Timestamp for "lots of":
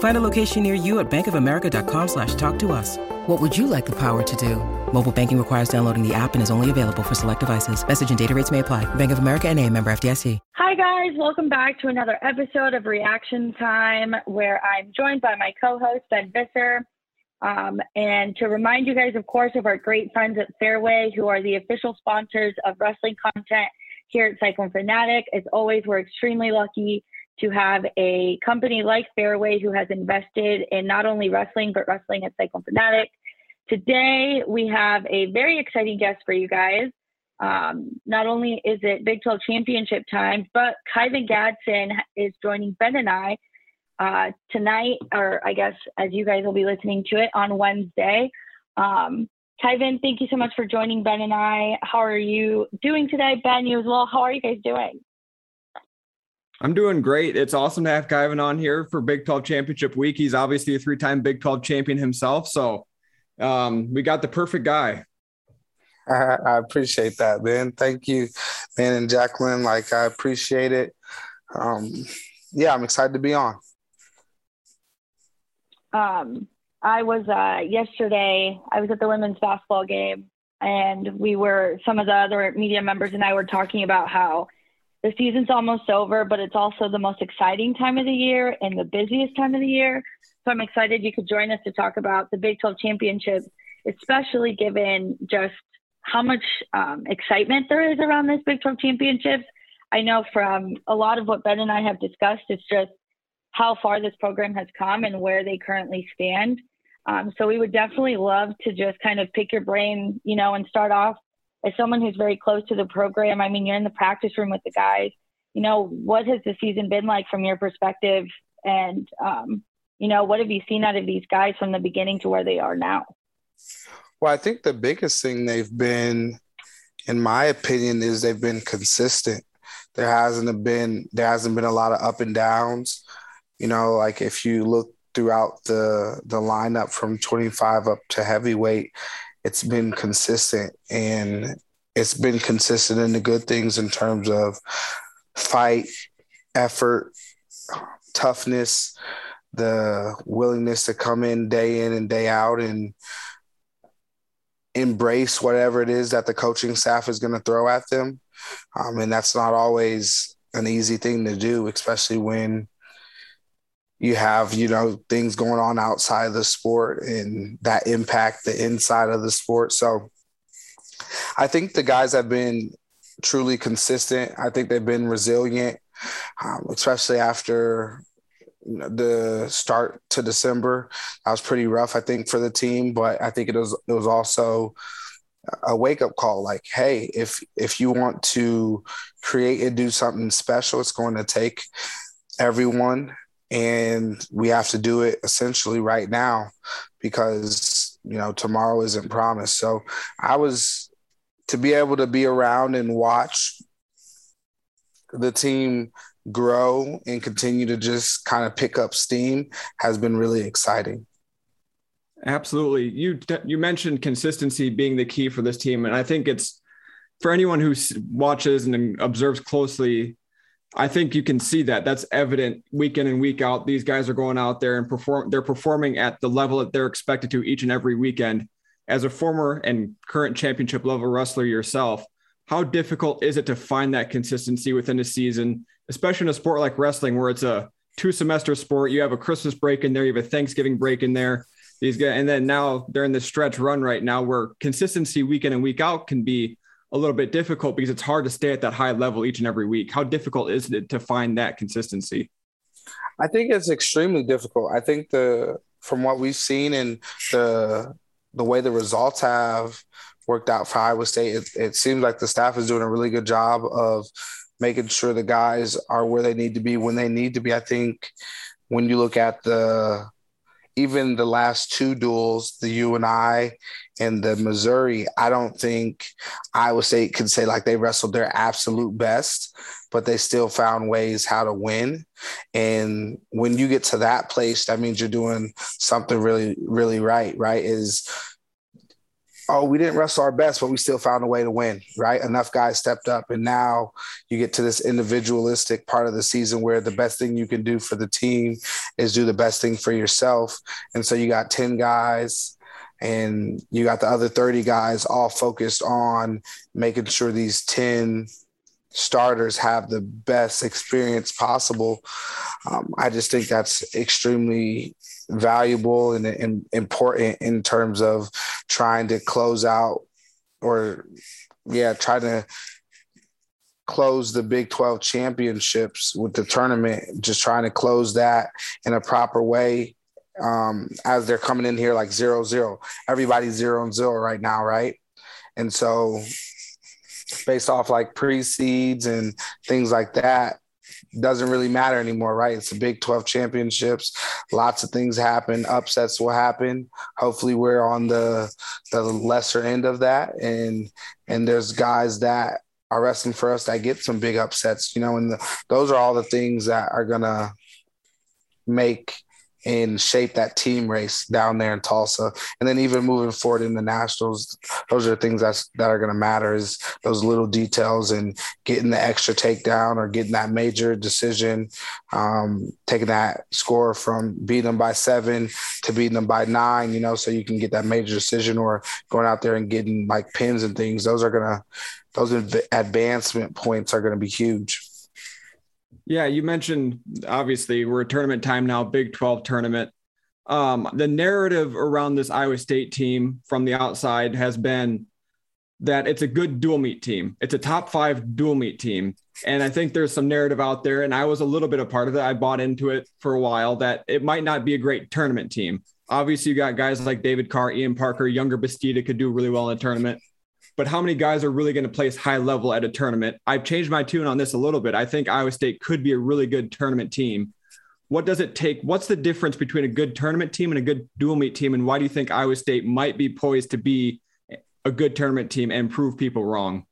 344.52-344.90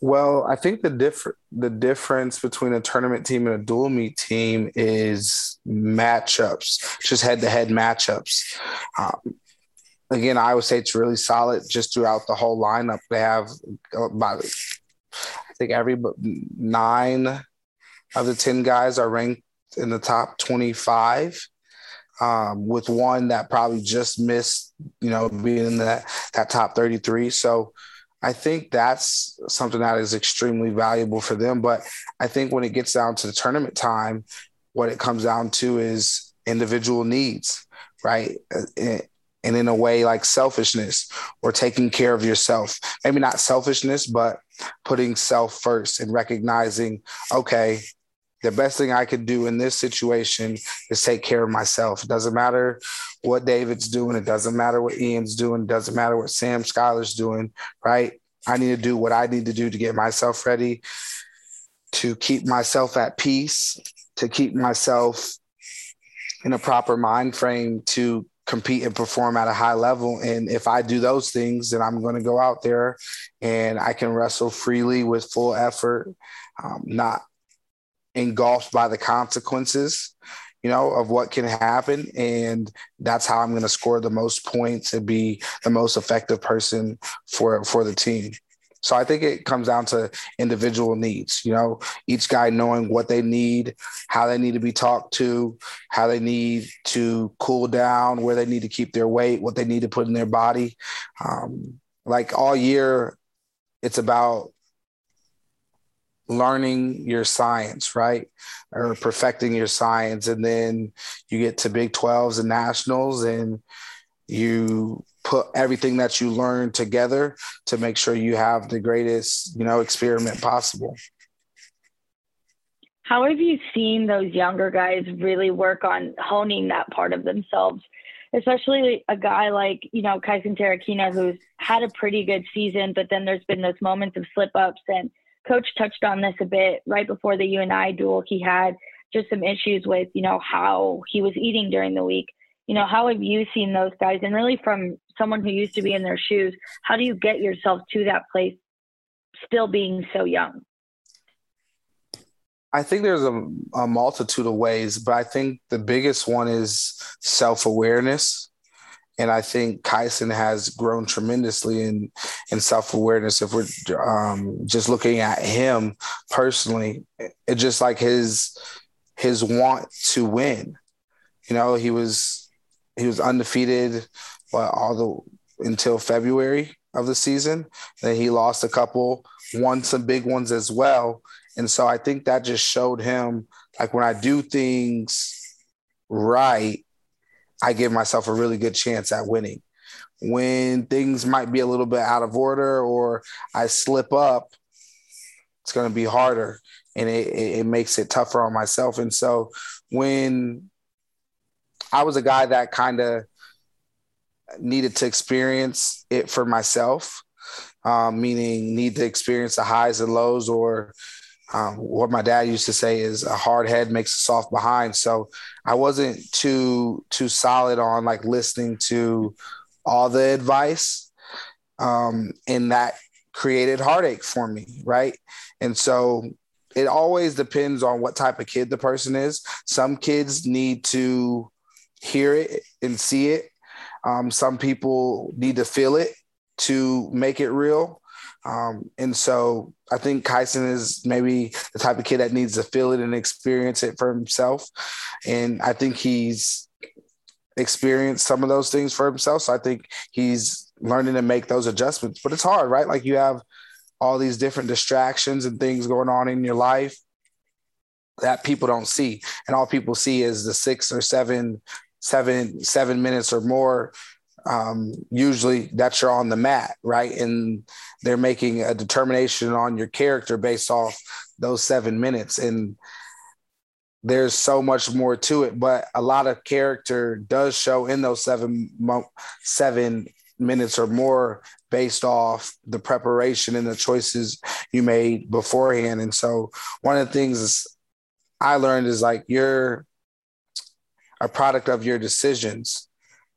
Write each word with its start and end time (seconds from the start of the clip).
Well, 0.00 0.44
I 0.48 0.56
think 0.56 0.82
the 0.82 0.90
different 0.90 1.38
the 1.50 1.70
difference 1.70 2.38
between 2.38 2.72
a 2.72 2.80
tournament 2.80 3.26
team 3.26 3.46
and 3.46 3.60
a 3.60 3.64
dual 3.64 3.88
meet 3.88 4.16
team 4.16 4.70
is 4.74 5.58
matchups, 5.66 7.00
just 7.00 7.22
head 7.22 7.40
to 7.40 7.50
head 7.50 7.68
matchups. 7.68 8.58
Um, 8.98 9.34
again, 10.10 10.38
Iowa 10.38 10.62
State's 10.62 10.94
really 10.94 11.16
solid 11.16 11.62
just 11.68 11.92
throughout 11.92 12.26
the 12.26 12.34
whole 12.34 12.60
lineup. 12.60 13.00
They 13.10 13.20
have 13.20 13.48
uh, 13.96 14.10
about, 14.10 14.44
I 15.12 15.54
think, 15.58 15.70
every 15.70 15.96
nine 16.56 17.26
of 18.16 18.26
the 18.26 18.34
10 18.34 18.62
guys 18.62 18.98
are 18.98 19.08
ranked 19.08 19.42
in 19.76 19.90
the 19.90 19.98
top 19.98 20.38
25, 20.38 21.40
um, 22.20 22.66
with 22.66 22.88
one 22.88 23.28
that 23.28 23.50
probably 23.50 23.82
just 23.82 24.18
missed, 24.18 24.74
you 25.00 25.10
know, 25.10 25.28
being 25.28 25.66
in 25.66 25.78
that, 25.78 26.04
that 26.34 26.50
top 26.50 26.74
33. 26.74 27.30
So 27.30 27.72
I 28.22 28.32
think 28.32 28.70
that's 28.70 29.38
something 29.48 29.80
that 29.80 29.98
is 29.98 30.14
extremely 30.14 30.70
valuable 30.70 31.20
for 31.20 31.34
them. 31.34 31.60
But 31.60 31.82
I 32.18 32.26
think 32.26 32.50
when 32.50 32.64
it 32.64 32.72
gets 32.72 32.92
down 32.94 33.14
to 33.16 33.26
the 33.26 33.32
tournament 33.32 33.76
time, 33.76 34.24
what 34.72 34.88
it 34.88 34.98
comes 34.98 35.24
down 35.24 35.50
to 35.50 35.78
is 35.78 36.32
individual 36.46 37.04
needs, 37.04 37.66
right? 38.02 38.36
Uh, 38.54 38.62
eh, 38.76 39.00
and 39.44 39.56
in 39.56 39.68
a 39.68 39.74
way 39.74 40.04
like 40.04 40.24
selfishness 40.24 41.10
or 41.42 41.52
taking 41.52 41.90
care 41.90 42.14
of 42.14 42.24
yourself. 42.24 42.78
Maybe 43.04 43.20
not 43.20 43.40
selfishness, 43.40 44.06
but 44.06 44.40
putting 44.84 45.16
self 45.16 45.60
first 45.60 46.00
and 46.00 46.12
recognizing, 46.12 47.02
okay, 47.32 47.80
the 48.42 48.52
best 48.52 48.78
thing 48.78 48.92
I 48.92 49.04
could 49.04 49.26
do 49.26 49.46
in 49.46 49.58
this 49.58 49.74
situation 49.74 50.56
is 50.90 51.02
take 51.02 51.22
care 51.22 51.42
of 51.42 51.50
myself. 51.50 52.04
It 52.04 52.08
doesn't 52.08 52.34
matter 52.34 52.80
what 53.22 53.44
David's 53.44 53.88
doing. 53.88 54.16
It 54.16 54.24
doesn't 54.24 54.56
matter 54.56 54.80
what 54.80 54.98
Ian's 54.98 55.34
doing. 55.34 55.62
It 55.62 55.66
doesn't 55.66 55.94
matter 55.94 56.16
what 56.16 56.30
Sam 56.30 56.62
Schuyler's 56.62 57.14
doing, 57.14 57.52
right? 57.84 58.12
I 58.46 58.56
need 58.56 58.76
to 58.76 58.82
do 58.82 58.96
what 58.96 59.12
I 59.12 59.26
need 59.26 59.46
to 59.46 59.52
do 59.52 59.68
to 59.68 59.78
get 59.78 59.94
myself 59.94 60.46
ready, 60.46 60.82
to 61.92 62.14
keep 62.16 62.46
myself 62.46 62.96
at 62.96 63.18
peace, 63.18 63.78
to 64.16 64.28
keep 64.28 64.54
myself 64.54 65.36
in 66.44 66.52
a 66.52 66.58
proper 66.58 66.96
mind 66.96 67.34
frame 67.34 67.82
to 67.86 68.24
compete 68.48 68.82
and 68.82 68.96
perform 68.96 69.36
at 69.36 69.46
a 69.46 69.52
high 69.52 69.74
level. 69.74 70.20
And 70.20 70.50
if 70.50 70.66
I 70.66 70.80
do 70.80 70.98
those 70.98 71.30
things, 71.30 71.70
then 71.70 71.82
I'm 71.82 72.00
going 72.00 72.16
to 72.16 72.22
go 72.22 72.40
out 72.40 72.62
there 72.62 72.96
and 73.42 73.78
I 73.78 73.92
can 73.92 74.08
wrestle 74.08 74.50
freely 74.50 75.04
with 75.04 75.30
full 75.30 75.54
effort, 75.54 76.14
um, 76.62 76.82
not 76.86 77.20
engulfed 78.14 78.72
by 78.72 78.88
the 78.88 78.96
consequences, 78.96 80.16
you 80.62 80.70
know, 80.70 80.90
of 80.92 81.10
what 81.10 81.30
can 81.30 81.44
happen. 81.44 82.10
And 82.16 82.72
that's 82.98 83.26
how 83.26 83.40
I'm 83.40 83.50
going 83.50 83.62
to 83.62 83.68
score 83.68 84.00
the 84.00 84.10
most 84.10 84.46
points 84.46 84.94
and 84.94 85.04
be 85.04 85.42
the 85.62 85.70
most 85.70 85.98
effective 85.98 86.40
person 86.40 86.98
for 87.30 87.62
for 87.64 87.84
the 87.84 87.94
team. 87.94 88.32
So 88.80 88.96
I 88.96 89.04
think 89.04 89.22
it 89.22 89.44
comes 89.44 89.66
down 89.66 89.86
to 89.86 90.10
individual 90.38 90.94
needs, 90.94 91.42
you 91.44 91.52
know, 91.52 91.80
each 92.06 92.28
guy 92.28 92.50
knowing 92.50 92.88
what 92.88 93.08
they 93.08 93.22
need, 93.22 93.74
how 94.08 94.26
they 94.26 94.38
need 94.38 94.54
to 94.54 94.60
be 94.60 94.72
talked 94.72 95.14
to, 95.14 95.58
how 95.88 96.06
they 96.06 96.20
need 96.20 96.68
to 96.84 97.34
cool 97.38 97.66
down, 97.66 98.22
where 98.22 98.36
they 98.36 98.46
need 98.46 98.62
to 98.62 98.68
keep 98.68 98.92
their 98.92 99.08
weight, 99.08 99.42
what 99.42 99.56
they 99.56 99.64
need 99.64 99.82
to 99.82 99.88
put 99.88 100.06
in 100.06 100.12
their 100.12 100.26
body. 100.26 100.76
Um, 101.24 101.80
like 102.04 102.38
all 102.38 102.54
year, 102.54 103.18
it's 103.82 103.98
about 103.98 104.52
learning 106.28 107.08
your 107.08 107.24
science, 107.24 107.96
right? 107.96 108.28
Or 108.70 108.94
perfecting 108.94 109.54
your 109.54 109.66
science. 109.66 110.28
And 110.28 110.44
then 110.44 110.92
you 111.28 111.38
get 111.38 111.58
to 111.58 111.70
Big 111.70 111.92
12s 111.92 112.38
and 112.38 112.48
nationals 112.48 113.24
and 113.24 113.62
you 114.28 115.04
put 115.28 115.46
everything 115.54 115.98
that 115.98 116.22
you 116.22 116.30
learn 116.30 116.72
together 116.72 117.36
to 117.66 117.76
make 117.76 117.98
sure 117.98 118.14
you 118.14 118.34
have 118.34 118.70
the 118.70 118.80
greatest, 118.80 119.54
you 119.58 119.64
know, 119.64 119.80
experiment 119.80 120.40
possible. 120.40 120.96
How 123.02 123.28
have 123.28 123.38
you 123.38 123.58
seen 123.74 124.06
those 124.06 124.32
younger 124.32 124.70
guys 124.70 125.04
really 125.18 125.50
work 125.50 125.84
on 125.84 126.14
honing 126.18 126.68
that 126.68 126.88
part 126.88 127.12
of 127.12 127.24
themselves? 127.24 127.82
Especially 128.34 129.04
a 129.06 129.18
guy 129.18 129.50
like, 129.50 129.80
you 129.92 130.00
know, 130.00 130.18
Kysen 130.18 130.58
Terukina, 130.58 131.12
who's 131.12 131.38
had 131.58 131.82
a 131.82 131.90
pretty 131.90 132.24
good 132.24 132.46
season, 132.54 132.94
but 132.94 133.08
then 133.10 133.26
there's 133.26 133.44
been 133.44 133.60
those 133.60 133.80
moments 133.82 134.16
of 134.16 134.24
slip 134.34 134.50
ups. 134.54 134.80
And 134.88 135.10
coach 135.46 135.66
touched 135.76 136.04
on 136.04 136.22
this 136.22 136.36
a 136.40 136.46
bit 136.46 136.80
right 136.86 137.06
before 137.06 137.36
the 137.36 137.46
UNI 137.46 137.92
dual. 137.92 138.22
He 138.26 138.40
had 138.40 138.76
just 139.12 139.28
some 139.28 139.42
issues 139.42 139.84
with, 139.86 140.08
you 140.14 140.22
know, 140.22 140.38
how 140.38 141.02
he 141.08 141.20
was 141.20 141.36
eating 141.36 141.68
during 141.68 141.94
the 141.94 142.04
week. 142.04 142.28
You 142.68 142.74
know, 142.74 142.86
how 142.86 143.08
have 143.08 143.22
you 143.22 143.46
seen 143.54 143.72
those 143.72 143.92
guys? 143.98 144.20
And 144.22 144.34
really, 144.34 144.60
from 144.62 144.98
someone 145.16 145.42
who 145.42 145.50
used 145.50 145.74
to 145.74 145.82
be 145.82 145.94
in 145.94 146.02
their 146.02 146.18
shoes, 146.18 146.54
how 146.82 146.96
do 146.96 147.02
you 147.02 147.14
get 147.14 147.40
yourself 147.40 147.80
to 147.92 148.04
that 148.04 148.24
place 148.30 148.54
still 149.44 149.66
being 149.66 150.06
so 150.12 150.24
young? 150.24 150.60
I 152.70 152.82
think 152.82 153.02
there's 153.02 153.24
a, 153.24 153.48
a, 153.74 153.86
multitude 153.86 154.46
of 154.46 154.52
ways, 154.52 154.98
but 154.98 155.14
I 155.14 155.24
think 155.24 155.62
the 155.70 155.78
biggest 155.78 156.28
one 156.28 156.46
is 156.46 157.02
self 157.20 157.64
awareness. 157.64 158.50
And 159.18 159.30
I 159.30 159.40
think 159.40 159.82
Kysen 159.82 160.32
has 160.32 160.68
grown 160.68 161.06
tremendously 161.06 161.82
in, 161.82 162.12
in 162.52 162.60
self 162.60 162.92
awareness. 162.92 163.40
If 163.40 163.54
we're 163.54 163.66
um, 163.98 164.60
just 164.66 164.90
looking 164.90 165.20
at 165.20 165.42
him 165.42 165.96
personally, 166.30 167.06
it's 167.18 167.62
just 167.62 167.80
like 167.80 167.98
his 167.98 168.56
his 169.16 169.42
want 169.42 169.90
to 170.10 170.26
win. 170.26 170.76
You 171.48 171.56
know, 171.56 171.74
he 171.74 171.90
was 171.90 172.47
he 172.98 173.06
was 173.06 173.20
undefeated 173.20 174.06
well, 174.52 174.70
all 174.70 175.26
the 175.58 175.66
until 175.66 175.98
February 175.98 176.76
of 176.94 177.06
the 177.06 177.14
season. 177.14 177.66
Then 178.02 178.16
he 178.16 178.30
lost 178.30 178.64
a 178.64 178.68
couple, 178.68 179.24
won 179.54 179.82
some 179.82 180.06
big 180.06 180.24
ones 180.24 180.52
as 180.52 180.70
well. 180.70 181.22
And 181.56 181.70
so 181.70 181.86
I 181.86 181.98
think 181.98 182.24
that 182.24 182.44
just 182.44 182.64
showed 182.64 183.00
him 183.00 183.48
like 183.78 183.92
when 183.92 184.04
I 184.04 184.18
do 184.18 184.42
things 184.42 185.34
right, 186.08 186.84
I 187.62 187.72
give 187.72 187.92
myself 187.92 188.28
a 188.28 188.32
really 188.32 188.58
good 188.58 188.74
chance 188.74 189.12
at 189.12 189.26
winning. 189.26 189.62
When 190.20 190.86
things 190.86 191.26
might 191.26 191.52
be 191.52 191.60
a 191.60 191.66
little 191.66 191.86
bit 191.86 192.00
out 192.00 192.22
of 192.22 192.36
order 192.36 192.80
or 192.80 193.22
I 193.54 193.66
slip 193.66 194.12
up, 194.12 194.48
it's 195.62 195.72
going 195.72 195.88
to 195.88 195.94
be 195.94 196.04
harder 196.04 196.60
and 196.96 197.08
it, 197.08 197.28
it 197.28 197.66
makes 197.66 197.98
it 197.98 198.10
tougher 198.10 198.42
on 198.42 198.52
myself. 198.52 198.98
And 198.98 199.12
so 199.12 199.50
when 199.90 200.70
I 201.92 202.02
was 202.02 202.16
a 202.16 202.22
guy 202.22 202.46
that 202.46 202.72
kind 202.72 203.00
of 203.00 203.24
needed 204.58 204.96
to 204.96 205.06
experience 205.06 206.04
it 206.10 206.30
for 206.30 206.44
myself, 206.44 207.22
um, 207.84 208.20
meaning 208.20 208.74
need 208.74 208.96
to 208.96 209.04
experience 209.04 209.56
the 209.56 209.64
highs 209.64 210.00
and 210.00 210.12
lows 210.12 210.48
or 210.48 210.92
um, 211.52 211.76
what 211.76 212.10
my 212.10 212.20
dad 212.20 212.46
used 212.46 212.66
to 212.66 212.72
say 212.72 213.00
is 213.00 213.24
a 213.24 213.34
hard 213.34 213.68
head 213.68 213.90
makes 213.90 214.14
a 214.14 214.18
soft 214.18 214.50
behind. 214.50 214.94
So 214.94 215.28
I 215.64 215.74
wasn't 215.74 216.30
too 216.32 217.04
too 217.10 217.28
solid 217.28 217.78
on 217.78 218.04
like 218.04 218.24
listening 218.24 218.76
to 218.88 219.34
all 219.84 220.10
the 220.10 220.34
advice, 220.34 221.10
um, 221.78 222.32
and 222.46 222.72
that 222.72 222.94
created 223.32 223.80
heartache 223.80 224.24
for 224.24 224.46
me, 224.46 224.66
right? 224.84 225.16
And 225.60 225.76
so 225.76 226.28
it 226.76 226.86
always 226.86 227.34
depends 227.34 227.82
on 227.82 228.00
what 228.00 228.14
type 228.14 228.40
of 228.40 228.46
kid 228.46 228.68
the 228.68 228.76
person 228.76 229.16
is. 229.16 229.42
Some 229.64 229.96
kids 229.96 230.46
need 230.46 230.84
to 230.84 231.50
hear 232.00 232.34
it 232.34 232.62
and 232.82 232.98
see 232.98 233.30
it. 233.30 233.50
Um, 234.04 234.30
some 234.30 234.58
people 234.58 235.32
need 235.36 235.56
to 235.56 235.64
feel 235.64 235.96
it 235.96 236.10
to 236.58 237.10
make 237.12 237.40
it 237.40 237.50
real. 237.50 238.00
Um, 238.44 238.90
and 238.96 239.16
so 239.16 239.74
I 239.90 239.98
think 239.98 240.24
Kysen 240.24 240.72
is 240.72 241.04
maybe 241.04 241.52
the 241.72 241.78
type 241.78 241.98
of 241.98 242.04
kid 242.04 242.18
that 242.18 242.32
needs 242.32 242.54
to 242.54 242.62
feel 242.62 242.92
it 242.92 243.00
and 243.00 243.14
experience 243.14 243.82
it 243.82 243.98
for 243.98 244.14
himself. 244.14 244.68
And 245.26 245.60
I 245.60 245.72
think 245.72 245.96
he's 245.96 246.68
experienced 247.56 248.26
some 248.26 248.42
of 248.42 248.48
those 248.48 248.70
things 248.70 248.92
for 248.94 249.06
himself. 249.06 249.42
So 249.42 249.54
I 249.54 249.58
think 249.58 249.88
he's 250.12 250.72
learning 250.80 251.14
to 251.14 251.22
make 251.22 251.46
those 251.48 251.66
adjustments. 251.66 252.20
But 252.22 252.32
it's 252.32 252.42
hard, 252.42 252.70
right? 252.70 252.86
Like 252.86 253.04
you 253.04 253.16
have 253.16 253.42
all 254.00 254.18
these 254.18 254.38
different 254.38 254.68
distractions 254.68 255.44
and 255.44 255.58
things 255.58 255.86
going 255.86 256.08
on 256.08 256.28
in 256.28 256.44
your 256.44 256.54
life 256.54 256.96
that 258.20 258.44
people 258.44 258.68
don't 258.68 258.86
see. 258.86 259.20
And 259.46 259.54
all 259.54 259.66
people 259.66 259.94
see 259.94 260.22
is 260.22 260.44
the 260.44 260.54
six 260.54 260.92
or 260.92 261.00
seven, 261.00 261.60
seven, 262.00 262.62
seven 262.62 263.02
minutes 263.02 263.32
or 263.32 263.40
more 263.40 263.92
um, 264.48 264.94
usually 265.10 265.66
that 265.74 266.00
you're 266.00 266.10
on 266.10 266.28
the 266.28 266.36
mat, 266.36 266.76
right? 266.82 267.12
And 267.12 267.64
they're 268.02 268.16
making 268.16 268.62
a 268.62 268.74
determination 268.74 269.52
on 269.52 269.76
your 269.76 269.88
character 269.88 270.36
based 270.36 270.70
off 270.70 270.96
those 271.38 271.62
seven 271.62 272.00
minutes. 272.00 272.38
And 272.38 272.76
there's 274.02 274.34
so 274.34 274.62
much 274.62 274.94
more 274.94 275.16
to 275.16 275.42
it, 275.42 275.58
but 275.58 275.86
a 275.94 276.00
lot 276.00 276.26
of 276.26 276.44
character 276.44 277.16
does 277.16 277.58
show 277.58 277.86
in 277.86 278.00
those 278.00 278.22
seven 278.22 278.70
mo- 278.78 279.10
seven 279.42 280.06
minutes 280.38 280.78
or 280.78 280.86
more 280.86 281.42
based 281.70 282.04
off 282.04 282.54
the 282.66 282.78
preparation 282.78 283.56
and 283.56 283.66
the 283.66 283.76
choices 283.76 284.40
you 284.72 284.82
made 284.82 285.30
beforehand. 285.30 286.00
And 286.00 286.14
so 286.14 286.50
one 286.80 286.96
of 286.96 287.08
the 287.08 287.12
things 287.12 287.66
I 288.40 288.54
learned 288.56 288.86
is 288.86 289.02
like 289.02 289.24
you're 289.26 289.84
a 291.20 291.28
product 291.28 291.68
of 291.68 291.84
your 291.84 291.98
decisions 291.98 292.88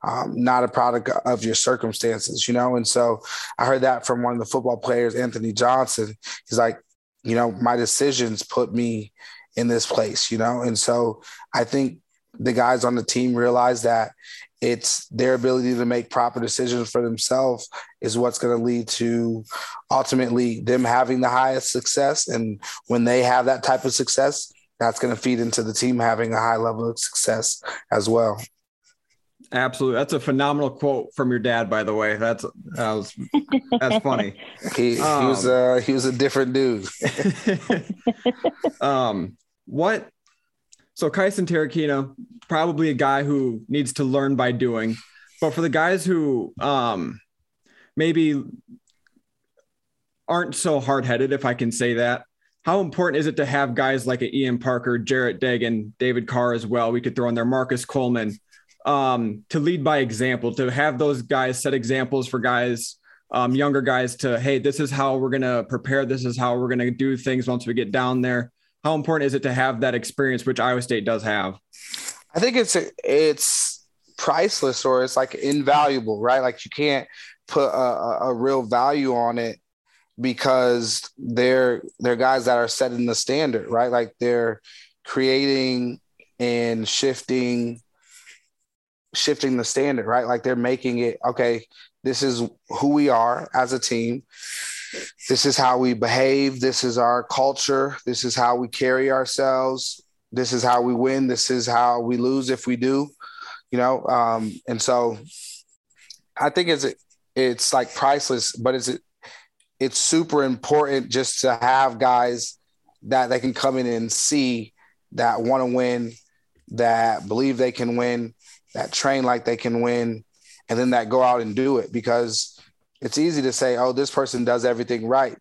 um, 0.04 0.34
not 0.36 0.64
a 0.64 0.68
product 0.68 1.10
of 1.26 1.44
your 1.44 1.56
circumstances, 1.56 2.48
you 2.48 2.54
know? 2.54 2.76
And 2.76 2.88
so 2.88 3.22
I 3.58 3.66
heard 3.66 3.82
that 3.82 4.06
from 4.06 4.24
one 4.24 4.34
of 4.34 4.40
the 4.40 4.46
football 4.46 4.78
players, 4.78 5.16
Anthony 5.16 5.54
Johnson. 5.54 6.16
He's 6.50 6.58
like, 6.58 6.80
you 7.24 7.36
know, 7.36 7.52
my 7.52 7.76
decisions 7.76 8.44
put 8.44 8.74
me 8.74 9.14
in 9.56 9.68
this 9.68 9.86
place, 9.86 10.32
you 10.32 10.38
know? 10.38 10.62
And 10.62 10.78
so 10.78 11.22
I 11.54 11.64
think 11.64 12.00
the 12.40 12.54
guys 12.54 12.84
on 12.84 12.96
the 12.96 13.04
team 13.04 13.36
realize 13.36 13.84
that 13.84 14.12
it's 14.62 15.08
their 15.08 15.34
ability 15.34 15.74
to 15.74 15.86
make 15.86 16.10
proper 16.10 16.40
decisions 16.40 16.90
for 16.90 17.02
themselves 17.02 17.68
is 18.00 18.18
what's 18.18 18.38
going 18.38 18.58
to 18.58 18.64
lead 18.64 18.88
to 18.88 19.44
ultimately 19.90 20.62
them 20.62 20.84
having 20.84 21.20
the 21.20 21.30
highest 21.30 21.72
success. 21.72 22.28
And 22.28 22.62
when 22.88 23.04
they 23.04 23.24
have 23.24 23.46
that 23.46 23.64
type 23.64 23.86
of 23.86 23.94
success, 23.94 24.52
that's 24.82 25.00
going 25.00 25.16
to 25.16 25.22
feed 25.22 25.40
into 25.40 25.62
the 25.62 25.74
team 25.74 26.00
having 26.00 26.34
a 26.34 26.40
high 26.40 26.58
level 26.58 26.90
of 26.90 26.98
success 26.98 27.62
as 27.92 28.10
well. 28.10 28.42
Absolutely, 29.52 30.00
that's 30.00 30.14
a 30.14 30.20
phenomenal 30.20 30.72
quote 30.72 31.14
from 31.14 31.30
your 31.30 31.40
dad. 31.40 31.70
By 31.70 31.84
the 31.84 31.94
way, 31.94 32.16
that's 32.16 32.44
that 32.72 32.92
was 32.94 33.14
that's 33.80 34.04
funny. 34.04 34.34
he, 34.76 35.00
um, 35.00 35.22
he 35.22 35.28
was 35.28 35.46
uh, 35.46 35.82
he 35.86 35.94
was 35.94 36.06
a 36.06 36.12
different 36.12 36.54
dude. 36.54 36.88
um, 38.82 39.38
what? 39.66 40.10
So 40.94 41.10
Kysen 41.10 41.46
Terukina, 41.46 42.16
probably 42.48 42.90
a 42.90 42.94
guy 42.94 43.24
who 43.24 43.62
needs 43.68 43.94
to 43.94 44.04
learn 44.04 44.36
by 44.36 44.52
doing. 44.52 44.96
But 45.42 45.54
for 45.54 45.62
the 45.62 45.70
guys 45.70 46.06
who 46.06 46.54
um, 46.60 47.20
maybe 47.96 48.42
aren't 50.28 50.56
so 50.56 50.80
hard 50.80 51.04
headed, 51.04 51.34
if 51.34 51.46
I 51.46 51.56
can 51.56 51.72
say 51.72 51.96
that, 51.96 52.24
how 52.64 52.82
important 52.82 53.20
is 53.20 53.28
it 53.28 53.38
to 53.38 53.46
have 53.46 53.74
guys 53.74 54.06
like 54.06 54.22
a 54.22 54.36
Ian 54.36 54.60
Parker, 54.60 54.98
Jarrett 54.98 55.40
Degen, 55.40 55.94
David 55.98 56.28
Carr 56.28 56.54
as 56.54 56.66
well? 56.66 56.92
We 56.92 57.02
could 57.02 57.16
throw 57.16 57.28
in 57.28 57.36
there 57.36 57.46
Marcus 57.46 57.86
Coleman 57.86 58.38
um, 58.86 59.44
to 59.50 59.60
lead 59.60 59.84
by 59.84 60.00
example, 60.00 60.54
to 60.56 60.70
have 60.70 60.98
those 60.98 61.22
guys 61.22 61.62
set 61.62 61.74
examples 61.74 62.28
for 62.28 62.40
guys, 62.40 62.98
um, 63.32 63.56
younger 63.56 63.82
guys 63.82 64.16
to, 64.18 64.40
hey, 64.40 64.60
this 64.60 64.80
is 64.80 64.92
how 64.92 65.18
we're 65.18 65.30
going 65.30 65.42
to 65.42 65.66
prepare. 65.70 66.06
This 66.06 66.26
is 66.26 66.38
how 66.38 66.58
we're 66.58 66.68
going 66.68 66.80
to 66.80 66.92
do 66.92 67.18
things 67.18 67.48
once 67.48 67.66
we 67.66 67.74
get 67.74 67.92
down 67.92 68.22
there. 68.22 68.52
How 68.84 68.96
important 68.96 69.28
is 69.28 69.34
it 69.34 69.44
to 69.44 69.54
have 69.54 69.82
that 69.82 69.94
experience, 69.94 70.46
which 70.46 70.60
Iowa 70.60 70.82
State 70.82 71.06
does 71.06 71.24
have? 71.24 71.56
I 72.34 72.40
think 72.40 72.58
it's 72.58 72.76
it's 73.04 73.86
priceless 74.18 74.86
or 74.86 75.04
it's 75.04 75.16
like 75.16 75.36
invaluable, 75.36 76.20
right? 76.20 76.40
Like 76.40 76.66
you 76.66 76.72
can't 76.72 77.08
put 77.48 77.68
a, 77.68 78.26
a 78.26 78.34
real 78.34 78.64
value 78.64 79.14
on 79.14 79.38
it 79.38 79.60
because 80.22 81.10
they're 81.18 81.82
they're 82.00 82.16
guys 82.16 82.46
that 82.46 82.58
are 82.58 82.68
setting 82.68 83.06
the 83.06 83.16
standard, 83.16 83.70
right? 83.70 83.92
Like 83.92 84.14
they're 84.20 84.62
creating 85.04 86.00
and 86.40 86.88
shifting 86.88 87.82
shifting 89.14 89.58
the 89.58 89.66
standard, 89.66 90.06
right? 90.06 90.26
Like 90.26 90.44
they're 90.44 90.56
making 90.56 91.00
it 91.00 91.18
okay. 91.26 91.66
This 92.04 92.24
is 92.24 92.48
who 92.70 92.90
we 92.90 93.10
are 93.10 93.50
as 93.54 93.74
a 93.74 93.80
team. 93.80 94.24
This 95.30 95.46
is 95.46 95.58
how 95.58 95.78
we 95.78 95.94
behave. 95.94 96.60
This 96.60 96.84
is 96.84 96.98
our 96.98 97.24
culture. 97.24 97.98
This 98.06 98.24
is 98.24 98.36
how 98.36 98.56
we 98.56 98.68
carry 98.68 99.12
ourselves. 99.12 100.02
This 100.32 100.54
is 100.54 100.64
how 100.64 100.82
we 100.82 100.94
win. 100.94 101.28
This 101.28 101.52
is 101.52 101.68
how 101.68 102.02
we 102.02 102.18
lose 102.18 102.50
if 102.50 102.66
we 102.66 102.76
do, 102.76 103.10
you 103.70 103.78
know. 103.78 104.06
Um, 104.06 104.54
and 104.68 104.82
so, 104.82 105.18
I 106.38 106.50
think 106.50 106.70
it's 106.70 106.86
it's 107.36 107.74
like 107.74 107.94
priceless, 107.94 108.54
but 108.54 108.76
it's 108.76 108.90
it's 109.82 109.98
super 109.98 110.44
important 110.44 111.10
just 111.10 111.42
to 111.42 111.56
have 111.56 111.98
guys 111.98 112.60
that 113.02 113.32
they 113.32 113.40
can 113.40 113.52
come 113.52 113.80
in 113.80 113.88
and 113.88 114.12
see 114.12 114.74
that 115.14 115.42
want 115.42 115.62
to 115.62 115.76
win, 115.76 116.12
that 116.68 117.28
believe 117.28 117.58
they 117.58 117.72
can 117.72 117.96
win, 117.96 118.36
that 118.76 118.92
train 118.92 119.24
like 119.24 119.44
they 119.44 119.58
can 119.58 119.82
win 119.82 120.24
and 120.70 120.78
then 120.78 120.92
that 120.92 121.10
go 121.10 121.24
out 121.24 121.42
and 121.42 121.56
do 121.56 121.80
it 121.80 121.92
because 121.92 122.62
it's 123.02 123.18
easy 123.18 123.42
to 123.42 123.52
say, 123.52 123.76
oh, 123.76 123.92
this 123.92 124.12
person 124.12 124.46
does 124.46 124.66
everything 124.66 125.08
right. 125.08 125.36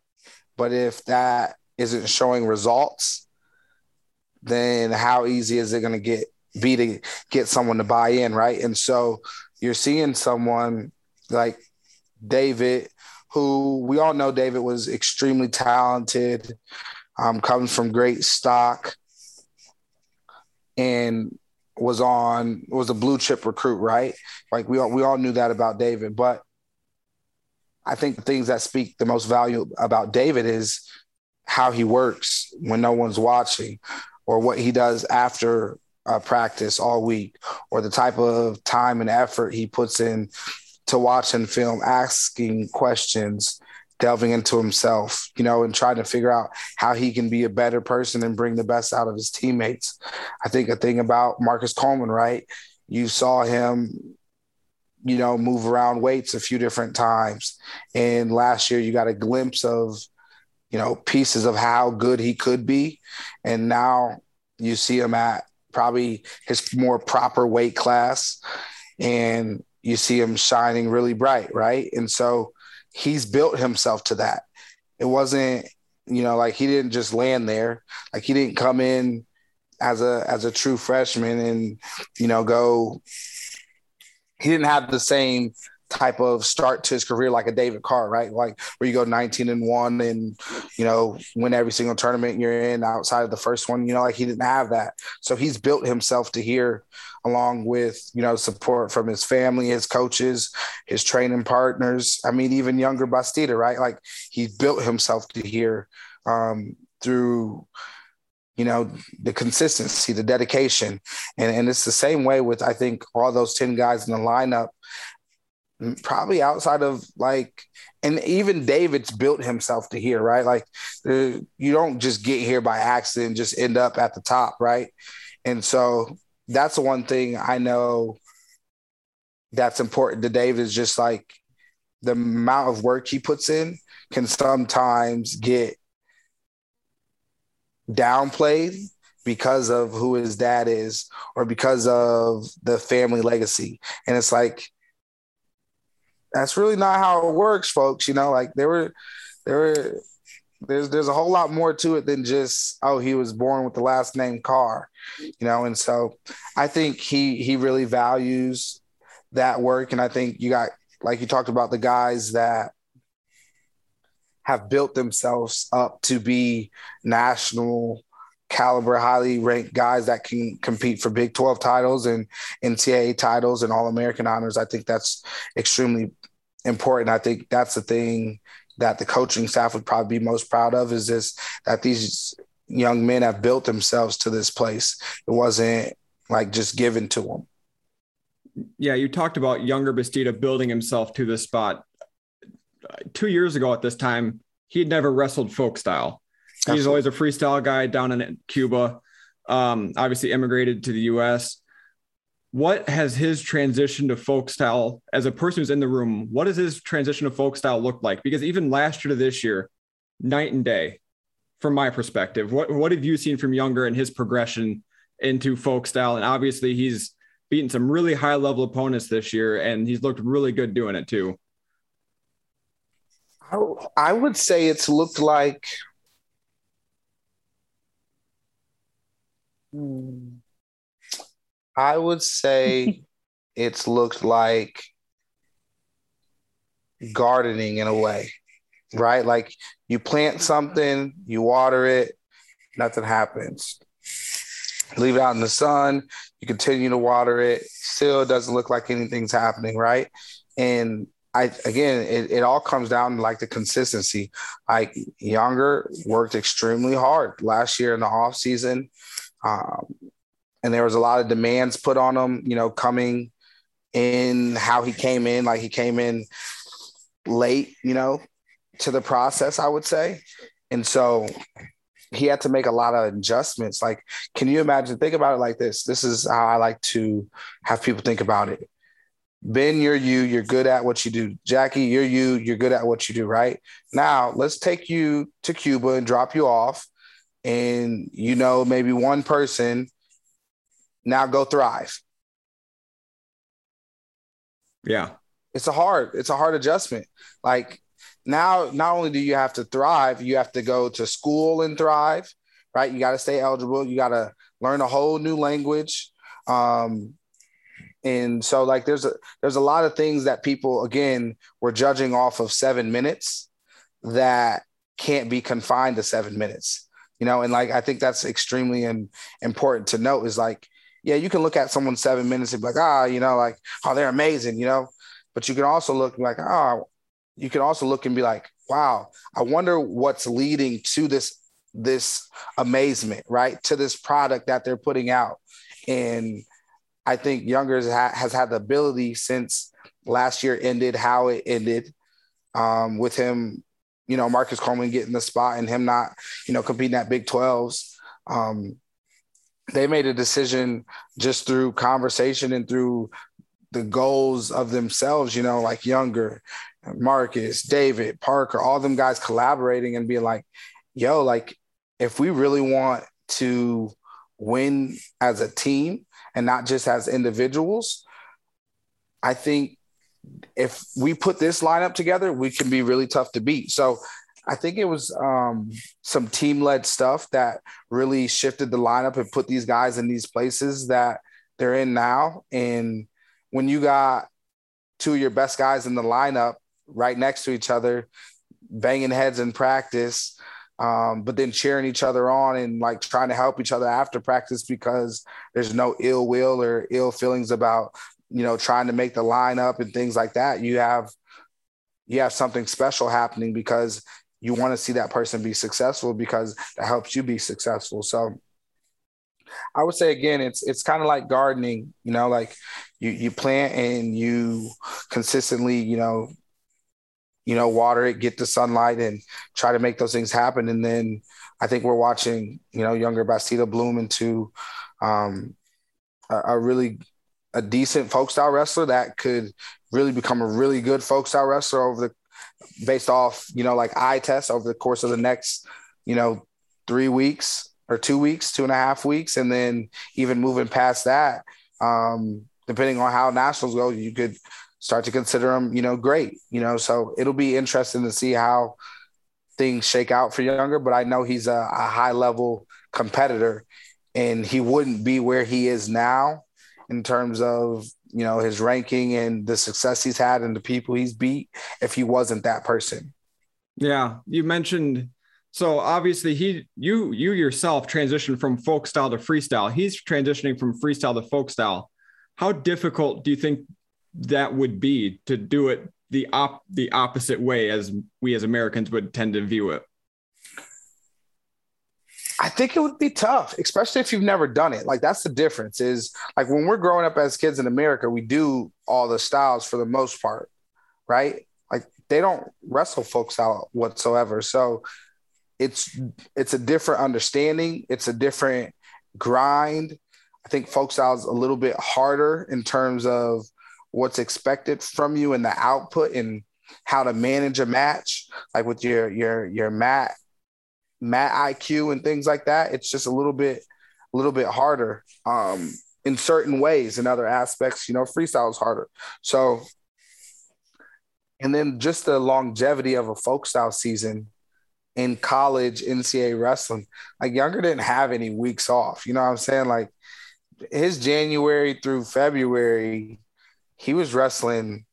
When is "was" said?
14.61-14.89, 21.77-22.01, 22.69-22.91, 153.15-153.33, 260.85-260.95, 374.85-375.15, 533.95-534.13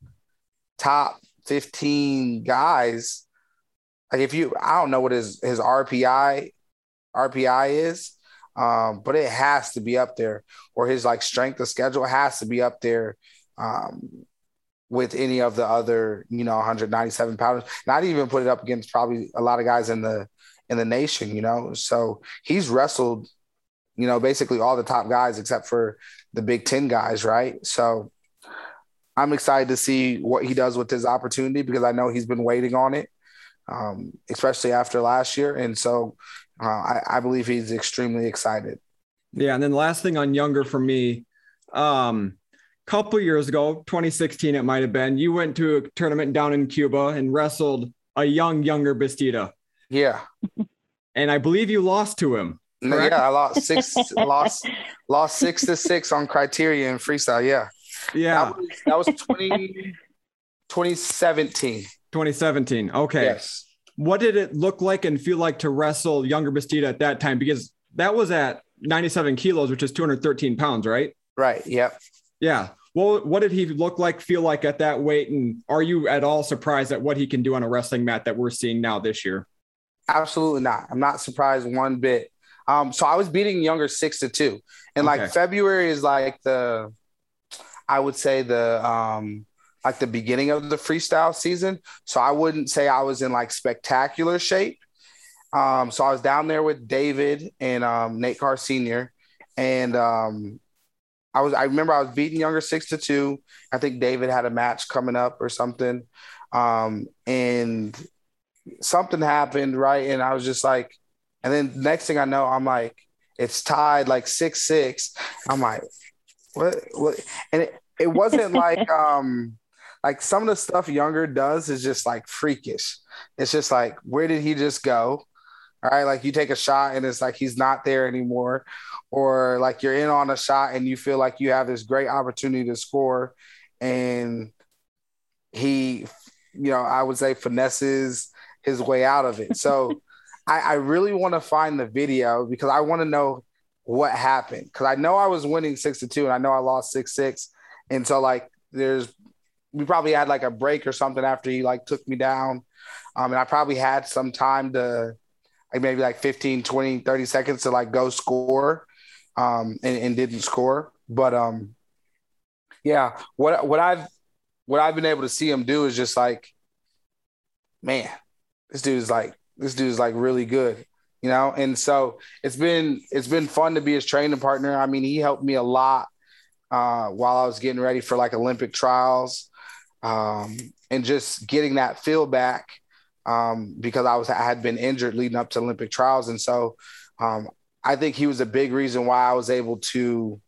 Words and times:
top 0.78 1.20
15 1.46 2.42
guys. 2.42 3.26
Like 4.12 4.22
if 4.22 4.34
you, 4.34 4.54
I 4.60 4.80
don't 4.80 4.90
know 4.90 5.00
what 5.00 5.12
his 5.12 5.40
his 5.42 5.58
RPI 5.58 6.50
RPI 7.14 7.70
is, 7.70 8.12
um, 8.56 9.02
but 9.04 9.16
it 9.16 9.28
has 9.28 9.72
to 9.72 9.80
be 9.80 9.98
up 9.98 10.16
there, 10.16 10.44
or 10.74 10.86
his 10.86 11.04
like 11.04 11.22
strength 11.22 11.60
of 11.60 11.68
schedule 11.68 12.04
has 12.04 12.38
to 12.38 12.46
be 12.46 12.62
up 12.62 12.80
there 12.80 13.16
um, 13.58 14.26
with 14.88 15.14
any 15.14 15.40
of 15.40 15.56
the 15.56 15.66
other, 15.66 16.24
you 16.28 16.44
know, 16.44 16.56
197 16.56 17.36
pounders. 17.36 17.68
Not 17.86 18.04
even 18.04 18.28
put 18.28 18.42
it 18.42 18.48
up 18.48 18.62
against 18.62 18.90
probably 18.92 19.30
a 19.34 19.42
lot 19.42 19.58
of 19.58 19.66
guys 19.66 19.90
in 19.90 20.02
the 20.02 20.28
in 20.68 20.78
the 20.78 20.84
nation, 20.84 21.34
you 21.34 21.42
know. 21.42 21.74
So 21.74 22.22
he's 22.44 22.68
wrestled, 22.68 23.28
you 23.96 24.06
know, 24.06 24.20
basically 24.20 24.60
all 24.60 24.76
the 24.76 24.82
top 24.82 25.08
guys 25.08 25.38
except 25.38 25.66
for 25.66 25.98
the 26.32 26.42
Big 26.42 26.64
Ten 26.64 26.88
guys, 26.88 27.24
right? 27.24 27.64
So 27.66 28.10
I'm 29.16 29.32
excited 29.32 29.68
to 29.68 29.76
see 29.76 30.18
what 30.18 30.44
he 30.44 30.54
does 30.54 30.76
with 30.76 30.90
his 30.90 31.04
opportunity 31.04 31.62
because 31.62 31.82
I 31.82 31.92
know 31.92 32.08
he's 32.08 32.26
been 32.26 32.44
waiting 32.44 32.74
on 32.74 32.94
it, 32.94 33.10
um, 33.68 34.12
especially 34.30 34.72
after 34.72 35.00
last 35.00 35.36
year. 35.36 35.54
And 35.56 35.76
so 35.76 36.16
uh, 36.62 36.66
I, 36.66 37.00
I, 37.08 37.20
believe 37.20 37.46
he's 37.46 37.70
extremely 37.70 38.26
excited. 38.26 38.78
Yeah. 39.32 39.54
And 39.54 39.62
then 39.62 39.70
the 39.70 39.76
last 39.76 40.02
thing 40.02 40.16
on 40.16 40.34
Yonger 40.34 40.66
for 40.66 40.80
me, 40.80 41.24
um, 41.72 42.38
couple 42.86 43.20
years 43.20 43.48
ago, 43.48 43.84
2016, 43.86 44.54
it 44.54 44.62
might 44.62 44.80
have 44.80 44.92
been, 44.92 45.18
you 45.18 45.32
went 45.32 45.56
to 45.56 45.76
a 45.76 45.82
tournament 45.90 46.32
down 46.32 46.54
in 46.54 46.66
Cuba 46.66 47.08
and 47.08 47.32
wrestled 47.32 47.92
a 48.16 48.24
young, 48.24 48.64
Yonger 48.64 48.98
Bastida. 48.98 49.52
Yeah. 49.90 50.20
And 51.14 51.32
I 51.32 51.38
believe 51.38 51.68
you 51.68 51.80
lost 51.80 52.18
to 52.18 52.36
him. 52.36 52.60
Correct? 52.80 53.12
Yeah, 53.12 53.24
I 53.24 53.28
lost 53.28 53.62
six, 53.62 53.96
lost, 54.12 54.68
lost 55.08 55.36
six 55.36 55.66
to 55.66 55.74
six 55.74 56.12
on 56.12 56.28
criteria 56.28 56.88
and 56.88 57.00
freestyle. 57.00 57.44
Yeah. 57.44 57.66
Yeah. 58.14 58.44
That 58.44 58.56
was, 58.56 58.68
that 58.86 58.98
was 58.98 59.22
20, 59.22 59.94
2017. 60.68 61.86
2017. 62.12 62.90
Okay. 62.90 63.24
Yes. 63.24 63.64
What 63.96 64.20
did 64.20 64.36
it 64.36 64.54
look 64.54 64.80
like 64.80 65.04
and 65.04 65.20
feel 65.20 65.38
like 65.38 65.60
to 65.60 65.70
wrestle 65.70 66.22
Yonger 66.22 66.56
Bastida 66.56 66.84
at 66.84 67.00
that 67.00 67.20
time? 67.20 67.38
Because 67.38 67.72
that 67.96 68.14
was 68.14 68.30
at 68.30 68.62
97 68.80 69.36
kilos, 69.36 69.70
which 69.70 69.82
is 69.82 69.92
213 69.92 70.56
pounds, 70.56 70.86
right? 70.86 71.16
Right. 71.36 71.66
Yep. 71.66 71.98
Yeah. 72.40 72.68
Well, 72.94 73.24
what 73.24 73.40
did 73.40 73.52
he 73.52 73.66
look 73.66 73.98
like, 73.98 74.20
feel 74.20 74.42
like 74.42 74.64
at 74.64 74.78
that 74.78 75.00
weight? 75.00 75.30
And 75.30 75.62
are 75.68 75.82
you 75.82 76.08
at 76.08 76.24
all 76.24 76.42
surprised 76.42 76.92
at 76.92 77.02
what 77.02 77.16
he 77.16 77.26
can 77.26 77.42
do 77.42 77.54
on 77.54 77.62
a 77.62 77.68
wrestling 77.68 78.04
mat 78.04 78.24
that 78.24 78.36
we're 78.36 78.50
seeing 78.50 78.80
now 78.80 78.98
this 78.98 79.24
year? 79.24 79.46
Absolutely 80.08 80.62
not. 80.62 80.86
I'm 80.90 81.00
not 81.00 81.20
surprised 81.20 81.72
one 81.72 81.96
bit. 81.96 82.32
Um, 82.66 82.92
so 82.92 83.06
I 83.06 83.16
was 83.16 83.28
beating 83.28 83.58
Yonger 83.58 83.90
six 83.90 84.18
to 84.20 84.28
two, 84.28 84.60
and 84.94 85.08
okay. 85.08 85.22
like 85.22 85.32
February 85.32 85.90
is 85.90 86.02
like 86.02 86.40
the, 86.42 86.92
I 87.88 87.98
would 87.98 88.16
say 88.16 88.42
the 88.42 88.84
um, 88.86 89.46
like 89.84 89.98
the 89.98 90.06
beginning 90.06 90.50
of 90.50 90.70
the 90.70 90.76
freestyle 90.76 91.34
season. 91.34 91.78
So 92.04 92.20
I 92.20 92.30
wouldn't 92.32 92.70
say 92.70 92.88
I 92.88 93.02
was 93.02 93.22
in 93.22 93.32
like 93.32 93.50
spectacular 93.50 94.38
shape. 94.38 94.78
Um, 95.52 95.90
so 95.90 96.04
I 96.04 96.12
was 96.12 96.20
down 96.20 96.46
there 96.46 96.62
with 96.62 96.86
David 96.86 97.50
and 97.60 97.82
um, 97.84 98.20
Nate 98.20 98.38
Carr 98.38 98.56
Sr. 98.56 99.12
And 99.56 99.96
um, 99.96 100.60
I 101.34 101.40
was 101.40 101.54
I 101.54 101.64
remember 101.64 101.92
I 101.92 102.02
was 102.02 102.14
beating 102.14 102.40
Yonger 102.40 102.62
six 102.62 102.88
to 102.88 102.98
two. 102.98 103.40
I 103.72 103.78
think 103.78 104.00
David 104.00 104.30
had 104.30 104.44
a 104.44 104.50
match 104.50 104.88
coming 104.88 105.16
up 105.16 105.38
or 105.40 105.48
something. 105.48 106.02
Um, 106.52 107.06
and 107.26 107.96
something 108.80 109.20
happened, 109.20 109.76
right? 109.76 110.10
And 110.10 110.22
I 110.22 110.34
was 110.34 110.44
just 110.44 110.64
like, 110.64 110.90
and 111.42 111.52
then 111.52 111.72
next 111.76 112.06
thing 112.06 112.18
I 112.18 112.24
know, 112.24 112.46
I'm 112.46 112.64
like, 112.64 112.96
it's 113.38 113.62
tied 113.62 114.08
like 114.08 114.26
six 114.26 114.62
six. 114.66 115.14
I'm 115.48 115.60
like, 115.60 115.82
what 116.54 116.76
what 116.92 117.20
and 117.52 117.62
it, 117.62 117.74
it 118.00 118.08
wasn't 118.08 118.52
like 118.52 118.90
um 118.90 119.56
like 120.08 120.22
some 120.22 120.42
of 120.42 120.48
the 120.48 120.56
stuff 120.56 120.86
Yonger 120.86 121.34
does 121.34 121.68
is 121.68 121.82
just 121.82 122.06
like 122.06 122.26
freakish. 122.28 122.96
It's 123.36 123.52
just 123.52 123.70
like, 123.70 123.98
where 124.04 124.26
did 124.26 124.40
he 124.40 124.54
just 124.54 124.82
go? 124.82 125.22
All 125.82 125.90
right, 125.90 126.04
like 126.04 126.24
you 126.24 126.32
take 126.32 126.48
a 126.48 126.56
shot 126.56 126.96
and 126.96 127.04
it's 127.04 127.20
like 127.20 127.36
he's 127.36 127.58
not 127.58 127.84
there 127.84 128.08
anymore, 128.08 128.64
or 129.10 129.58
like 129.60 129.82
you're 129.82 129.94
in 129.94 130.08
on 130.08 130.30
a 130.30 130.36
shot 130.36 130.74
and 130.74 130.88
you 130.88 130.96
feel 130.96 131.18
like 131.18 131.40
you 131.40 131.50
have 131.50 131.66
this 131.66 131.82
great 131.82 132.08
opportunity 132.08 132.66
to 132.70 132.74
score, 132.74 133.34
and 133.82 134.50
he, 135.52 136.06
you 136.54 136.70
know, 136.70 136.80
I 136.80 137.02
would 137.02 137.18
say 137.18 137.34
finesses 137.34 138.30
his 138.62 138.80
way 138.80 139.04
out 139.04 139.26
of 139.26 139.40
it. 139.40 139.58
So 139.58 140.00
I, 140.46 140.60
I 140.60 140.72
really 140.74 141.12
want 141.12 141.34
to 141.34 141.40
find 141.42 141.78
the 141.78 141.86
video 141.86 142.46
because 142.46 142.70
I 142.70 142.80
want 142.80 143.02
to 143.02 143.04
know 143.04 143.44
what 143.84 144.12
happened 144.12 144.70
because 144.72 144.86
I 144.86 144.94
know 144.94 145.16
I 145.16 145.26
was 145.26 145.46
winning 145.46 145.76
six 145.76 145.98
to 145.98 146.08
two 146.08 146.24
and 146.24 146.32
I 146.32 146.38
know 146.38 146.52
I 146.52 146.60
lost 146.60 146.92
six 146.92 147.14
six, 147.14 147.50
and 147.90 148.06
so 148.06 148.20
like 148.20 148.48
there's 148.72 149.12
we 149.72 149.84
probably 149.84 150.12
had 150.12 150.28
like 150.28 150.42
a 150.42 150.50
break 150.50 150.86
or 150.86 150.92
something 150.92 151.24
after 151.24 151.50
he 151.50 151.62
like 151.62 151.86
took 151.86 152.06
me 152.08 152.16
down. 152.16 152.64
Um, 153.16 153.32
and 153.32 153.36
I 153.36 153.44
probably 153.44 153.74
had 153.76 154.06
some 154.06 154.32
time 154.32 154.72
to 154.72 155.16
like 155.72 155.82
maybe 155.82 156.00
like 156.00 156.18
15, 156.18 156.62
20, 156.62 156.98
30 157.00 157.24
seconds 157.24 157.62
to 157.62 157.70
like 157.70 157.90
go 157.90 158.10
score 158.10 158.86
um, 159.36 159.76
and, 159.82 159.98
and 159.98 160.16
didn't 160.16 160.40
score. 160.40 160.92
But 161.08 161.34
um, 161.34 161.74
yeah, 162.84 163.18
what 163.36 163.66
what 163.66 163.80
I've 163.80 164.06
what 164.66 164.80
I've 164.80 164.94
been 164.94 165.06
able 165.06 165.22
to 165.22 165.28
see 165.28 165.50
him 165.50 165.64
do 165.64 165.86
is 165.86 165.96
just 165.96 166.16
like, 166.16 166.48
man, 167.82 168.08
this 168.70 168.82
dude 168.82 168.98
is 168.98 169.10
like 169.10 169.34
this 169.56 169.74
dude 169.74 169.88
is 169.88 169.98
like 169.98 170.14
really 170.16 170.44
good, 170.44 170.84
you 171.22 171.28
know. 171.28 171.52
And 171.56 171.78
so 171.78 172.20
it's 172.42 172.56
been 172.56 173.00
it's 173.10 173.28
been 173.28 173.46
fun 173.46 173.74
to 173.74 173.80
be 173.80 173.94
his 173.94 174.06
training 174.06 174.40
partner. 174.40 174.76
I 174.78 174.86
mean, 174.86 175.02
he 175.02 175.16
helped 175.16 175.42
me 175.42 175.54
a 175.54 175.62
lot 175.62 176.08
uh, 176.70 177.08
while 177.08 177.38
I 177.38 177.46
was 177.46 177.58
getting 177.58 177.80
ready 177.80 178.00
for 178.00 178.16
like 178.16 178.34
Olympic 178.34 178.72
trials, 178.72 179.50
um, 180.02 180.56
and 180.90 181.04
just 181.04 181.46
getting 181.46 181.74
that 181.74 182.00
feel 182.00 182.26
back 182.26 182.68
um, 183.26 183.76
because 183.78 184.06
I 184.06 184.16
was 184.16 184.30
I 184.30 184.42
had 184.42 184.62
been 184.62 184.78
injured 184.78 185.14
leading 185.14 185.36
up 185.36 185.50
to 185.50 185.58
Olympic 185.60 185.90
trials, 185.90 186.28
and 186.28 186.40
so 186.40 186.76
um, 187.20 187.48
I 187.84 187.96
think 187.96 188.16
he 188.16 188.26
was 188.26 188.40
a 188.40 188.46
big 188.46 188.72
reason 188.72 189.06
why 189.06 189.28
I 189.28 189.34
was 189.34 189.50
able 189.50 189.78
to 189.78 190.40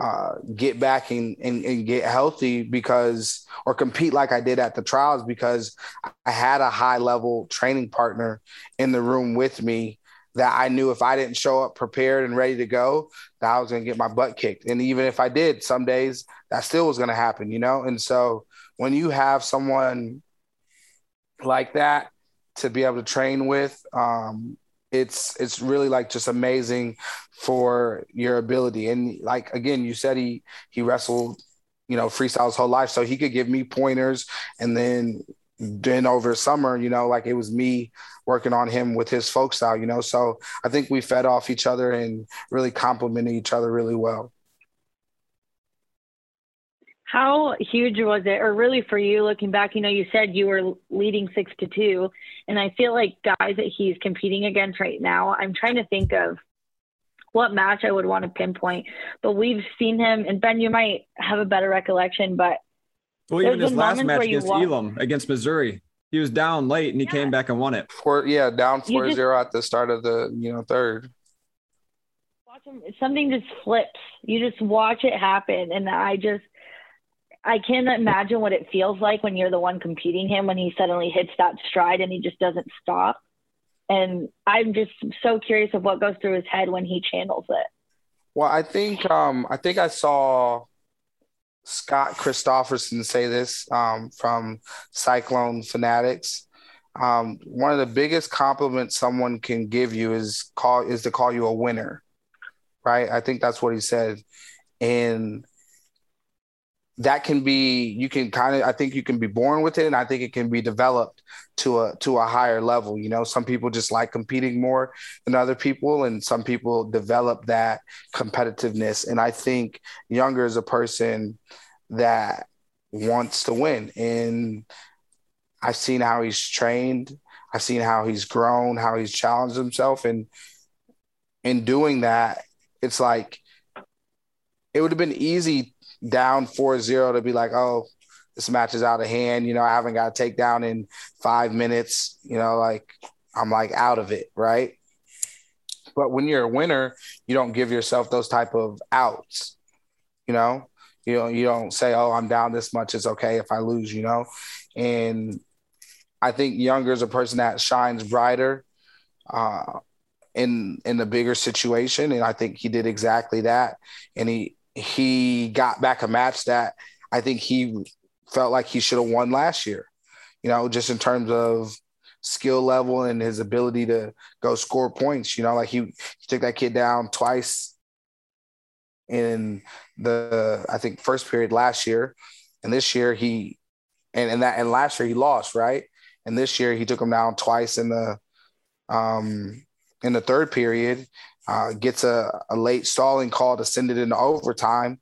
uh, 0.00 0.36
get 0.56 0.80
back 0.80 1.10
and, 1.10 1.36
and, 1.42 1.64
and 1.64 1.86
get 1.86 2.04
healthy 2.04 2.62
because 2.62 3.46
or 3.66 3.74
compete 3.74 4.12
like 4.12 4.32
I 4.32 4.40
did 4.40 4.58
at 4.58 4.74
the 4.74 4.82
trials 4.82 5.22
because 5.22 5.76
I 6.24 6.30
had 6.30 6.60
a 6.60 6.70
high 6.70 6.98
level 6.98 7.46
training 7.50 7.90
partner 7.90 8.40
in 8.78 8.92
the 8.92 9.02
room 9.02 9.34
with 9.34 9.62
me 9.62 9.98
that 10.34 10.58
I 10.58 10.68
knew 10.68 10.90
if 10.90 11.02
I 11.02 11.16
didn't 11.16 11.36
show 11.36 11.62
up 11.62 11.74
prepared 11.74 12.24
and 12.24 12.36
ready 12.36 12.56
to 12.56 12.66
go, 12.66 13.10
that 13.40 13.50
I 13.50 13.60
was 13.60 13.70
going 13.70 13.84
to 13.84 13.90
get 13.90 13.98
my 13.98 14.08
butt 14.08 14.36
kicked. 14.38 14.64
And 14.64 14.80
even 14.80 15.04
if 15.04 15.20
I 15.20 15.28
did, 15.28 15.62
some 15.62 15.84
days 15.84 16.24
that 16.50 16.64
still 16.64 16.86
was 16.86 16.96
going 16.96 17.10
to 17.10 17.14
happen, 17.14 17.50
you 17.50 17.58
know? 17.58 17.82
And 17.82 18.00
so 18.00 18.46
when 18.76 18.94
you 18.94 19.10
have 19.10 19.44
someone 19.44 20.22
like 21.42 21.74
that 21.74 22.10
to 22.56 22.70
be 22.70 22.84
able 22.84 22.96
to 22.96 23.02
train 23.02 23.46
with. 23.46 23.80
Um, 23.92 24.56
it's 24.90 25.40
it's 25.40 25.60
really 25.60 25.88
like 25.88 26.10
just 26.10 26.28
amazing 26.28 26.96
for 27.32 28.04
your 28.12 28.36
ability. 28.36 28.90
And 28.90 29.18
like 29.22 29.52
again, 29.54 29.84
you 29.84 29.94
said 29.94 30.16
he 30.16 30.42
he 30.70 30.82
wrestled, 30.82 31.40
you 31.88 31.96
know, 31.96 32.08
freestyle 32.08 32.46
his 32.46 32.56
whole 32.56 32.68
life, 32.68 32.90
so 32.90 33.02
he 33.02 33.16
could 33.16 33.32
give 33.32 33.48
me 33.48 33.64
pointers. 33.64 34.26
And 34.60 34.76
then 34.76 35.22
then 35.58 36.06
over 36.06 36.34
summer, 36.34 36.76
you 36.76 36.90
know, 36.90 37.08
like 37.08 37.26
it 37.26 37.34
was 37.34 37.50
me 37.52 37.92
working 38.26 38.52
on 38.52 38.68
him 38.68 38.94
with 38.94 39.08
his 39.08 39.28
folk 39.28 39.54
style, 39.54 39.76
you 39.76 39.86
know. 39.86 40.00
So 40.00 40.38
I 40.64 40.68
think 40.68 40.90
we 40.90 41.00
fed 41.00 41.24
off 41.24 41.50
each 41.50 41.66
other 41.66 41.92
and 41.92 42.26
really 42.50 42.70
complemented 42.70 43.32
each 43.32 43.52
other 43.52 43.72
really 43.72 43.94
well. 43.94 44.32
How 47.12 47.54
huge 47.60 47.98
was 47.98 48.22
it, 48.24 48.40
or 48.40 48.54
really 48.54 48.80
for 48.88 48.96
you 48.96 49.22
looking 49.22 49.50
back? 49.50 49.74
You 49.74 49.82
know, 49.82 49.90
you 49.90 50.06
said 50.10 50.34
you 50.34 50.46
were 50.46 50.72
leading 50.88 51.28
six 51.34 51.52
to 51.58 51.66
two, 51.66 52.10
and 52.48 52.58
I 52.58 52.70
feel 52.78 52.94
like 52.94 53.18
guys 53.22 53.56
that 53.56 53.70
he's 53.76 53.98
competing 54.00 54.46
against 54.46 54.80
right 54.80 54.98
now, 54.98 55.34
I'm 55.34 55.52
trying 55.52 55.74
to 55.74 55.84
think 55.84 56.14
of 56.14 56.38
what 57.32 57.52
match 57.52 57.84
I 57.84 57.90
would 57.90 58.06
want 58.06 58.22
to 58.22 58.30
pinpoint, 58.30 58.86
but 59.20 59.32
we've 59.32 59.62
seen 59.78 59.98
him, 59.98 60.24
and 60.26 60.40
Ben, 60.40 60.58
you 60.58 60.70
might 60.70 61.02
have 61.16 61.38
a 61.38 61.44
better 61.44 61.68
recollection, 61.68 62.36
but 62.36 62.60
well, 63.28 63.42
even 63.42 63.60
his 63.60 63.72
last 63.72 64.02
match 64.04 64.24
against 64.24 64.46
won- 64.46 64.62
Elam 64.62 64.96
against 64.98 65.28
Missouri, 65.28 65.82
he 66.10 66.18
was 66.18 66.30
down 66.30 66.66
late 66.68 66.94
and 66.94 67.00
he 67.02 67.04
yeah. 67.04 67.12
came 67.12 67.30
back 67.30 67.50
and 67.50 67.58
won 67.58 67.74
it. 67.74 67.92
For 67.92 68.26
yeah, 68.26 68.48
down 68.48 68.80
4-0 68.80 69.38
at 69.38 69.52
the 69.52 69.60
start 69.60 69.90
of 69.90 70.02
the 70.02 70.34
you 70.34 70.50
know 70.50 70.62
third. 70.62 71.10
Watch 72.46 72.64
him, 72.64 72.82
something 72.98 73.30
just 73.30 73.44
flips. 73.64 74.00
You 74.22 74.48
just 74.48 74.62
watch 74.62 75.04
it 75.04 75.12
happen, 75.12 75.72
and 75.72 75.90
I 75.90 76.16
just 76.16 76.44
I 77.44 77.58
can't 77.58 77.88
imagine 77.88 78.40
what 78.40 78.52
it 78.52 78.68
feels 78.70 79.00
like 79.00 79.22
when 79.22 79.36
you're 79.36 79.50
the 79.50 79.58
one 79.58 79.80
competing 79.80 80.28
him 80.28 80.46
when 80.46 80.58
he 80.58 80.74
suddenly 80.78 81.10
hits 81.10 81.32
that 81.38 81.56
stride 81.68 82.00
and 82.00 82.12
he 82.12 82.20
just 82.20 82.38
doesn't 82.38 82.66
stop. 82.80 83.20
And 83.88 84.28
I'm 84.46 84.74
just 84.74 84.92
so 85.22 85.40
curious 85.40 85.70
of 85.74 85.82
what 85.82 86.00
goes 86.00 86.14
through 86.20 86.36
his 86.36 86.44
head 86.50 86.70
when 86.70 86.84
he 86.84 87.02
channels 87.02 87.46
it. 87.48 87.66
Well, 88.34 88.50
I 88.50 88.62
think 88.62 89.10
um, 89.10 89.46
I 89.50 89.56
think 89.56 89.76
I 89.76 89.88
saw 89.88 90.64
Scott 91.64 92.16
Christopherson 92.16 93.04
say 93.04 93.26
this 93.26 93.70
um, 93.70 94.10
from 94.10 94.60
Cyclone 94.92 95.62
Fanatics. 95.62 96.46
Um, 96.98 97.38
one 97.44 97.72
of 97.72 97.78
the 97.78 97.86
biggest 97.86 98.30
compliments 98.30 98.98
someone 98.98 99.40
can 99.40 99.68
give 99.68 99.94
you 99.94 100.12
is 100.12 100.50
call 100.54 100.88
is 100.88 101.02
to 101.02 101.10
call 101.10 101.32
you 101.32 101.46
a 101.46 101.52
winner, 101.52 102.02
right? 102.84 103.10
I 103.10 103.20
think 103.20 103.40
that's 103.40 103.60
what 103.60 103.74
he 103.74 103.80
said, 103.80 104.18
and 104.80 105.44
that 107.02 107.24
can 107.24 107.42
be 107.42 107.86
you 107.86 108.08
can 108.08 108.30
kind 108.30 108.56
of 108.56 108.62
i 108.62 108.72
think 108.72 108.94
you 108.94 109.02
can 109.02 109.18
be 109.18 109.26
born 109.26 109.62
with 109.62 109.78
it 109.78 109.86
and 109.86 109.96
i 109.96 110.04
think 110.04 110.22
it 110.22 110.32
can 110.32 110.48
be 110.48 110.60
developed 110.60 111.22
to 111.56 111.80
a 111.80 111.94
to 112.00 112.18
a 112.18 112.26
higher 112.26 112.60
level 112.60 112.98
you 112.98 113.08
know? 113.08 113.24
Some 113.24 113.44
people 113.44 113.70
just 113.70 113.92
like 113.92 114.12
competing 114.12 114.60
more 114.60 114.92
than 115.24 115.34
other 115.34 115.54
people 115.54 116.04
and 116.04 116.22
some 116.22 116.42
people 116.42 116.84
develop 116.84 117.46
that 117.46 117.80
competitiveness 118.14 119.06
and 119.06 119.20
i 119.20 119.30
think 119.30 119.80
Yonger 120.10 120.46
is 120.46 120.56
a 120.56 120.62
person 120.62 121.38
that 121.90 122.46
wants 122.90 123.44
to 123.44 123.54
win 123.54 123.90
and 123.96 124.64
i've 125.62 125.76
seen 125.76 126.00
how 126.00 126.22
he's 126.22 126.40
trained 126.40 127.18
i've 127.54 127.62
seen 127.62 127.80
how 127.80 128.06
he's 128.06 128.24
grown 128.24 128.76
how 128.76 128.96
he's 128.96 129.12
challenged 129.12 129.56
himself 129.56 130.04
and 130.04 130.26
in 131.42 131.64
doing 131.64 132.02
that 132.02 132.42
it's 132.82 133.00
like 133.00 133.38
it 134.74 134.80
would 134.80 134.90
have 134.90 134.98
been 134.98 135.12
easy 135.12 135.74
down 136.06 136.46
4-0 136.46 137.14
to 137.14 137.22
be 137.22 137.32
like, 137.32 137.52
oh, 137.52 137.86
this 138.36 138.50
match 138.50 138.74
is 138.74 138.82
out 138.82 139.00
of 139.00 139.06
hand. 139.06 139.46
You 139.46 139.54
know, 139.54 139.62
I 139.62 139.74
haven't 139.74 139.94
got 139.94 140.18
a 140.18 140.22
takedown 140.22 140.64
in 140.64 140.86
five 141.22 141.52
minutes. 141.52 142.18
You 142.22 142.38
know, 142.38 142.58
like 142.58 142.92
I'm 143.34 143.50
like 143.50 143.72
out 143.72 143.98
of 143.98 144.12
it, 144.12 144.30
right? 144.34 144.72
But 145.94 146.10
when 146.10 146.28
you're 146.28 146.42
a 146.42 146.48
winner, 146.48 146.94
you 147.26 147.34
don't 147.34 147.52
give 147.52 147.70
yourself 147.70 148.10
those 148.10 148.28
type 148.28 148.54
of 148.54 148.80
outs. 148.90 149.56
You 150.26 150.34
know, 150.34 150.68
you 151.04 151.14
know, 151.14 151.28
you 151.28 151.44
don't 151.44 151.72
say, 151.72 151.94
"Oh, 151.94 152.12
I'm 152.12 152.28
down 152.28 152.52
this 152.52 152.72
much. 152.72 152.94
It's 152.94 153.06
okay 153.06 153.36
if 153.36 153.50
I 153.50 153.58
lose." 153.58 153.92
You 153.92 154.02
know, 154.02 154.24
and 154.76 155.38
I 156.22 156.32
think 156.32 156.58
Yonger 156.58 156.92
is 156.92 157.02
a 157.02 157.06
person 157.06 157.38
that 157.38 157.60
shines 157.60 158.04
brighter 158.04 158.64
uh, 159.28 159.80
in 160.34 160.78
in 160.84 160.96
the 160.96 161.06
bigger 161.06 161.34
situation, 161.34 162.12
and 162.12 162.22
I 162.22 162.32
think 162.32 162.56
he 162.58 162.68
did 162.68 162.86
exactly 162.86 163.42
that. 163.42 163.76
And 164.16 164.28
he 164.28 164.56
he 164.74 165.48
got 165.48 165.80
back 165.80 166.02
a 166.02 166.08
match 166.08 166.44
that 166.44 166.74
I 167.10 167.20
think 167.20 167.40
he 167.40 167.84
felt 168.32 168.52
like 168.52 168.66
he 168.66 168.80
should 168.80 168.98
have 168.98 169.10
won 169.10 169.30
last 169.30 169.66
year. 169.66 169.86
You 170.42 170.50
know, 170.50 170.68
just 170.68 170.90
in 170.90 170.98
terms 170.98 171.30
of 171.30 171.72
skill 172.22 172.62
level 172.62 173.04
and 173.04 173.20
his 173.20 173.38
ability 173.40 173.86
to 173.86 174.12
go 174.40 174.54
score 174.54 174.90
points. 174.90 175.36
You 175.36 175.44
know, 175.44 175.54
like 175.54 175.68
he, 175.68 175.78
he 175.78 176.26
took 176.28 176.40
that 176.40 176.56
kid 176.56 176.72
down 176.72 177.10
twice 177.10 177.76
in 179.08 179.62
the 179.98 180.64
I 180.68 180.78
think 180.78 181.00
first 181.00 181.30
period 181.30 181.52
last 181.52 181.86
year, 181.86 182.14
and 182.64 182.72
this 182.72 182.94
year 182.94 183.12
he 183.12 183.58
and 184.14 184.30
and 184.30 184.42
that 184.42 184.58
and 184.58 184.70
last 184.70 184.98
year 184.98 185.08
he 185.08 185.14
lost 185.14 185.54
right, 185.54 185.84
and 186.24 186.38
this 186.38 186.58
year 186.58 186.74
he 186.74 186.86
took 186.86 187.00
him 187.00 187.10
down 187.10 187.36
twice 187.36 187.76
in 187.78 187.90
the 187.90 188.18
um 188.88 189.62
in 190.02 190.12
the 190.12 190.20
third 190.20 190.50
period. 190.50 191.06
Uh, 191.48 191.72
gets 191.72 192.04
a, 192.04 192.44
a 192.50 192.56
late 192.56 192.86
stalling 192.86 193.28
call 193.28 193.56
to 193.56 193.64
send 193.64 193.90
it 193.90 193.98
into 193.98 194.16
overtime 194.16 195.00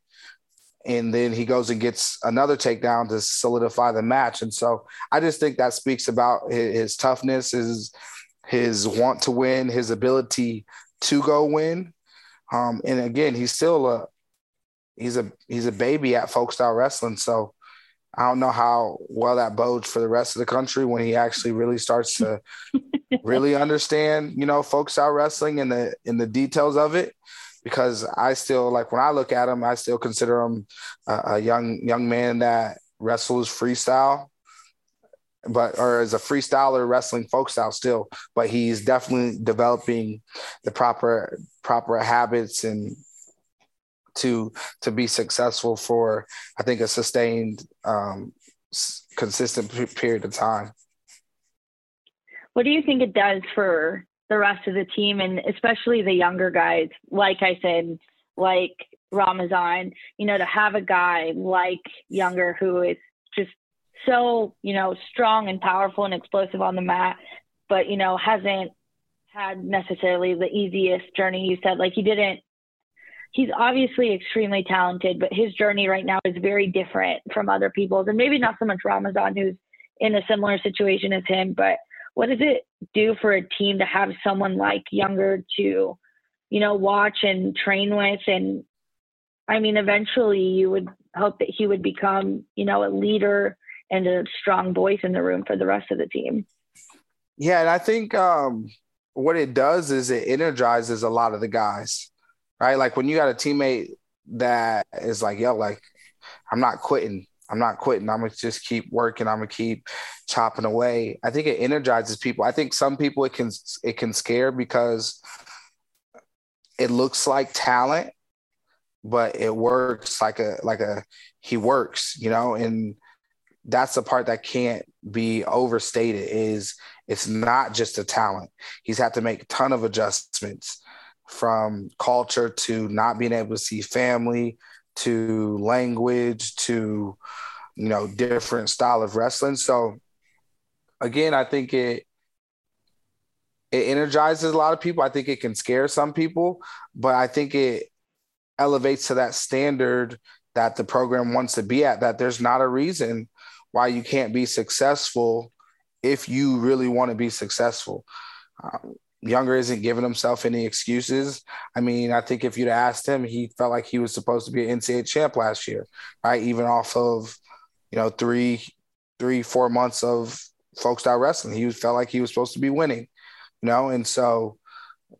and 0.86 1.12
then 1.12 1.32
he 1.32 1.44
goes 1.44 1.70
and 1.70 1.80
gets 1.80 2.18
another 2.22 2.56
takedown 2.56 3.08
to 3.08 3.20
solidify 3.20 3.92
the 3.92 4.02
match. 4.02 4.42
And 4.42 4.52
so 4.52 4.86
I 5.12 5.20
just 5.20 5.38
think 5.38 5.58
that 5.58 5.74
speaks 5.74 6.08
about 6.08 6.50
his, 6.50 6.74
his, 6.74 6.96
toughness, 6.96 7.50
his 7.52 7.92
his 8.46 8.88
want 8.88 9.22
to 9.22 9.30
win, 9.30 9.68
his 9.68 9.90
ability 9.90 10.64
to 11.02 11.22
go 11.22 11.44
win. 11.44 11.92
Um, 12.52 12.80
and 12.84 13.00
again, 13.00 13.34
he's 13.34 13.52
still 13.52 13.88
a 13.88 14.06
he's 14.96 15.16
a 15.16 15.30
he's 15.48 15.66
a 15.66 15.72
baby 15.72 16.16
at 16.16 16.30
folk 16.30 16.52
style 16.52 16.72
wrestling. 16.72 17.16
So 17.16 17.54
I 18.16 18.28
don't 18.28 18.40
know 18.40 18.50
how 18.50 18.98
well 19.08 19.36
that 19.36 19.56
bodes 19.56 19.88
for 19.88 20.00
the 20.00 20.08
rest 20.08 20.34
of 20.34 20.40
the 20.40 20.46
country 20.46 20.84
when 20.84 21.04
he 21.04 21.14
actually 21.14 21.52
really 21.52 21.78
starts 21.78 22.16
to 22.16 22.40
really 23.24 23.54
understand, 23.54 24.34
you 24.36 24.46
know, 24.46 24.62
folk 24.62 24.90
style 24.90 25.10
wrestling 25.12 25.60
and 25.60 25.70
the 25.70 25.94
in 26.04 26.16
the 26.16 26.26
details 26.26 26.76
of 26.76 26.94
it. 26.94 27.14
Because 27.62 28.04
I 28.16 28.34
still 28.34 28.70
like 28.70 28.90
when 28.90 29.02
I 29.02 29.10
look 29.10 29.32
at 29.32 29.48
him, 29.48 29.62
I 29.62 29.74
still 29.74 29.98
consider 29.98 30.42
him 30.42 30.66
a, 31.06 31.20
a 31.26 31.38
young 31.38 31.80
young 31.82 32.08
man 32.08 32.40
that 32.40 32.78
wrestles 32.98 33.48
freestyle, 33.48 34.26
but 35.44 35.78
or 35.78 36.00
as 36.00 36.14
a 36.14 36.18
freestyler 36.18 36.88
wrestling 36.88 37.28
folk 37.28 37.50
style 37.50 37.70
still. 37.70 38.08
But 38.34 38.48
he's 38.48 38.84
definitely 38.84 39.38
developing 39.42 40.22
the 40.64 40.70
proper 40.70 41.38
proper 41.62 41.98
habits 41.98 42.64
and 42.64 42.96
to 44.16 44.52
to 44.82 44.90
be 44.90 45.06
successful 45.06 45.76
for 45.76 46.26
I 46.58 46.62
think 46.62 46.80
a 46.80 46.88
sustained 46.88 47.66
um, 47.84 48.32
consistent 49.16 49.70
period 49.96 50.24
of 50.24 50.32
time. 50.32 50.72
What 52.52 52.64
do 52.64 52.70
you 52.70 52.82
think 52.82 53.02
it 53.02 53.14
does 53.14 53.42
for 53.54 54.06
the 54.28 54.38
rest 54.38 54.66
of 54.66 54.74
the 54.74 54.84
team 54.84 55.20
and 55.20 55.38
especially 55.40 56.02
the 56.02 56.12
younger 56.12 56.50
guys? 56.50 56.88
Like 57.10 57.38
I 57.42 57.58
said, 57.62 57.98
like 58.36 58.74
Ramazan, 59.12 59.92
you 60.18 60.26
know, 60.26 60.38
to 60.38 60.44
have 60.44 60.74
a 60.74 60.80
guy 60.80 61.32
like 61.34 61.80
Yonger 62.12 62.56
who 62.58 62.82
is 62.82 62.96
just 63.34 63.50
so, 64.06 64.54
you 64.62 64.74
know, 64.74 64.96
strong 65.10 65.48
and 65.48 65.60
powerful 65.60 66.04
and 66.04 66.14
explosive 66.14 66.60
on 66.60 66.74
the 66.74 66.82
mat, 66.82 67.16
but, 67.68 67.88
you 67.88 67.96
know, 67.96 68.16
hasn't 68.16 68.72
had 69.32 69.62
necessarily 69.62 70.34
the 70.34 70.46
easiest 70.46 71.14
journey. 71.16 71.46
You 71.46 71.58
said 71.62 71.78
like 71.78 71.92
he 71.92 72.02
didn't 72.02 72.40
he's 73.32 73.48
obviously 73.56 74.12
extremely 74.12 74.64
talented, 74.64 75.18
but 75.18 75.32
his 75.32 75.52
journey 75.54 75.88
right 75.88 76.04
now 76.04 76.18
is 76.24 76.36
very 76.40 76.66
different 76.66 77.22
from 77.32 77.48
other 77.48 77.70
people's, 77.70 78.08
and 78.08 78.16
maybe 78.16 78.38
not 78.38 78.56
so 78.58 78.64
much 78.64 78.80
Ramazan, 78.84 79.36
who's 79.36 79.54
in 79.98 80.14
a 80.14 80.22
similar 80.28 80.58
situation 80.58 81.12
as 81.12 81.22
him. 81.26 81.52
But 81.52 81.76
what 82.14 82.28
does 82.28 82.40
it 82.40 82.66
do 82.94 83.14
for 83.20 83.32
a 83.32 83.48
team 83.48 83.78
to 83.78 83.84
have 83.84 84.10
someone 84.24 84.56
like 84.56 84.84
Yonger 84.92 85.44
to, 85.56 85.98
you 86.50 86.60
know, 86.60 86.74
watch 86.74 87.18
and 87.22 87.54
train 87.54 87.94
with? 87.94 88.20
And 88.26 88.64
I 89.46 89.60
mean, 89.60 89.76
eventually, 89.76 90.40
you 90.40 90.70
would 90.70 90.88
hope 91.14 91.38
that 91.38 91.52
he 91.56 91.66
would 91.66 91.82
become, 91.82 92.44
you 92.56 92.64
know, 92.64 92.84
a 92.84 92.90
leader 92.90 93.56
and 93.90 94.06
a 94.06 94.24
strong 94.40 94.74
voice 94.74 95.00
in 95.02 95.12
the 95.12 95.22
room 95.22 95.44
for 95.46 95.56
the 95.56 95.66
rest 95.66 95.90
of 95.90 95.98
the 95.98 96.06
team. 96.06 96.46
Yeah, 97.36 97.60
and 97.60 97.68
I 97.68 97.78
think 97.78 98.14
um, 98.14 98.68
what 99.14 99.36
it 99.36 99.54
does 99.54 99.90
is 99.90 100.10
it 100.10 100.28
energizes 100.28 101.02
a 101.02 101.08
lot 101.08 101.32
of 101.34 101.40
the 101.40 101.48
guys 101.48 102.10
right? 102.60 102.76
Like 102.76 102.96
when 102.96 103.08
you 103.08 103.16
got 103.16 103.30
a 103.30 103.34
teammate 103.34 103.90
that 104.32 104.86
is 105.00 105.22
like, 105.22 105.38
yo, 105.38 105.56
like, 105.56 105.80
I'm 106.52 106.60
not 106.60 106.80
quitting. 106.80 107.26
I'm 107.48 107.58
not 107.58 107.78
quitting. 107.78 108.08
I'm 108.08 108.20
gonna 108.20 108.30
just 108.30 108.64
keep 108.64 108.92
working. 108.92 109.26
I'm 109.26 109.38
gonna 109.38 109.48
keep 109.48 109.88
chopping 110.28 110.64
away. 110.64 111.18
I 111.24 111.30
think 111.30 111.46
it 111.48 111.58
energizes 111.58 112.16
people. 112.16 112.44
I 112.44 112.52
think 112.52 112.72
some 112.72 112.96
people 112.96 113.24
it 113.24 113.32
can 113.32 113.50
it 113.82 113.96
can 113.96 114.12
scare 114.12 114.52
because 114.52 115.20
it 116.78 116.90
looks 116.90 117.26
like 117.26 117.50
talent, 117.52 118.10
but 119.02 119.36
it 119.36 119.54
works 119.54 120.20
like 120.22 120.38
a 120.38 120.58
like 120.62 120.80
a 120.80 121.02
he 121.40 121.56
works, 121.56 122.16
you 122.20 122.30
know, 122.30 122.54
and 122.54 122.94
that's 123.64 123.94
the 123.94 124.02
part 124.02 124.26
that 124.26 124.44
can't 124.44 124.84
be 125.10 125.44
overstated 125.44 126.28
is 126.30 126.76
it's 127.08 127.26
not 127.26 127.74
just 127.74 127.98
a 127.98 128.04
talent. 128.04 128.50
He's 128.84 128.98
had 128.98 129.14
to 129.14 129.20
make 129.20 129.42
a 129.42 129.46
ton 129.46 129.72
of 129.72 129.82
adjustments 129.82 130.80
from 131.30 131.88
culture 131.98 132.48
to 132.48 132.88
not 132.88 133.18
being 133.18 133.32
able 133.32 133.56
to 133.56 133.62
see 133.62 133.80
family 133.80 134.58
to 134.96 135.56
language 135.58 136.56
to 136.56 137.16
you 137.76 137.88
know 137.88 138.06
different 138.06 138.68
style 138.68 139.02
of 139.02 139.16
wrestling. 139.16 139.56
So 139.56 139.96
again 141.00 141.32
i 141.32 141.44
think 141.44 141.72
it 141.72 142.04
it 143.72 143.86
energizes 143.86 144.52
a 144.52 144.56
lot 144.56 144.72
of 144.72 144.80
people. 144.80 145.02
I 145.04 145.08
think 145.08 145.28
it 145.28 145.40
can 145.40 145.54
scare 145.54 145.88
some 145.88 146.12
people 146.12 146.60
but 146.94 147.14
i 147.14 147.26
think 147.26 147.54
it 147.54 147.84
elevates 148.58 149.06
to 149.06 149.14
that 149.14 149.34
standard 149.34 150.18
that 150.54 150.76
the 150.76 150.84
program 150.84 151.32
wants 151.32 151.54
to 151.54 151.62
be 151.62 151.84
at 151.84 152.00
that 152.00 152.18
there's 152.18 152.40
not 152.40 152.60
a 152.60 152.68
reason 152.68 153.28
why 153.72 153.86
you 153.86 154.02
can't 154.02 154.34
be 154.34 154.44
successful 154.44 155.52
if 156.02 156.28
you 156.28 156.58
really 156.58 156.88
want 156.88 157.10
to 157.10 157.14
be 157.14 157.30
successful. 157.30 158.04
Um, 158.62 158.94
Yonger 159.24 159.58
isn't 159.58 159.82
giving 159.82 160.02
himself 160.02 160.46
any 160.46 160.64
excuses. 160.64 161.42
I 161.76 161.80
mean, 161.80 162.10
I 162.10 162.22
think 162.22 162.42
if 162.42 162.56
you'd 162.56 162.68
asked 162.68 163.06
him, 163.06 163.24
he 163.24 163.52
felt 163.58 163.70
like 163.70 163.86
he 163.86 163.98
was 163.98 164.14
supposed 164.14 164.46
to 164.46 164.52
be 164.52 164.68
an 164.68 164.78
NCAA 164.78 165.06
champ 165.06 165.36
last 165.36 165.68
year, 165.68 165.86
right? 166.24 166.42
Even 166.42 166.64
off 166.64 166.96
of, 166.96 167.36
you 167.90 167.96
know, 167.96 168.08
three, 168.08 168.62
three, 169.18 169.42
four 169.42 169.68
months 169.68 170.02
of 170.02 170.42
folk 170.80 171.00
style 171.00 171.18
wrestling, 171.18 171.54
he 171.54 171.70
felt 171.70 171.96
like 171.96 172.08
he 172.08 172.20
was 172.20 172.30
supposed 172.30 172.54
to 172.54 172.60
be 172.60 172.70
winning, 172.70 173.08
you 173.60 173.66
know. 173.66 173.90
And 173.90 174.06
so, 174.06 174.56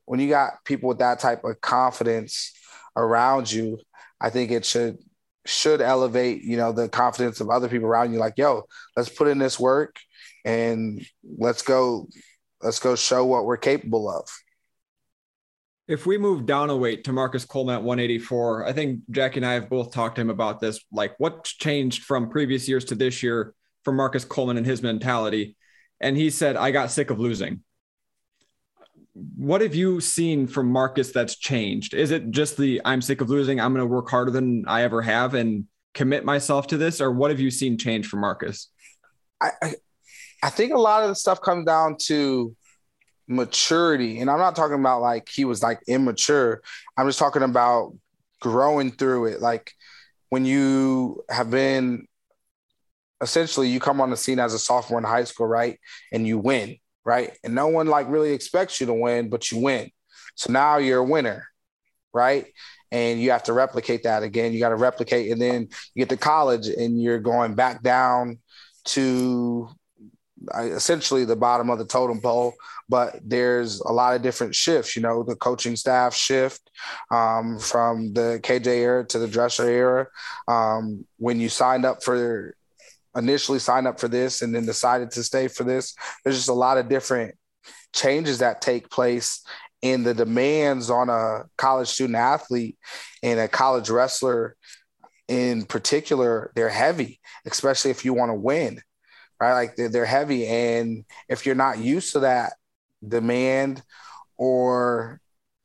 when 0.06 0.18
you 0.18 0.28
got 0.28 0.64
people 0.64 0.88
with 0.88 0.98
that 0.98 1.20
type 1.20 1.44
of 1.44 1.60
confidence 1.60 2.52
around 2.96 3.52
you, 3.52 3.78
I 4.20 4.30
think 4.30 4.50
it 4.50 4.64
should 4.64 4.98
should 5.46 5.80
elevate, 5.80 6.42
you 6.42 6.56
know, 6.56 6.72
the 6.72 6.88
confidence 6.88 7.40
of 7.40 7.50
other 7.50 7.68
people 7.68 7.88
around 7.88 8.12
you. 8.12 8.18
Like, 8.18 8.34
yo, 8.36 8.64
let's 8.96 9.08
put 9.08 9.28
in 9.28 9.38
this 9.38 9.58
work 9.58 9.96
and 10.44 11.04
let's 11.38 11.62
go 11.62 12.08
let's 12.62 12.79
go 12.79 12.94
show 12.96 13.25
what 13.25 13.44
we're 13.44 13.57
capable 13.57 14.09
of. 14.11 14.29
If 15.88 16.07
we 16.07 16.18
move 16.18 16.46
down 16.46 16.70
a 16.70 16.77
weight 16.77 17.05
to 17.05 17.12
Marcus 17.12 17.44
Coleman 17.44 17.75
at 17.75 17.83
184, 17.83 18.64
I 18.66 18.73
think 18.73 19.01
Jackie 19.11 19.38
and 19.38 19.46
I 19.46 19.55
have 19.55 19.68
both 19.68 19.92
talked 19.92 20.16
to 20.16 20.20
him 20.20 20.31
about 20.31 20.61
this. 20.61 20.85
Like, 20.92 21.18
what's 21.18 21.53
changed 21.53 22.05
from 22.05 22.31
previous 22.31 22.68
years 22.68 22.85
to 22.87 22.94
this 22.94 23.23
year 23.23 23.55
for 23.83 23.92
Marcus 23.92 24.25
Coleman 24.25 24.57
and 24.57 24.66
his 24.66 24.83
mentality? 24.83 25.57
And 26.01 26.16
he 26.16 26.31
said, 26.31 26.57
I 26.57 26.70
got 26.70 26.92
sick 26.92 27.11
of 27.11 27.18
losing. 27.18 27.62
What 29.37 29.62
have 29.62 29.75
you 29.75 30.01
seen 30.01 30.46
from 30.46 30.70
Marcus 30.70 31.11
that's 31.11 31.37
changed? 31.37 31.92
Is 31.92 32.12
it 32.12 32.31
just 32.31 32.57
the 32.57 32.81
I'm 32.85 33.03
sick 33.03 33.20
of 33.20 33.29
losing, 33.29 33.61
I'm 33.61 33.75
going 33.75 33.87
to 33.87 33.92
work 33.92 34.09
harder 34.09 34.31
than 34.31 34.64
I 34.68 34.85
ever 34.85 35.03
have 35.03 35.35
and 35.35 35.64
commit 35.92 36.25
myself 36.25 36.68
to 36.68 36.77
this? 36.77 37.01
Or 37.01 37.11
what 37.11 37.33
have 37.33 37.40
you 37.40 37.51
seen 37.51 37.77
change 37.77 38.07
from 38.07 38.20
Marcus? 38.20 38.68
I, 39.40 39.51
I 39.61 39.75
I 40.42 40.50
think 40.50 40.72
a 40.72 40.79
lot 40.79 41.03
of 41.03 41.09
the 41.09 41.14
stuff 41.14 41.40
comes 41.40 41.66
down 41.66 41.96
to 42.07 42.55
maturity. 43.29 44.18
And 44.18 44.29
I'm 44.29 44.38
not 44.38 44.57
talking 44.57 44.79
about 44.79 45.00
like 45.00 45.29
he 45.29 45.44
was 45.44 45.62
like 45.62 45.81
immature. 45.87 46.62
I'm 46.96 47.07
just 47.07 47.18
talking 47.18 47.42
about 47.42 47.94
growing 48.40 48.90
through 48.90 49.26
it. 49.26 49.40
Like 49.40 49.72
when 50.31 50.44
you 50.44 51.22
have 51.31 51.50
been 51.50 52.07
essentially 53.22 53.68
you 53.68 53.81
come 53.81 54.00
on 54.00 54.11
the 54.11 54.16
scene 54.16 54.38
as 54.38 54.55
a 54.55 54.59
sophomore 54.59 54.99
in 54.99 55.05
high 55.05 55.24
school, 55.24 55.47
right? 55.47 55.78
And 56.12 56.26
you 56.26 56.38
win, 56.38 56.76
right? 57.05 57.36
And 57.45 57.55
no 57.55 57.68
one 57.68 57.86
like 57.86 58.09
really 58.09 58.32
expects 58.32 58.80
you 58.80 58.86
to 58.86 58.95
win, 58.95 59.28
but 59.28 59.51
you 59.51 59.59
win. 59.59 59.91
So 60.34 60.53
now 60.53 60.78
you're 60.78 61.01
a 61.01 61.05
winner, 61.05 61.47
right? 62.12 62.47
And 62.91 63.20
you 63.20 63.30
have 63.30 63.45
to 63.45 63.53
replicate 63.53 64.05
that 64.05 64.22
again. 64.22 64.53
You 64.53 64.59
got 64.59 64.70
to 64.70 64.76
replicate, 64.76 65.30
and 65.30 65.41
then 65.41 65.68
you 65.95 66.05
get 66.05 66.09
to 66.09 66.16
college 66.16 66.66
and 66.66 67.01
you're 67.01 67.20
going 67.20 67.55
back 67.55 67.82
down 67.82 68.38
to 68.86 69.68
essentially 70.57 71.24
the 71.24 71.36
bottom 71.36 71.70
of 71.70 71.78
the 71.78 71.84
totem 71.84 72.20
pole, 72.20 72.55
but 72.88 73.18
there's 73.24 73.80
a 73.80 73.93
lot 73.93 74.14
of 74.14 74.22
different 74.22 74.55
shifts. 74.55 74.97
You 74.97 75.03
know, 75.03 75.22
the 75.22 75.36
coaching 75.36 75.76
staff 75.76 76.14
shift 76.14 76.70
um, 77.11 77.59
from 77.59 78.12
the 78.12 78.41
KJ 78.43 78.66
era 78.66 79.05
to 79.07 79.18
the 79.18 79.28
Dresser 79.28 79.68
era. 79.68 80.07
Um, 80.49 81.05
when 81.18 81.41
you 81.41 81.49
signed 81.49 81.84
up 81.84 82.03
for 82.03 82.55
initially 83.16 83.59
signed 83.59 83.88
up 83.88 83.99
for 83.99 84.09
this 84.09 84.41
and 84.41 84.55
then 84.55 84.66
decided 84.66 85.11
to 85.12 85.24
stay 85.24 85.49
for 85.49 85.64
this, 85.64 85.95
there's 86.24 86.36
just 86.36 86.49
a 86.49 86.55
lot 86.55 86.78
of 86.78 86.88
different 86.88 87.34
changes 87.93 88.38
that 88.38 88.61
take 88.61 88.88
place 88.88 89.45
in 89.82 90.03
the 90.03 90.14
demands 90.14 90.91
on 90.91 91.09
a 91.09 91.45
college 91.57 91.88
student 91.88 92.16
athlete 92.16 92.76
and 93.22 93.41
a 93.41 93.49
college 93.49 93.88
wrestler 93.88 94.57
in 95.30 95.64
particular, 95.64 96.51
they're 96.57 96.68
heavy, 96.68 97.20
especially 97.47 97.93
if 97.93 98.05
you 98.05 98.12
want 98.12 98.30
to 98.30 98.34
win, 98.34 98.82
right? 99.41 99.55
Like 99.55 99.76
they're, 99.76 99.88
they're 99.88 100.05
heavy. 100.05 100.47
And 100.47 101.05
if 101.28 101.47
you're 101.47 101.55
not 101.55 101.78
used 101.78 102.12
to 102.12 102.20
that 102.20 102.53
demand 103.07 103.82
or 104.36 105.20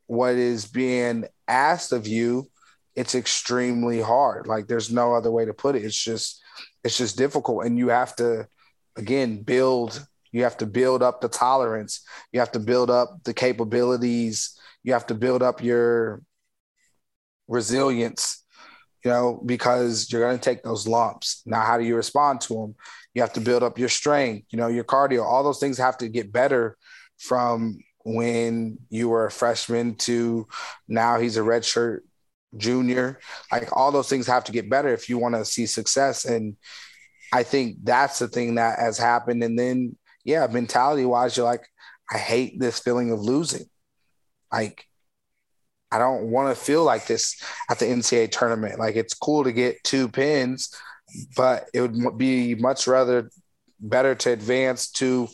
what 0.08 0.36
is 0.36 0.66
being 0.66 1.26
asked 1.48 1.92
of 1.92 2.08
you, 2.08 2.48
it's 2.96 3.16
extremely 3.16 4.00
hard. 4.00 4.48
Like 4.48 4.68
there's 4.68 4.92
no 4.92 5.14
other 5.14 5.30
way 5.30 5.46
to 5.46 5.54
put 5.54 5.76
it. 5.76 5.84
It's 5.84 6.02
just, 6.02 6.42
it's 6.84 6.98
just 6.98 7.18
difficult. 7.18 7.66
And 7.66 7.78
you 7.78 7.90
have 7.90 8.16
to, 8.16 8.48
again, 8.96 9.42
build, 9.44 10.06
you 10.32 10.44
have 10.44 10.58
to 10.58 10.66
build 10.66 11.04
up 11.04 11.20
the 11.20 11.28
tolerance. 11.28 12.06
You 12.32 12.40
have 12.40 12.54
to 12.54 12.60
build 12.60 12.90
up 12.90 13.24
the 13.24 13.34
capabilities. 13.34 14.58
You 14.84 14.94
have 14.94 15.08
to 15.08 15.16
build 15.16 15.44
up 15.44 15.62
your 15.62 16.22
resilience 17.48 18.45
you 19.06 19.12
know, 19.12 19.40
because 19.46 20.12
you're 20.12 20.24
going 20.24 20.38
to 20.38 20.44
take 20.44 20.64
those 20.64 20.88
lumps. 20.88 21.44
Now, 21.46 21.62
how 21.62 21.78
do 21.78 21.84
you 21.84 21.96
respond 21.96 22.42
to 22.42 22.56
them? 22.56 22.76
You 23.14 23.22
have 23.22 23.34
to 23.34 23.40
build 23.40 23.62
up 23.62 23.78
your 23.78 23.88
strength, 23.88 24.48
you 24.50 24.58
know, 24.58 24.68
your 24.68 24.84
cardio. 24.84 25.24
All 25.24 25.44
those 25.44 25.60
things 25.60 25.78
have 25.78 26.00
to 26.00 26.10
get 26.10 26.34
better 26.34 26.76
from 27.20 27.78
when 28.04 28.80
you 28.90 29.08
were 29.10 29.28
a 29.28 29.32
freshman 29.32 29.96
to 29.96 30.48
now 30.88 31.20
he's 31.20 31.38
a 31.38 31.42
redshirt 31.42 32.00
junior. 32.58 33.20
Like 33.52 33.70
all 33.78 33.92
those 33.92 34.10
things 34.10 34.26
have 34.26 34.44
to 34.46 34.52
get 34.52 34.72
better 34.72 34.90
if 34.90 35.08
you 35.08 35.20
want 35.20 35.36
to 35.36 35.46
see 35.46 35.68
success. 35.68 36.26
And 36.26 36.58
I 37.32 37.44
think 37.44 37.78
that's 37.84 38.18
the 38.18 38.28
thing 38.28 38.56
that 38.56 38.80
has 38.80 38.98
happened. 38.98 39.44
And 39.44 39.58
then, 39.58 39.98
yeah, 40.24 40.48
mentality 40.48 41.06
wise, 41.06 41.38
you're 41.38 41.46
like, 41.46 41.68
I 42.12 42.18
hate 42.18 42.60
this 42.60 42.80
feeling 42.80 43.12
of 43.12 43.20
losing. 43.20 43.68
Like 44.52 44.88
I 45.92 45.98
don't 45.98 46.30
want 46.32 46.56
to 46.56 46.62
feel 46.62 46.84
like 46.84 47.08
this 47.08 47.42
at 47.70 47.80
the 47.80 47.86
NCAA 47.86 48.32
tournament. 48.32 48.80
Like 48.80 48.96
it's 48.96 49.14
cool 49.14 49.44
to 49.44 49.52
get 49.52 49.84
two 49.84 50.10
pins, 50.10 50.74
but 51.36 51.70
it 51.74 51.82
would 51.82 52.18
be 52.18 52.56
much 52.56 52.88
rather 52.88 53.30
better 53.80 54.16
to 54.16 54.32
advance 54.32 54.90
to 54.92 55.28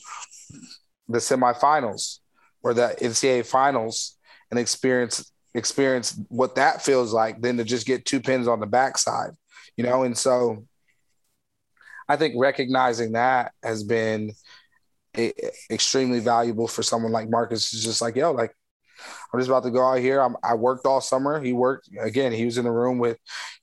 the 1.08 1.20
semifinals 1.20 2.20
or 2.64 2.74
the 2.74 2.96
NCAA 3.02 3.46
finals 3.46 4.18
and 4.50 4.60
experience 4.60 5.32
experience 5.54 6.18
what 6.30 6.56
that 6.56 6.82
feels 6.82 7.14
like 7.14 7.42
than 7.42 7.58
to 7.58 7.64
just 7.64 7.86
get 7.86 8.06
two 8.06 8.22
pins 8.22 8.48
on 8.48 8.60
the 8.60 8.68
backside, 8.68 9.32
you 9.76 9.84
know. 9.84 10.04
And 10.04 10.18
so, 10.18 10.66
I 12.08 12.16
think 12.16 12.36
recognizing 12.38 13.14
that 13.14 13.54
has 13.64 13.84
been 13.84 14.34
eh, 15.16 15.32
extremely 15.70 16.20
valuable 16.20 16.68
for 16.68 16.84
someone 16.84 17.12
like 17.12 17.30
Marcus. 17.30 17.74
Is 17.74 17.84
just 17.84 18.02
like, 18.02 18.16
yo, 18.16 18.32
like 18.32 18.56
I'm 19.34 19.40
just 19.40 19.50
about 19.50 19.64
to 19.64 19.72
go 19.72 19.86
out 19.86 20.00
here. 20.00 20.22
I'm, 20.22 20.36
I 20.44 20.56
worked 20.56 20.86
all 20.86 21.02
summer. 21.02 21.42
He 21.42 21.54
worked 21.54 21.90
again. 22.00 22.32
He 22.32 22.46
was 22.46 22.58
in 22.58 22.66
the 22.66 22.72
room 22.72 22.98
with, 22.98 23.18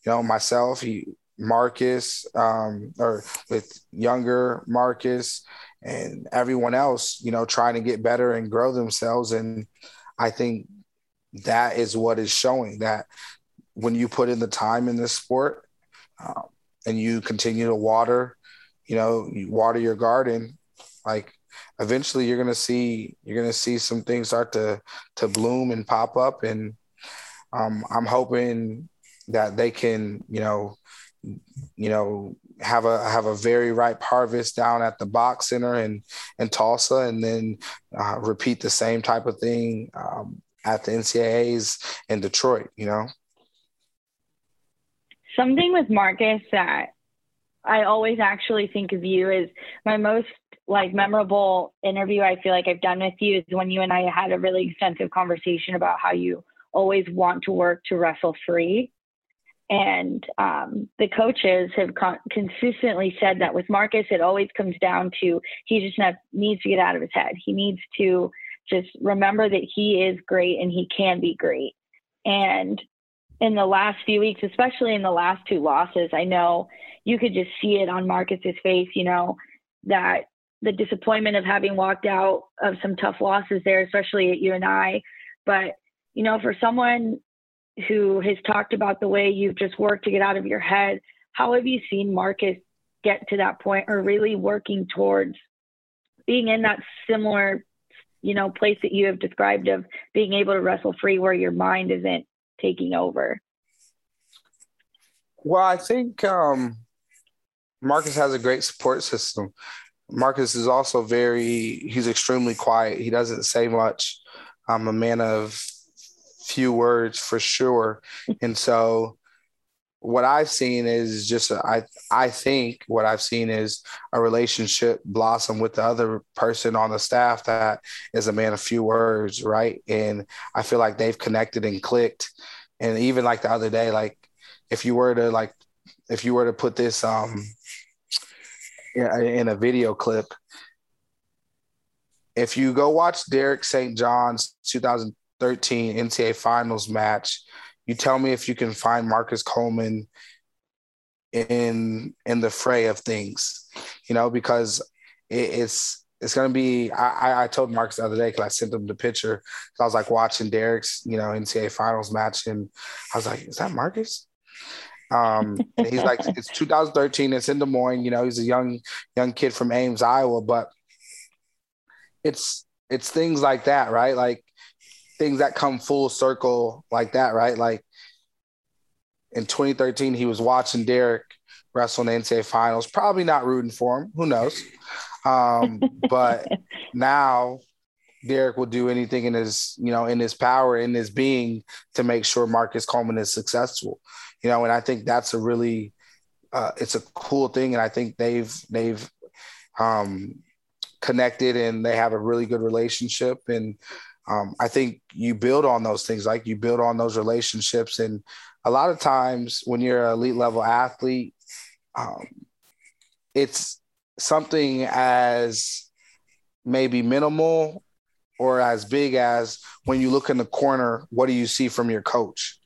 you 0.04 0.12
know, 0.12 0.22
myself. 0.22 0.80
He 0.80 1.06
Marcus, 1.38 2.26
um, 2.34 2.92
or 2.98 3.24
with 3.48 3.72
Yonger 3.94 4.66
Marcus 4.66 5.44
and 5.82 6.26
everyone 6.32 6.74
else. 6.74 7.20
You 7.22 7.30
know, 7.30 7.44
trying 7.44 7.74
to 7.74 7.80
get 7.80 8.02
better 8.02 8.32
and 8.34 8.50
grow 8.50 8.72
themselves. 8.72 9.32
And 9.32 9.66
I 10.18 10.30
think 10.30 10.66
that 11.44 11.76
is 11.76 11.96
what 11.96 12.18
is 12.18 12.30
showing 12.30 12.80
that 12.80 13.06
when 13.74 13.94
you 13.94 14.08
put 14.08 14.28
in 14.28 14.40
the 14.40 14.48
time 14.48 14.88
in 14.88 14.96
this 14.96 15.12
sport 15.12 15.64
um, 16.24 16.48
and 16.86 16.98
you 16.98 17.20
continue 17.20 17.66
to 17.66 17.74
water, 17.74 18.36
you 18.86 18.96
know, 18.96 19.28
you 19.32 19.50
water 19.50 19.78
your 19.78 19.94
garden, 19.94 20.58
like 21.06 21.32
eventually 21.78 22.26
you're 22.26 22.38
gonna 22.38 22.54
see 22.54 23.16
you're 23.24 23.40
gonna 23.40 23.52
see 23.52 23.78
some 23.78 24.02
things 24.02 24.28
start 24.28 24.52
to 24.52 24.80
to 25.16 25.28
bloom 25.28 25.70
and 25.70 25.86
pop 25.86 26.16
up, 26.16 26.42
and 26.42 26.74
um, 27.52 27.84
I'm 27.90 28.06
hoping 28.06 28.88
that 29.28 29.56
they 29.56 29.70
can 29.70 30.24
you 30.28 30.40
know 30.40 30.76
you 31.76 31.88
know 31.88 32.36
have 32.60 32.84
a 32.84 33.08
have 33.08 33.26
a 33.26 33.34
very 33.34 33.72
ripe 33.72 34.02
harvest 34.02 34.56
down 34.56 34.82
at 34.82 34.98
the 34.98 35.06
BOK 35.06 35.42
Center 35.42 35.74
and 35.74 36.02
in 36.38 36.48
Tulsa, 36.48 36.96
and 36.96 37.22
then 37.22 37.58
uh, 37.96 38.18
repeat 38.20 38.60
the 38.60 38.70
same 38.70 39.02
type 39.02 39.26
of 39.26 39.38
thing 39.38 39.90
um, 39.94 40.42
at 40.64 40.84
the 40.84 40.92
NCAA's 40.92 41.78
in 42.08 42.20
Detroit. 42.20 42.70
You 42.76 42.86
know, 42.86 43.06
something 45.36 45.72
with 45.72 45.88
Marcus 45.88 46.42
that 46.52 46.88
I 47.64 47.84
always 47.84 48.18
actually 48.18 48.66
think 48.66 48.92
of 48.92 49.04
you 49.04 49.30
as 49.30 49.48
my 49.84 49.96
most 49.96 50.28
like 50.68 50.92
memorable 50.92 51.74
interview 51.82 52.20
I 52.20 52.40
feel 52.42 52.52
like 52.52 52.68
I've 52.68 52.80
done 52.80 53.00
with 53.00 53.14
you 53.20 53.38
is 53.38 53.44
when 53.50 53.70
you 53.70 53.80
and 53.80 53.92
I 53.92 54.10
had 54.14 54.32
a 54.32 54.38
really 54.38 54.68
extensive 54.68 55.10
conversation 55.10 55.74
about 55.74 55.98
how 56.00 56.12
you 56.12 56.44
always 56.72 57.06
want 57.10 57.44
to 57.44 57.52
work 57.52 57.82
to 57.86 57.96
wrestle 57.96 58.36
free. 58.46 58.92
And 59.70 60.24
um, 60.38 60.88
the 60.98 61.08
coaches 61.08 61.70
have 61.76 61.94
con- 61.94 62.18
consistently 62.30 63.16
said 63.20 63.40
that 63.40 63.54
with 63.54 63.68
Marcus, 63.68 64.06
it 64.10 64.20
always 64.20 64.48
comes 64.56 64.74
down 64.80 65.10
to 65.22 65.40
he 65.66 65.80
just 65.80 65.98
ne- 65.98 66.16
needs 66.32 66.62
to 66.62 66.70
get 66.70 66.78
out 66.78 66.96
of 66.96 67.02
his 67.02 67.10
head. 67.12 67.32
He 67.44 67.52
needs 67.52 67.80
to 67.98 68.30
just 68.68 68.88
remember 69.00 69.48
that 69.48 69.66
he 69.74 70.02
is 70.02 70.18
great 70.26 70.60
and 70.60 70.70
he 70.70 70.88
can 70.94 71.20
be 71.20 71.34
great. 71.34 71.72
And 72.24 72.80
in 73.40 73.54
the 73.54 73.66
last 73.66 73.98
few 74.04 74.20
weeks, 74.20 74.42
especially 74.42 74.94
in 74.94 75.02
the 75.02 75.10
last 75.10 75.46
two 75.48 75.60
losses, 75.60 76.10
I 76.12 76.24
know 76.24 76.68
you 77.04 77.18
could 77.18 77.34
just 77.34 77.50
see 77.62 77.76
it 77.76 77.88
on 77.88 78.06
Marcus's 78.06 78.56
face, 78.62 78.88
you 78.94 79.04
know, 79.04 79.36
that 79.84 80.24
the 80.62 80.72
disappointment 80.72 81.36
of 81.36 81.44
having 81.44 81.76
walked 81.76 82.06
out 82.06 82.44
of 82.60 82.74
some 82.82 82.96
tough 82.96 83.16
losses 83.20 83.62
there, 83.64 83.80
especially 83.82 84.30
at 84.30 84.38
UNI. 84.38 85.02
But, 85.46 85.76
you 86.14 86.24
know, 86.24 86.38
for 86.40 86.54
someone 86.60 87.20
who 87.86 88.20
has 88.20 88.36
talked 88.46 88.72
about 88.72 89.00
the 89.00 89.08
way 89.08 89.30
you've 89.30 89.56
just 89.56 89.78
worked 89.78 90.04
to 90.04 90.10
get 90.10 90.22
out 90.22 90.36
of 90.36 90.46
your 90.46 90.58
head, 90.58 91.00
how 91.32 91.54
have 91.54 91.66
you 91.66 91.80
seen 91.88 92.12
Marcus 92.12 92.56
get 93.04 93.28
to 93.28 93.36
that 93.36 93.60
point 93.60 93.84
or 93.88 94.02
really 94.02 94.34
working 94.34 94.88
towards 94.94 95.36
being 96.26 96.48
in 96.48 96.62
that 96.62 96.80
similar, 97.08 97.64
you 98.20 98.34
know, 98.34 98.50
place 98.50 98.78
that 98.82 98.92
you 98.92 99.06
have 99.06 99.20
described 99.20 99.68
of 99.68 99.84
being 100.12 100.32
able 100.32 100.54
to 100.54 100.60
wrestle 100.60 100.94
free 101.00 101.18
where 101.18 101.32
your 101.32 101.52
mind 101.52 101.92
isn't 101.92 102.26
taking 102.60 102.94
over? 102.94 103.40
Well, 105.44 105.62
I 105.62 105.76
think 105.76 106.24
um, 106.24 106.78
Marcus 107.80 108.16
has 108.16 108.34
a 108.34 108.38
great 108.38 108.64
support 108.64 109.04
system. 109.04 109.54
Marcus 110.10 110.54
is 110.54 110.66
also 110.66 111.02
very, 111.02 111.76
he's 111.76 112.08
extremely 112.08 112.54
quiet. 112.54 112.98
He 112.98 113.10
doesn't 113.10 113.44
say 113.44 113.68
much. 113.68 114.20
I'm 114.68 114.88
a 114.88 114.92
man 114.92 115.20
of 115.20 115.60
few 116.44 116.72
words 116.72 117.18
for 117.18 117.38
sure. 117.38 118.02
And 118.40 118.56
so 118.56 119.18
what 120.00 120.24
I've 120.24 120.48
seen 120.48 120.86
is 120.86 121.28
just 121.28 121.50
I 121.50 121.82
I 122.10 122.30
think 122.30 122.84
what 122.86 123.04
I've 123.04 123.20
seen 123.20 123.50
is 123.50 123.82
a 124.12 124.20
relationship 124.20 125.00
blossom 125.04 125.58
with 125.58 125.74
the 125.74 125.82
other 125.82 126.22
person 126.36 126.76
on 126.76 126.90
the 126.90 126.98
staff 126.98 127.44
that 127.44 127.80
is 128.14 128.28
a 128.28 128.32
man 128.32 128.52
of 128.52 128.60
few 128.60 128.82
words, 128.82 129.42
right? 129.42 129.82
And 129.88 130.26
I 130.54 130.62
feel 130.62 130.78
like 130.78 130.98
they've 130.98 131.18
connected 131.18 131.64
and 131.64 131.82
clicked. 131.82 132.30
And 132.80 132.98
even 132.98 133.24
like 133.24 133.42
the 133.42 133.50
other 133.50 133.70
day, 133.70 133.90
like 133.90 134.16
if 134.70 134.84
you 134.84 134.94
were 134.94 135.14
to 135.14 135.30
like 135.30 135.52
if 136.08 136.24
you 136.24 136.32
were 136.32 136.46
to 136.46 136.52
put 136.52 136.76
this 136.76 137.02
um 137.02 137.44
in 138.94 139.48
a 139.48 139.56
video 139.56 139.94
clip. 139.94 140.26
If 142.36 142.56
you 142.56 142.72
go 142.72 142.90
watch 142.90 143.28
Derek 143.30 143.64
St. 143.64 143.96
John's 143.96 144.56
2013 144.64 145.96
NCAA 145.96 146.36
Finals 146.36 146.88
match, 146.88 147.42
you 147.86 147.94
tell 147.94 148.18
me 148.18 148.32
if 148.32 148.48
you 148.48 148.54
can 148.54 148.72
find 148.72 149.08
Marcus 149.08 149.42
Coleman 149.42 150.06
in 151.32 152.14
in 152.24 152.40
the 152.40 152.50
fray 152.50 152.86
of 152.86 152.98
things, 152.98 153.66
you 154.08 154.14
know, 154.14 154.30
because 154.30 154.80
it, 155.28 155.50
it's 155.50 156.04
it's 156.20 156.34
gonna 156.34 156.48
be. 156.48 156.90
I, 156.90 157.44
I 157.44 157.46
told 157.46 157.70
Marcus 157.70 157.96
the 157.96 158.04
other 158.04 158.16
day 158.16 158.30
because 158.30 158.44
I 158.44 158.48
sent 158.48 158.74
him 158.74 158.86
the 158.86 158.94
picture. 158.94 159.42
I 159.80 159.84
was 159.84 159.94
like 159.94 160.10
watching 160.10 160.50
Derek's, 160.50 161.02
you 161.04 161.16
know, 161.16 161.26
NCAA 161.26 161.70
Finals 161.70 162.12
match, 162.12 162.46
and 162.46 162.68
I 163.14 163.18
was 163.18 163.26
like, 163.26 163.42
"Is 163.46 163.56
that 163.56 163.70
Marcus?" 163.70 164.26
Um, 165.10 165.58
and 165.76 165.86
he's 165.86 166.02
like, 166.02 166.20
it's 166.36 166.48
2013. 166.48 167.32
It's 167.32 167.48
in 167.48 167.58
Des 167.58 167.66
Moines. 167.66 168.04
You 168.04 168.10
know, 168.10 168.24
he's 168.24 168.38
a 168.38 168.44
young 168.44 168.80
young 169.16 169.32
kid 169.32 169.52
from 169.52 169.72
Ames, 169.72 170.02
Iowa. 170.02 170.42
But 170.42 170.70
it's 172.24 172.66
it's 172.90 173.10
things 173.10 173.40
like 173.40 173.64
that, 173.64 173.90
right? 173.90 174.16
Like 174.16 174.44
things 175.18 175.38
that 175.38 175.54
come 175.54 175.78
full 175.78 176.08
circle 176.08 176.84
like 176.90 177.12
that, 177.12 177.34
right? 177.34 177.56
Like 177.56 177.84
in 179.32 179.46
2013, 179.46 180.14
he 180.14 180.26
was 180.26 180.40
watching 180.40 180.84
Derek 180.84 181.24
wrestle 181.74 182.02
in 182.02 182.06
the 182.06 182.12
NCAA 182.12 182.44
finals, 182.44 182.86
probably 182.86 183.24
not 183.24 183.44
rooting 183.44 183.70
for 183.70 184.02
him. 184.02 184.12
Who 184.14 184.26
knows? 184.26 184.62
Um, 185.24 185.80
but 186.08 186.46
now 186.94 187.60
Derek 188.26 188.56
will 188.56 188.66
do 188.66 188.88
anything 188.88 189.24
in 189.24 189.34
his, 189.34 189.74
you 189.78 189.92
know, 189.92 190.06
in 190.06 190.18
his 190.18 190.34
power, 190.34 190.78
in 190.78 190.94
his 190.94 191.10
being 191.10 191.62
to 191.94 192.02
make 192.02 192.24
sure 192.24 192.46
Marcus 192.46 192.86
Coleman 192.86 193.18
is 193.18 193.32
successful 193.32 194.00
you 194.42 194.50
know, 194.50 194.64
and 194.64 194.72
I 194.72 194.80
think 194.80 195.04
that's 195.04 195.34
a 195.34 195.38
really 195.38 195.92
uh, 196.52 196.70
it's 196.76 196.94
a 196.94 197.00
cool 197.14 197.48
thing, 197.48 197.74
and 197.74 197.82
I 197.82 197.88
think 197.88 198.16
they've 198.16 198.54
they've 198.70 199.10
um, 199.78 200.36
connected 201.00 201.56
and 201.56 201.84
they 201.84 201.96
have 201.96 202.12
a 202.12 202.18
really 202.18 202.46
good 202.46 202.60
relationship, 202.60 203.38
and 203.48 203.76
um, 204.28 204.54
I 204.60 204.68
think 204.68 205.00
you 205.12 205.34
build 205.34 205.64
on 205.64 205.82
those 205.82 206.06
things, 206.06 206.26
like 206.26 206.46
you 206.46 206.56
build 206.56 206.80
on 206.80 206.98
those 206.98 207.16
relationships. 207.16 207.98
And 207.98 208.22
a 208.64 208.70
lot 208.70 208.90
of 208.90 209.00
times 209.00 209.62
when 209.64 209.80
you're 209.80 210.04
an 210.04 210.12
elite 210.12 210.34
level 210.34 210.62
athlete, 210.62 211.34
um, 211.96 212.26
it's 213.34 213.80
something 214.18 214.84
as 214.84 215.88
maybe 216.64 217.00
minimal 217.00 217.82
or 218.38 218.60
as 218.60 218.84
big 218.84 219.14
as 219.14 219.60
when 219.84 220.00
you 220.00 220.10
look 220.10 220.28
in 220.28 220.36
the 220.36 220.44
corner, 220.44 221.06
what 221.10 221.26
do 221.26 221.32
you 221.32 221.46
see 221.46 221.68
from 221.68 221.90
your 221.90 222.02
coach? 222.02 222.57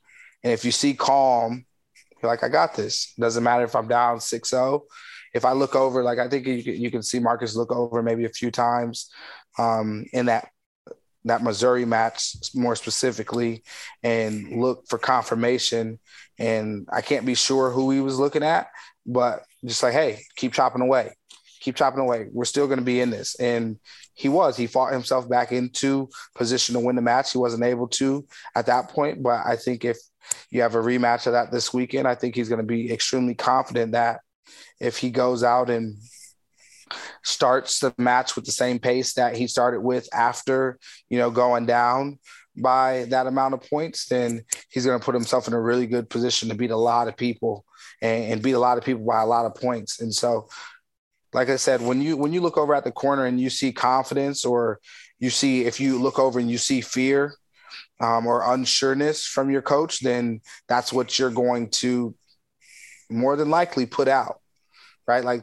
And 0.42 0.52
if 0.52 0.64
you 0.64 0.72
see 0.72 0.94
calm, 0.94 1.64
you're 2.22 2.30
like, 2.30 2.44
I 2.44 2.48
got 2.48 2.74
this. 2.74 3.14
Doesn't 3.18 3.42
matter 3.42 3.64
if 3.64 3.74
I'm 3.74 3.88
down 3.88 4.20
6 4.20 4.48
0. 4.48 4.84
If 5.34 5.44
I 5.44 5.52
look 5.52 5.74
over, 5.74 6.02
like 6.02 6.18
I 6.18 6.28
think 6.28 6.46
you 6.46 6.54
you 6.54 6.90
can 6.90 7.02
see 7.02 7.18
Marcus 7.18 7.56
look 7.56 7.72
over 7.72 8.02
maybe 8.02 8.24
a 8.24 8.30
few 8.30 8.50
times 8.50 9.10
um, 9.58 10.04
in 10.12 10.26
that 10.26 10.48
that 11.24 11.42
Missouri 11.42 11.84
match 11.84 12.34
more 12.54 12.74
specifically 12.76 13.62
and 14.02 14.60
look 14.60 14.86
for 14.88 14.98
confirmation. 14.98 16.00
And 16.38 16.88
I 16.92 17.00
can't 17.00 17.24
be 17.24 17.34
sure 17.34 17.70
who 17.70 17.90
he 17.90 18.00
was 18.00 18.18
looking 18.18 18.42
at, 18.42 18.68
but 19.06 19.44
just 19.64 19.82
like, 19.82 19.92
hey, 19.92 20.22
keep 20.36 20.52
chopping 20.52 20.82
away, 20.82 21.12
keep 21.62 21.76
chopping 21.76 22.00
away. 22.00 22.26
We're 22.32 22.44
still 22.44 22.66
going 22.66 22.80
to 22.80 22.84
be 22.84 23.00
in 23.00 23.10
this. 23.10 23.36
And 23.36 23.78
he 24.14 24.28
was. 24.28 24.56
He 24.56 24.66
fought 24.66 24.92
himself 24.92 25.28
back 25.28 25.52
into 25.52 26.08
position 26.34 26.74
to 26.74 26.80
win 26.80 26.96
the 26.96 27.02
match. 27.02 27.32
He 27.32 27.38
wasn't 27.38 27.64
able 27.64 27.88
to 27.88 28.26
at 28.54 28.66
that 28.66 28.88
point, 28.90 29.22
but 29.22 29.46
I 29.46 29.56
think 29.56 29.84
if 29.84 29.96
you 30.50 30.62
have 30.62 30.74
a 30.74 30.78
rematch 30.78 31.26
of 31.26 31.32
that 31.32 31.52
this 31.52 31.72
weekend, 31.72 32.06
I 32.08 32.14
think 32.14 32.34
he's 32.34 32.48
going 32.48 32.60
to 32.60 32.66
be 32.66 32.92
extremely 32.92 33.34
confident 33.34 33.92
that 33.92 34.20
if 34.80 34.98
he 34.98 35.10
goes 35.10 35.42
out 35.42 35.70
and 35.70 35.96
starts 37.22 37.78
the 37.78 37.94
match 37.96 38.36
with 38.36 38.44
the 38.44 38.52
same 38.52 38.78
pace 38.78 39.14
that 39.14 39.36
he 39.36 39.46
started 39.46 39.80
with 39.80 40.08
after, 40.12 40.78
you 41.08 41.18
know, 41.18 41.30
going 41.30 41.64
down 41.64 42.18
by 42.56 43.06
that 43.08 43.26
amount 43.26 43.54
of 43.54 43.62
points, 43.62 44.06
then 44.08 44.44
he's 44.68 44.84
going 44.84 44.98
to 44.98 45.04
put 45.04 45.14
himself 45.14 45.48
in 45.48 45.54
a 45.54 45.60
really 45.60 45.86
good 45.86 46.10
position 46.10 46.48
to 46.48 46.54
beat 46.54 46.70
a 46.70 46.76
lot 46.76 47.08
of 47.08 47.16
people 47.16 47.64
and, 48.02 48.32
and 48.32 48.42
beat 48.42 48.52
a 48.52 48.58
lot 48.58 48.76
of 48.76 48.84
people 48.84 49.04
by 49.04 49.22
a 49.22 49.26
lot 49.26 49.46
of 49.46 49.54
points. 49.54 50.00
And 50.00 50.12
so, 50.12 50.48
like 51.32 51.48
I 51.48 51.56
said, 51.56 51.80
when 51.80 52.02
you 52.02 52.16
when 52.16 52.32
you 52.32 52.40
look 52.40 52.58
over 52.58 52.74
at 52.74 52.84
the 52.84 52.92
corner 52.92 53.26
and 53.26 53.40
you 53.40 53.50
see 53.50 53.72
confidence, 53.72 54.44
or 54.44 54.80
you 55.18 55.30
see 55.30 55.64
if 55.64 55.80
you 55.80 55.98
look 55.98 56.18
over 56.18 56.38
and 56.38 56.50
you 56.50 56.58
see 56.58 56.80
fear 56.80 57.34
um, 58.00 58.26
or 58.26 58.42
unsureness 58.42 59.26
from 59.26 59.50
your 59.50 59.62
coach, 59.62 60.00
then 60.00 60.40
that's 60.68 60.92
what 60.92 61.18
you're 61.18 61.30
going 61.30 61.70
to 61.70 62.14
more 63.10 63.36
than 63.36 63.50
likely 63.50 63.86
put 63.86 64.08
out, 64.08 64.40
right? 65.06 65.24
Like 65.24 65.42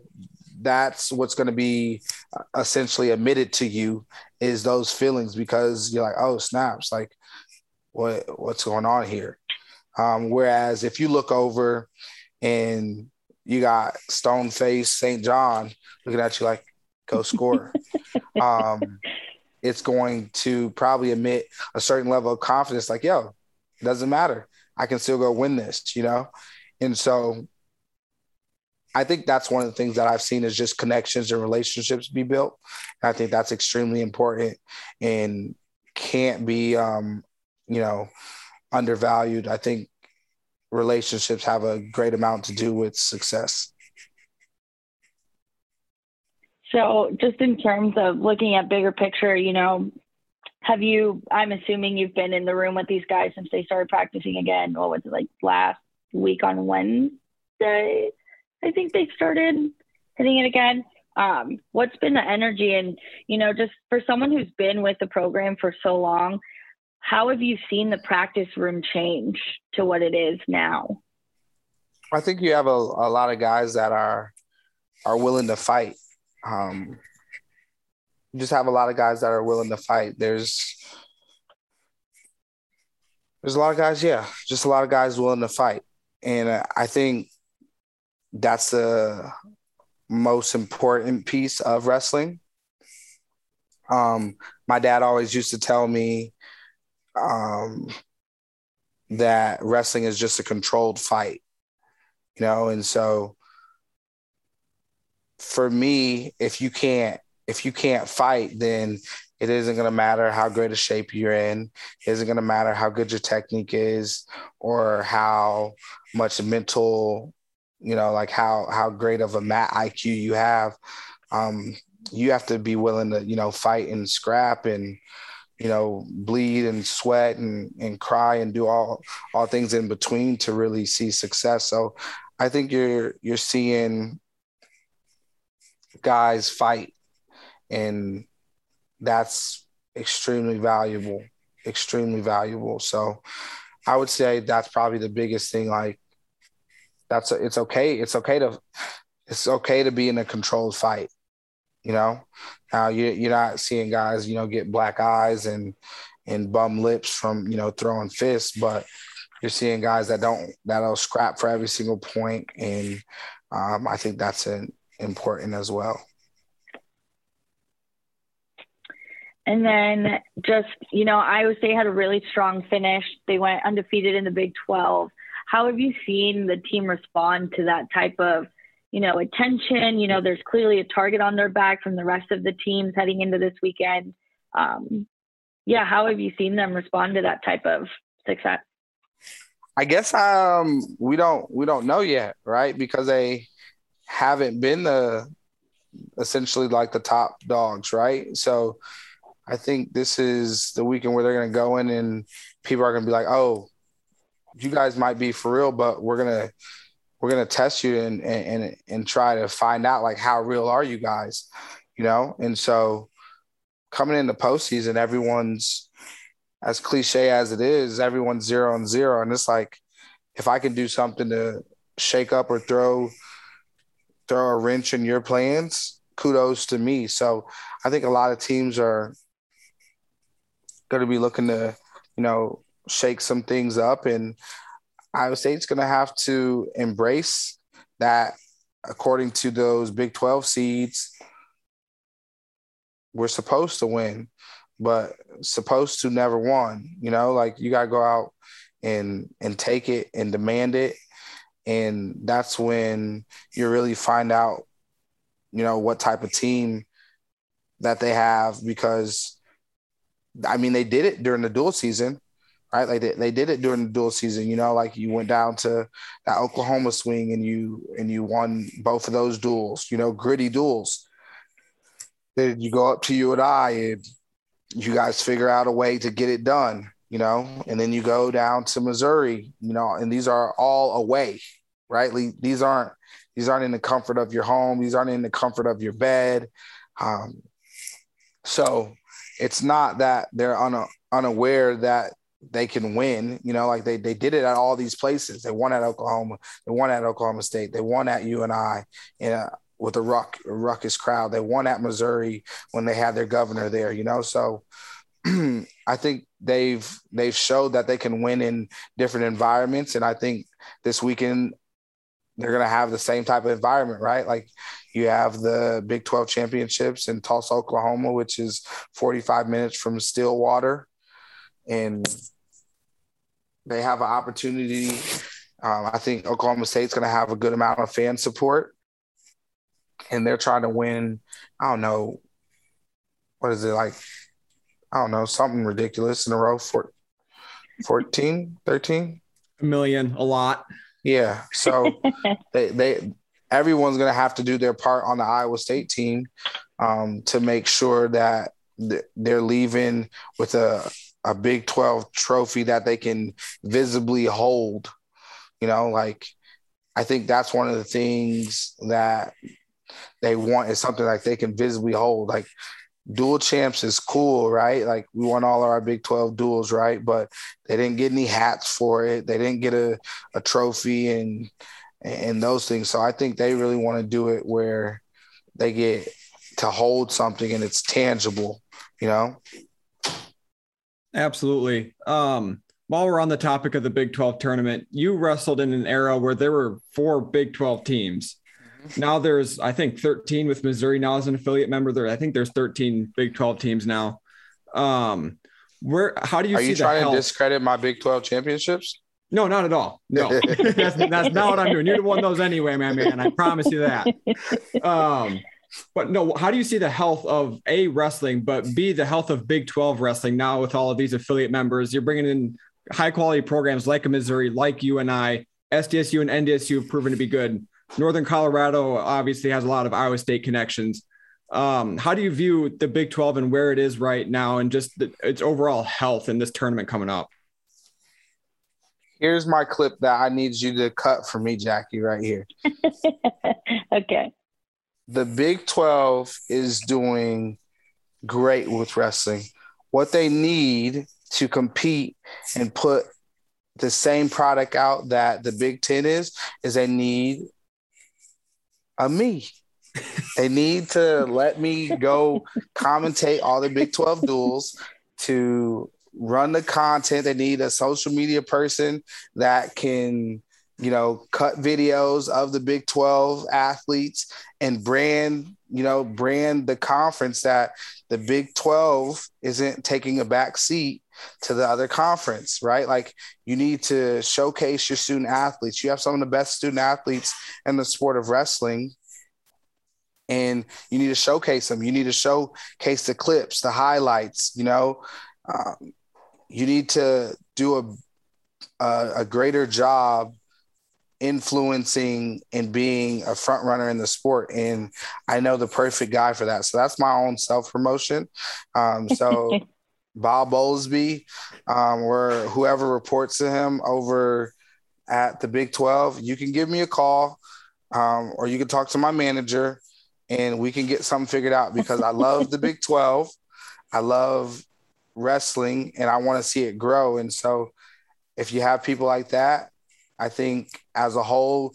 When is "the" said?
29.68-29.76, 52.46-52.56, 62.14-62.24, 65.00-65.08, 67.90-67.98, 88.72-89.32, 145.00-145.10, 174.24-174.32, 176.46-176.58, 181.96-182.06, 182.44-182.54, 194.84-195.28, 196.92-197.00, 200.74-200.84, 261.42-261.50, 263.86-263.92, 283.72-283.80, 285.22-285.30, 312.90-312.98, 315.42-315.84, 345.18-345.24, 357.76-357.84, 383.30-383.38, 383.84-383.90, 406.78-406.90, 408.92-409.06, 422.70-422.88, 424.98-425.12, 435.12-435.26, 443.78-443.90, 445.44-445.52, 453.62-453.70, 456.52-456.62, 462.52-462.60, 466.68-466.76, 468.10-468.18, 471.54-471.68, 476.22-476.26, 477.76-477.86, 483.06-483.16, 483.62-483.72, 493.98-494.08, 495.58-495.68, 505.40-505.48, 512.50-512.58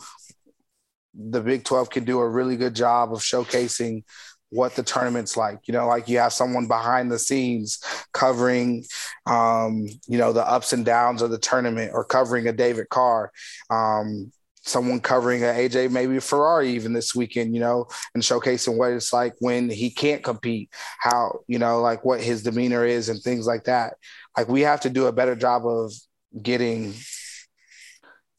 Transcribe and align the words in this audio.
the 1.14 1.40
Big 1.40 1.64
12 1.64 1.90
can 1.90 2.04
do 2.04 2.18
a 2.18 2.28
really 2.28 2.56
good 2.56 2.74
job 2.74 3.12
of 3.12 3.20
showcasing 3.20 4.02
what 4.50 4.76
the 4.76 4.82
tournament's 4.82 5.36
like. 5.36 5.66
You 5.66 5.72
know, 5.72 5.86
like 5.86 6.08
you 6.08 6.18
have 6.18 6.32
someone 6.32 6.68
behind 6.68 7.10
the 7.10 7.18
scenes 7.18 7.80
covering, 8.12 8.84
um, 9.26 9.86
you 10.06 10.18
know, 10.18 10.32
the 10.32 10.46
ups 10.46 10.72
and 10.72 10.84
downs 10.84 11.22
of 11.22 11.30
the 11.30 11.38
tournament 11.38 11.92
or 11.94 12.04
covering 12.04 12.46
a 12.46 12.52
David 12.52 12.88
Carr. 12.88 13.32
Um, 13.70 14.30
someone 14.66 14.98
covering 14.98 15.42
a 15.42 15.48
AJ 15.48 15.90
maybe 15.90 16.18
Ferrari 16.20 16.70
even 16.70 16.92
this 16.92 17.14
weekend, 17.14 17.54
you 17.54 17.60
know, 17.60 17.86
and 18.14 18.22
showcasing 18.22 18.76
what 18.76 18.92
it's 18.92 19.12
like 19.12 19.34
when 19.40 19.68
he 19.68 19.90
can't 19.90 20.22
compete, 20.22 20.70
how, 20.98 21.40
you 21.46 21.58
know, 21.58 21.80
like 21.80 22.04
what 22.04 22.20
his 22.20 22.42
demeanor 22.42 22.84
is 22.84 23.08
and 23.08 23.20
things 23.20 23.46
like 23.46 23.64
that. 23.64 23.94
Like 24.36 24.48
we 24.48 24.62
have 24.62 24.80
to 24.82 24.90
do 24.90 25.06
a 25.06 25.12
better 25.12 25.36
job 25.36 25.66
of 25.66 25.92
getting 26.40 26.94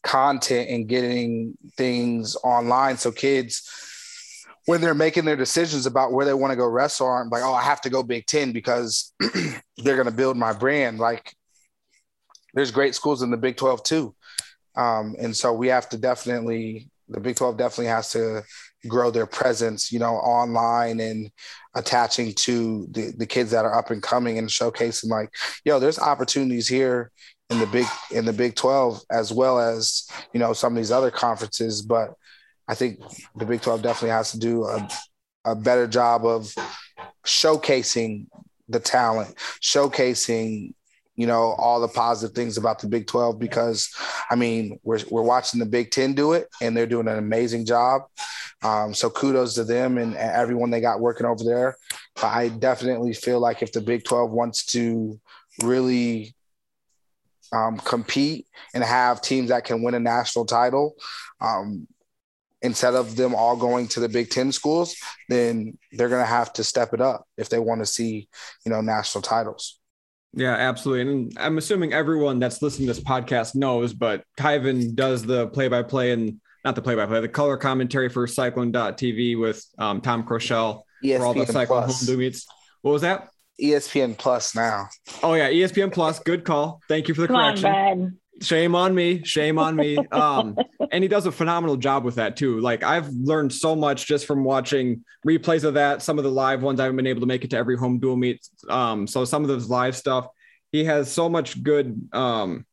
content 0.06 0.70
and 0.70 0.88
getting 0.88 1.58
things 1.76 2.38
online 2.44 2.96
so 2.96 3.12
kids 3.12 3.70
when 4.68 4.80
they're 4.80 4.94
making 4.94 5.26
their 5.26 5.36
decisions 5.36 5.86
about 5.86 6.12
where 6.12 6.26
they 6.26 6.34
want 6.34 6.52
to 6.52 6.56
go 6.56 6.68
wrestle 6.68 7.08
aren't 7.08 7.32
like 7.32 7.44
oh 7.44 7.54
i 7.54 7.62
have 7.62 7.82
to 7.82 7.90
go 7.90 8.04
big 8.04 8.26
10 8.28 8.54
because 8.54 9.14
they're 9.78 9.96
going 9.96 10.10
to 10.10 10.16
build 10.16 10.38
my 10.38 10.54
brand. 10.54 11.00
Like 11.00 11.36
there's 12.54 12.72
great 12.72 12.96
schools 12.96 13.22
in 13.22 13.32
the 13.32 13.38
big 13.38 13.58
12 13.58 13.84
too. 13.84 14.16
Um, 14.76 15.16
and 15.20 15.36
so 15.36 15.54
we 15.54 15.68
have 15.68 15.90
to 15.90 15.98
definitely 15.98 16.90
the 17.08 17.20
big 17.20 17.36
12 17.36 17.58
definitely 17.58 17.86
has 17.86 18.10
to 18.12 18.42
grow 18.88 19.12
their 19.12 19.28
presence 19.28 19.92
you 19.92 20.00
know 20.00 20.16
online 20.16 21.00
and 21.00 21.30
attaching 21.76 22.34
to 22.34 22.88
the, 22.92 23.14
the 23.18 23.28
kids 23.28 23.52
that 23.52 23.64
are 23.64 23.78
up 23.78 23.92
and 23.92 24.02
coming 24.02 24.40
and 24.40 24.50
showcasing 24.50 25.10
like 25.10 25.30
yo 25.64 25.80
there's 25.80 26.00
opportunities 26.00 26.68
here 26.68 27.12
in 27.50 27.60
the 27.60 27.68
big 27.68 27.86
in 28.12 28.26
the 28.26 28.34
Big 28.34 28.56
12 28.56 29.02
as 29.12 29.32
well 29.32 29.60
as 29.60 30.10
you 30.34 30.40
know 30.40 30.54
some 30.54 30.74
of 30.74 30.78
these 30.78 30.92
other 30.92 31.12
conferences 31.12 31.82
but 31.82 32.16
I 32.68 32.74
think 32.74 33.00
the 33.36 33.46
Big 33.46 33.62
12 33.62 33.84
definitely 33.84 34.10
has 34.10 34.32
to 34.32 34.40
do 34.40 34.66
a, 34.66 34.88
a 35.46 35.56
better 35.56 35.88
job 35.88 36.26
of 36.26 36.54
showcasing 37.26 38.28
the 38.68 38.80
talent 38.80 39.36
showcasing 39.62 40.74
you 41.16 41.28
know 41.28 41.56
all 41.58 41.80
the 41.80 41.88
positive 41.88 42.36
things 42.36 42.58
about 42.58 42.80
the 42.80 42.88
Big 42.88 43.08
12 43.08 43.40
because 43.40 43.94
I 44.30 44.36
mean 44.36 44.80
we're 44.84 45.00
we're 45.10 45.22
watching 45.22 45.60
the 45.60 45.66
Big 45.66 45.92
10 45.92 46.14
do 46.14 46.34
it 46.34 46.48
and 46.62 46.76
they're 46.76 46.86
doing 46.86 47.08
an 47.08 47.18
amazing 47.18 47.66
job. 47.66 48.04
Um, 48.64 48.94
so 48.94 49.10
kudos 49.10 49.54
to 49.56 49.64
them 49.64 49.98
and, 49.98 50.16
and 50.16 50.32
everyone 50.32 50.72
they 50.72 50.82
got 50.82 51.00
working 51.00 51.26
over 51.26 51.44
there. 51.44 51.78
But 52.16 52.26
I 52.26 52.50
definitely 52.50 53.14
feel 53.14 53.40
like 53.40 53.62
if 53.62 53.72
the 53.72 53.82
Big 53.82 54.04
12 54.04 54.32
wants 54.32 54.66
to 54.68 55.20
really 55.64 56.35
um, 57.54 57.78
compete 57.78 58.48
and 58.74 58.84
have 58.84 59.22
teams 59.22 59.50
that 59.50 59.66
can 59.66 59.84
win 59.84 59.94
a 59.94 60.00
national 60.00 60.46
title 60.46 60.96
um, 61.42 61.88
instead 62.62 62.96
of 62.96 63.16
them 63.16 63.36
all 63.36 63.56
going 63.56 63.88
to 63.90 64.00
the 64.00 64.10
Big 64.10 64.30
Ten 64.30 64.52
schools, 64.52 64.96
then 65.30 65.78
they're 65.92 66.10
going 66.10 66.22
to 66.22 66.26
have 66.26 66.52
to 66.54 66.64
step 66.64 66.94
it 66.94 67.02
up 67.02 67.28
if 67.38 67.50
they 67.50 67.60
want 67.60 67.82
to 67.82 67.86
see, 67.86 68.28
you 68.66 68.72
know, 68.72 68.82
national 68.82 69.22
titles. 69.22 69.80
Yeah, 70.34 70.54
absolutely. 70.54 71.02
And 71.14 71.38
I'm 71.38 71.58
assuming 71.58 71.94
everyone 71.94 72.40
that's 72.40 72.62
listening 72.62 72.88
to 72.88 72.94
this 72.94 73.04
podcast 73.04 73.56
knows, 73.56 73.94
but 73.94 74.24
Kyven 74.38 74.94
does 74.96 75.24
the 75.24 75.48
play 75.48 75.70
by 75.70 75.84
play 75.84 76.12
and 76.12 76.42
not 76.66 76.76
the 76.76 76.82
play 76.82 76.96
by 76.96 77.06
play, 77.06 77.22
the 77.22 77.30
color 77.30 77.56
commentary 77.56 78.10
for 78.10 78.28
Cyclone.tv 78.28 79.40
with 79.40 79.64
um, 79.78 80.02
Tom 80.02 80.24
Kroeschell 80.24 80.82
ESPN 81.04 81.18
for 81.18 81.26
all 81.26 81.34
the 81.34 81.46
Cyclone 81.46 81.84
Plus. 81.84 82.08
home 82.08 82.18
meets. 82.18 82.48
What 82.82 82.92
was 82.92 83.02
that? 83.04 83.30
ESPN 83.62 84.18
Plus 84.18 84.56
now. 84.56 84.88
Oh 85.24 85.34
yeah, 85.34 85.50
ESPN 85.50 85.92
Plus. 85.92 86.20
Good 86.20 86.44
call. 86.44 86.82
Thank 86.88 87.08
you 87.08 87.14
for 87.14 87.22
the 87.22 87.28
Come 87.28 87.38
correction. 87.38 87.72
On, 87.72 88.20
Shame 88.42 88.76
on 88.76 88.94
me. 88.94 89.24
Shame 89.24 89.58
on 89.58 89.76
me. 89.76 89.98
Um, 90.12 90.56
and 90.92 91.04
he 91.04 91.08
does 91.08 91.26
a 91.26 91.32
phenomenal 91.32 91.76
job 91.78 92.04
with 92.04 92.16
that 92.16 92.38
too. 92.38 92.60
Like 92.60 92.84
I've 92.84 93.10
learned 93.10 93.52
so 93.52 93.76
much 93.76 94.06
just 94.08 94.26
from 94.26 94.44
watching 94.44 95.04
replays 95.28 95.64
of 95.64 95.74
that. 95.74 96.02
Some 96.02 96.18
of 96.18 96.24
the 96.24 96.32
live 96.32 96.62
ones 96.62 96.80
I 96.80 96.84
haven't 96.84 96.98
been 96.98 97.08
able 97.08 97.22
to 97.22 97.28
make 97.28 97.44
it 97.44 97.50
to 97.52 97.58
every 97.58 97.78
home 97.78 98.00
dual 98.00 98.16
meet. 98.16 98.48
Um, 98.70 99.08
so 99.08 99.26
some 99.26 99.42
of 99.42 99.50
those 99.50 99.70
live 99.70 99.96
stuff, 99.96 100.28
he 100.72 100.86
has 100.86 101.12
so 101.12 101.28
much 101.28 101.64
good 101.64 102.10
um, 102.14 102.66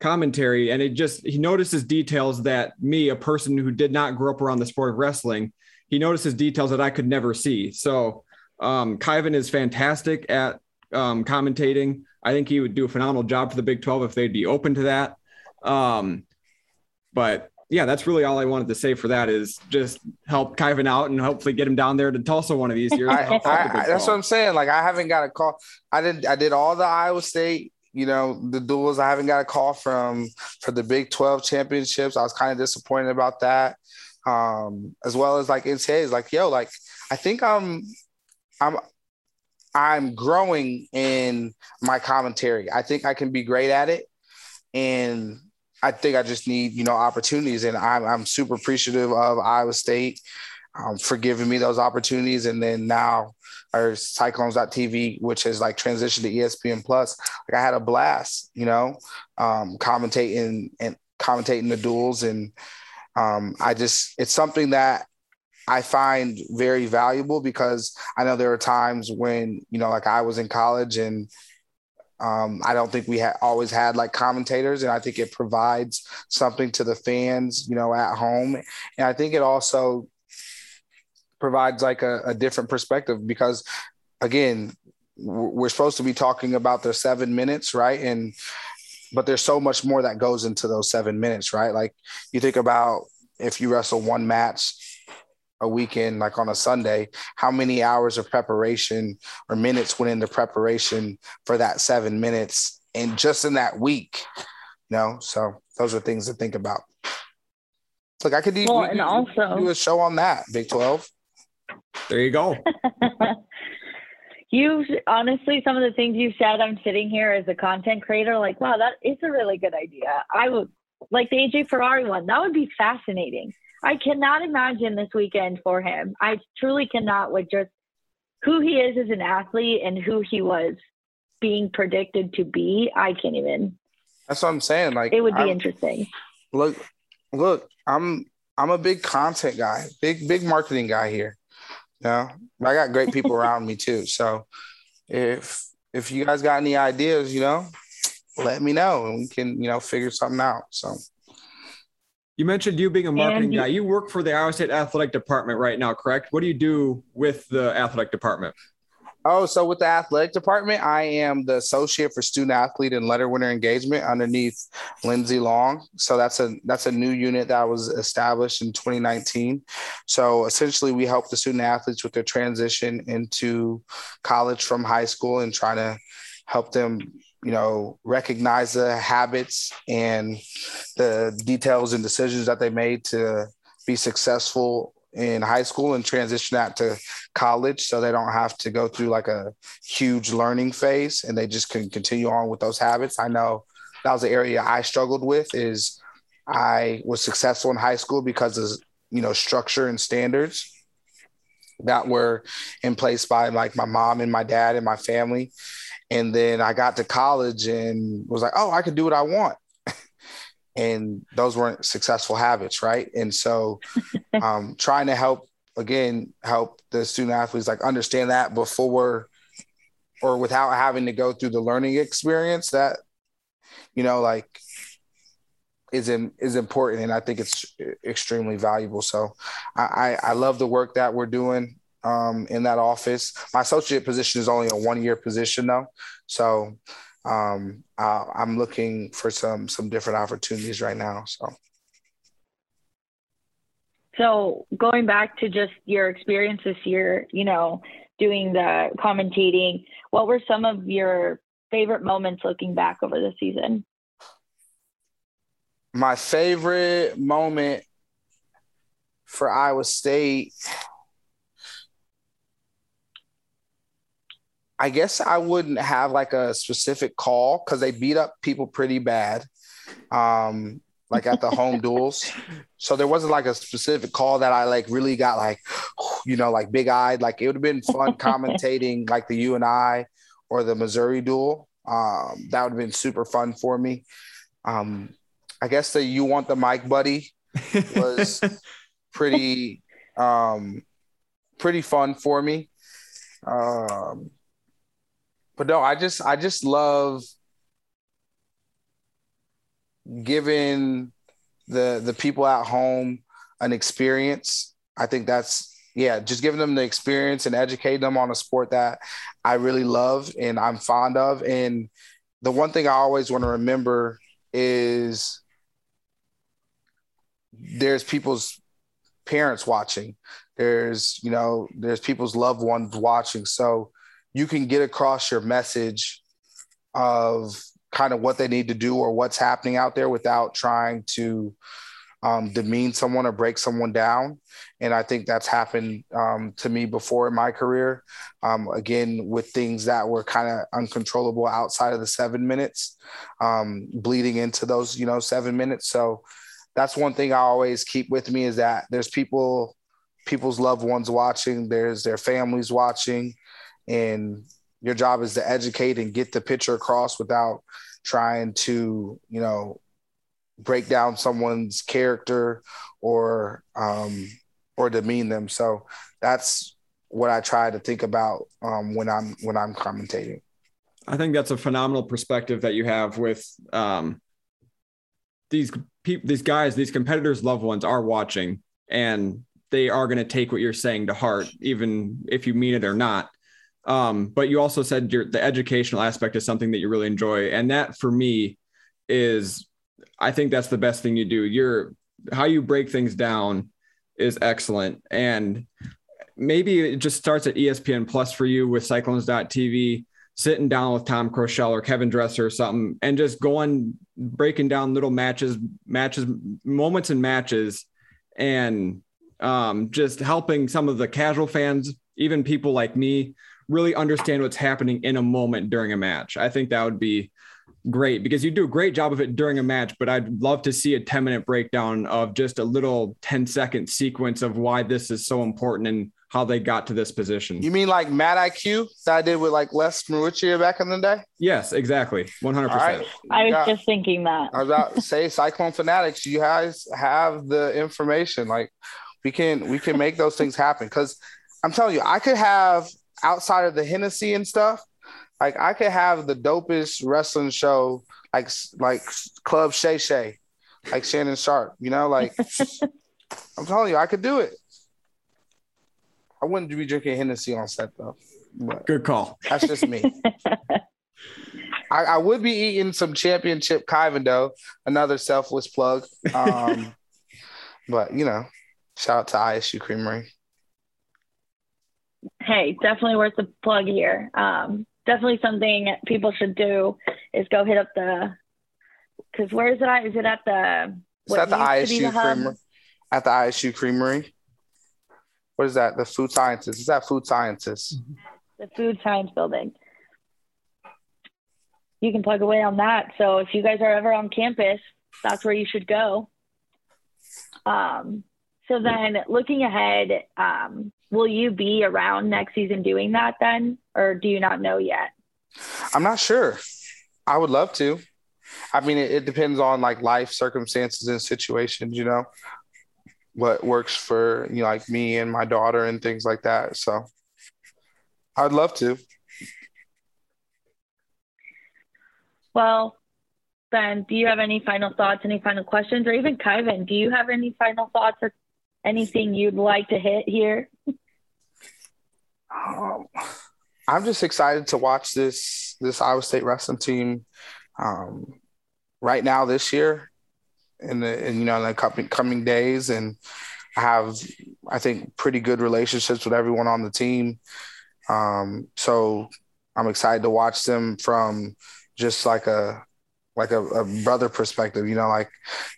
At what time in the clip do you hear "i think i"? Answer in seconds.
42.72-43.14, 45.82-46.22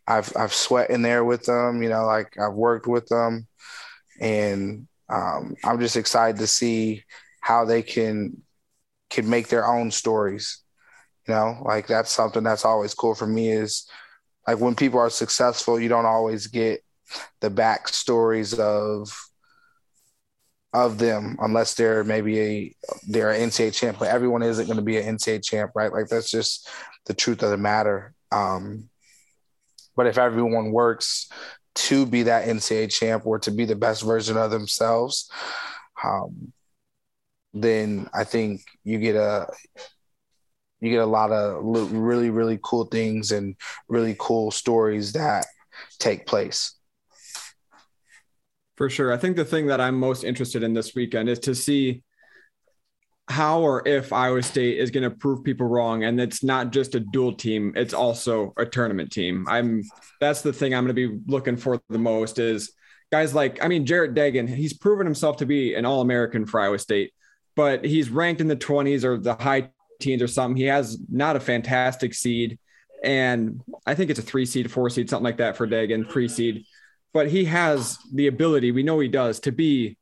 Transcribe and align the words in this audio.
I've 0.07 0.33
I've 0.37 0.55
sweat 0.55 0.91
in 0.91 1.03
there 1.03 1.25
with 1.25 1.45
them. 1.45 1.83
You 1.83 1.91
know, 1.91 2.05
like 2.07 2.39
I've 2.39 2.55
worked 2.55 2.87
with 2.87 3.07
them, 3.09 3.47
and 4.21 4.89
um, 5.11 5.57
I'm 5.65 5.81
just 5.81 5.97
excited 5.97 6.39
to 6.39 6.47
see 6.47 7.05
how 7.41 7.65
they 7.65 7.83
can 7.83 8.43
can 9.11 9.29
make 9.29 9.49
their 9.49 9.67
own 9.67 9.91
stories. 9.91 10.63
You 11.27 11.35
know, 11.35 11.63
like 11.65 11.87
that's 11.87 12.11
something 12.11 12.43
that's 12.43 12.65
always 12.65 12.95
cool 12.95 13.15
for 13.15 13.27
me. 13.27 13.51
Is 13.51 13.89
like 14.47 14.59
when 14.59 14.75
people 14.75 15.01
are 15.01 15.11
successful, 15.11 15.81
you 15.81 15.89
don't 15.89 16.07
always 16.07 16.47
get 16.47 16.85
the 17.41 17.51
backstories 17.51 18.59
of 18.59 19.13
of 20.73 20.99
them 20.99 21.37
unless 21.41 21.75
they're 21.75 22.05
maybe 22.05 22.41
a 22.41 22.75
they're 23.09 23.33
an 23.33 23.51
NCAA 23.51 23.75
champ, 23.75 23.99
but 23.99 24.09
everyone 24.09 24.43
isn't 24.43 24.67
going 24.67 24.77
to 24.77 24.83
be 24.83 24.99
an 24.99 25.17
NCAA 25.17 25.45
champ, 25.45 25.73
right? 25.75 25.93
Like 25.93 26.09
that's 26.09 26.31
just 26.31 26.69
the 27.07 27.15
truth 27.15 27.43
of 27.43 27.51
the 27.51 27.57
matter. 27.57 28.15
Um, 28.31 28.89
but 29.97 30.07
if 30.07 30.19
everyone 30.19 30.71
works 30.71 31.29
to 31.75 32.07
be 32.07 32.25
that 32.25 32.47
NCAA 32.47 32.91
champ 32.91 33.27
or 33.27 33.39
to 33.41 33.51
be 33.51 33.65
the 33.65 33.77
best 33.77 34.03
version 34.03 34.37
of 34.37 34.51
themselves, 34.51 35.31
um, 36.05 36.53
then 37.53 38.09
I 38.15 38.25
think 38.25 38.63
you 38.85 38.99
get 38.99 39.17
a 39.17 39.47
you 40.81 40.91
get 40.91 41.03
a 41.03 41.07
lot 41.07 41.31
of 41.31 41.63
really 41.63 42.31
really 42.31 42.59
cool 42.63 42.85
things 42.85 43.33
and 43.33 43.57
really 43.89 44.17
cool 44.19 44.51
stories 44.51 45.13
that 45.13 45.47
take 45.99 46.27
place. 46.27 46.75
For 48.77 48.89
sure. 48.89 49.13
I 49.13 49.19
think 49.19 49.37
the 49.37 49.45
thing 49.45 49.67
that 49.67 49.81
I'm 49.81 49.99
most 49.99 50.25
interested 50.25 50.63
in 50.63 50.73
this 50.73 50.95
weekend 50.95 51.29
is 51.29 51.39
to 51.41 51.55
see 51.55 52.03
how 53.31 53.61
or 53.61 53.87
if 53.87 54.13
Iowa 54.13 54.43
State 54.43 54.79
is 54.79 54.91
going 54.91 55.05
to 55.05 55.11
prove 55.11 55.45
people 55.45 55.67
wrong. 55.67 56.05
And 56.05 56.21
it's 56.21 56.43
not 56.43 56.73
just 56.73 56.95
a 56.95 57.01
dual 57.01 57.35
team, 57.35 57.73
it's 57.77 57.95
also 57.95 58.53
a 58.57 58.67
tournament 58.67 59.11
team. 59.13 59.47
I'm 59.49 59.83
that's 60.21 60.43
the 60.43 60.53
thing 60.53 60.75
I'm 60.75 60.85
going 60.85 60.95
to 60.95 61.09
be 61.09 61.21
looking 61.27 61.57
for 61.57 61.81
the 61.89 61.99
most 61.99 62.39
is 62.39 62.73
guys 63.11 63.35
like, 63.35 63.63
I 63.65 63.69
mean, 63.69 63.87
Jarrett 63.87 64.15
Degen, 64.15 64.47
he's 64.47 64.75
proven 64.75 65.07
himself 65.07 65.39
to 65.39 65.47
be 65.47 65.75
an 65.75 65.87
All 65.87 66.01
American 66.01 66.47
for 66.47 66.61
Iowa 66.61 66.79
State, 66.79 67.13
but 67.57 67.85
he's 67.85 68.11
ranked 68.11 68.41
in 68.41 68.49
the 68.49 68.57
20s 68.57 69.05
or 69.05 69.17
the 69.17 69.35
high 69.35 69.71
teens 70.01 70.23
or 70.23 70.29
something. 70.29 70.57
He 70.57 70.65
has 70.65 70.99
not 71.09 71.37
a 71.37 71.41
fantastic 71.41 72.15
seed. 72.15 72.59
And 73.03 73.63
I 73.87 73.95
think 73.95 74.11
it's 74.11 74.19
a 74.19 74.23
three 74.23 74.45
seed, 74.45 74.71
four 74.71 74.91
seed, 74.91 75.09
something 75.09 75.25
like 75.25 75.39
that 75.39 75.57
for 75.57 75.67
Doegen, 75.67 76.09
pre 76.09 76.29
seed 76.29 76.65
but 77.13 77.29
he 77.29 77.45
has 77.47 77.99
the 78.13 78.27
ability, 78.29 78.71
we 78.73 78.83
know 78.83 79.01
he 79.01 79.09
does, 79.09 79.41
to 79.41 79.53
be 79.53 79.97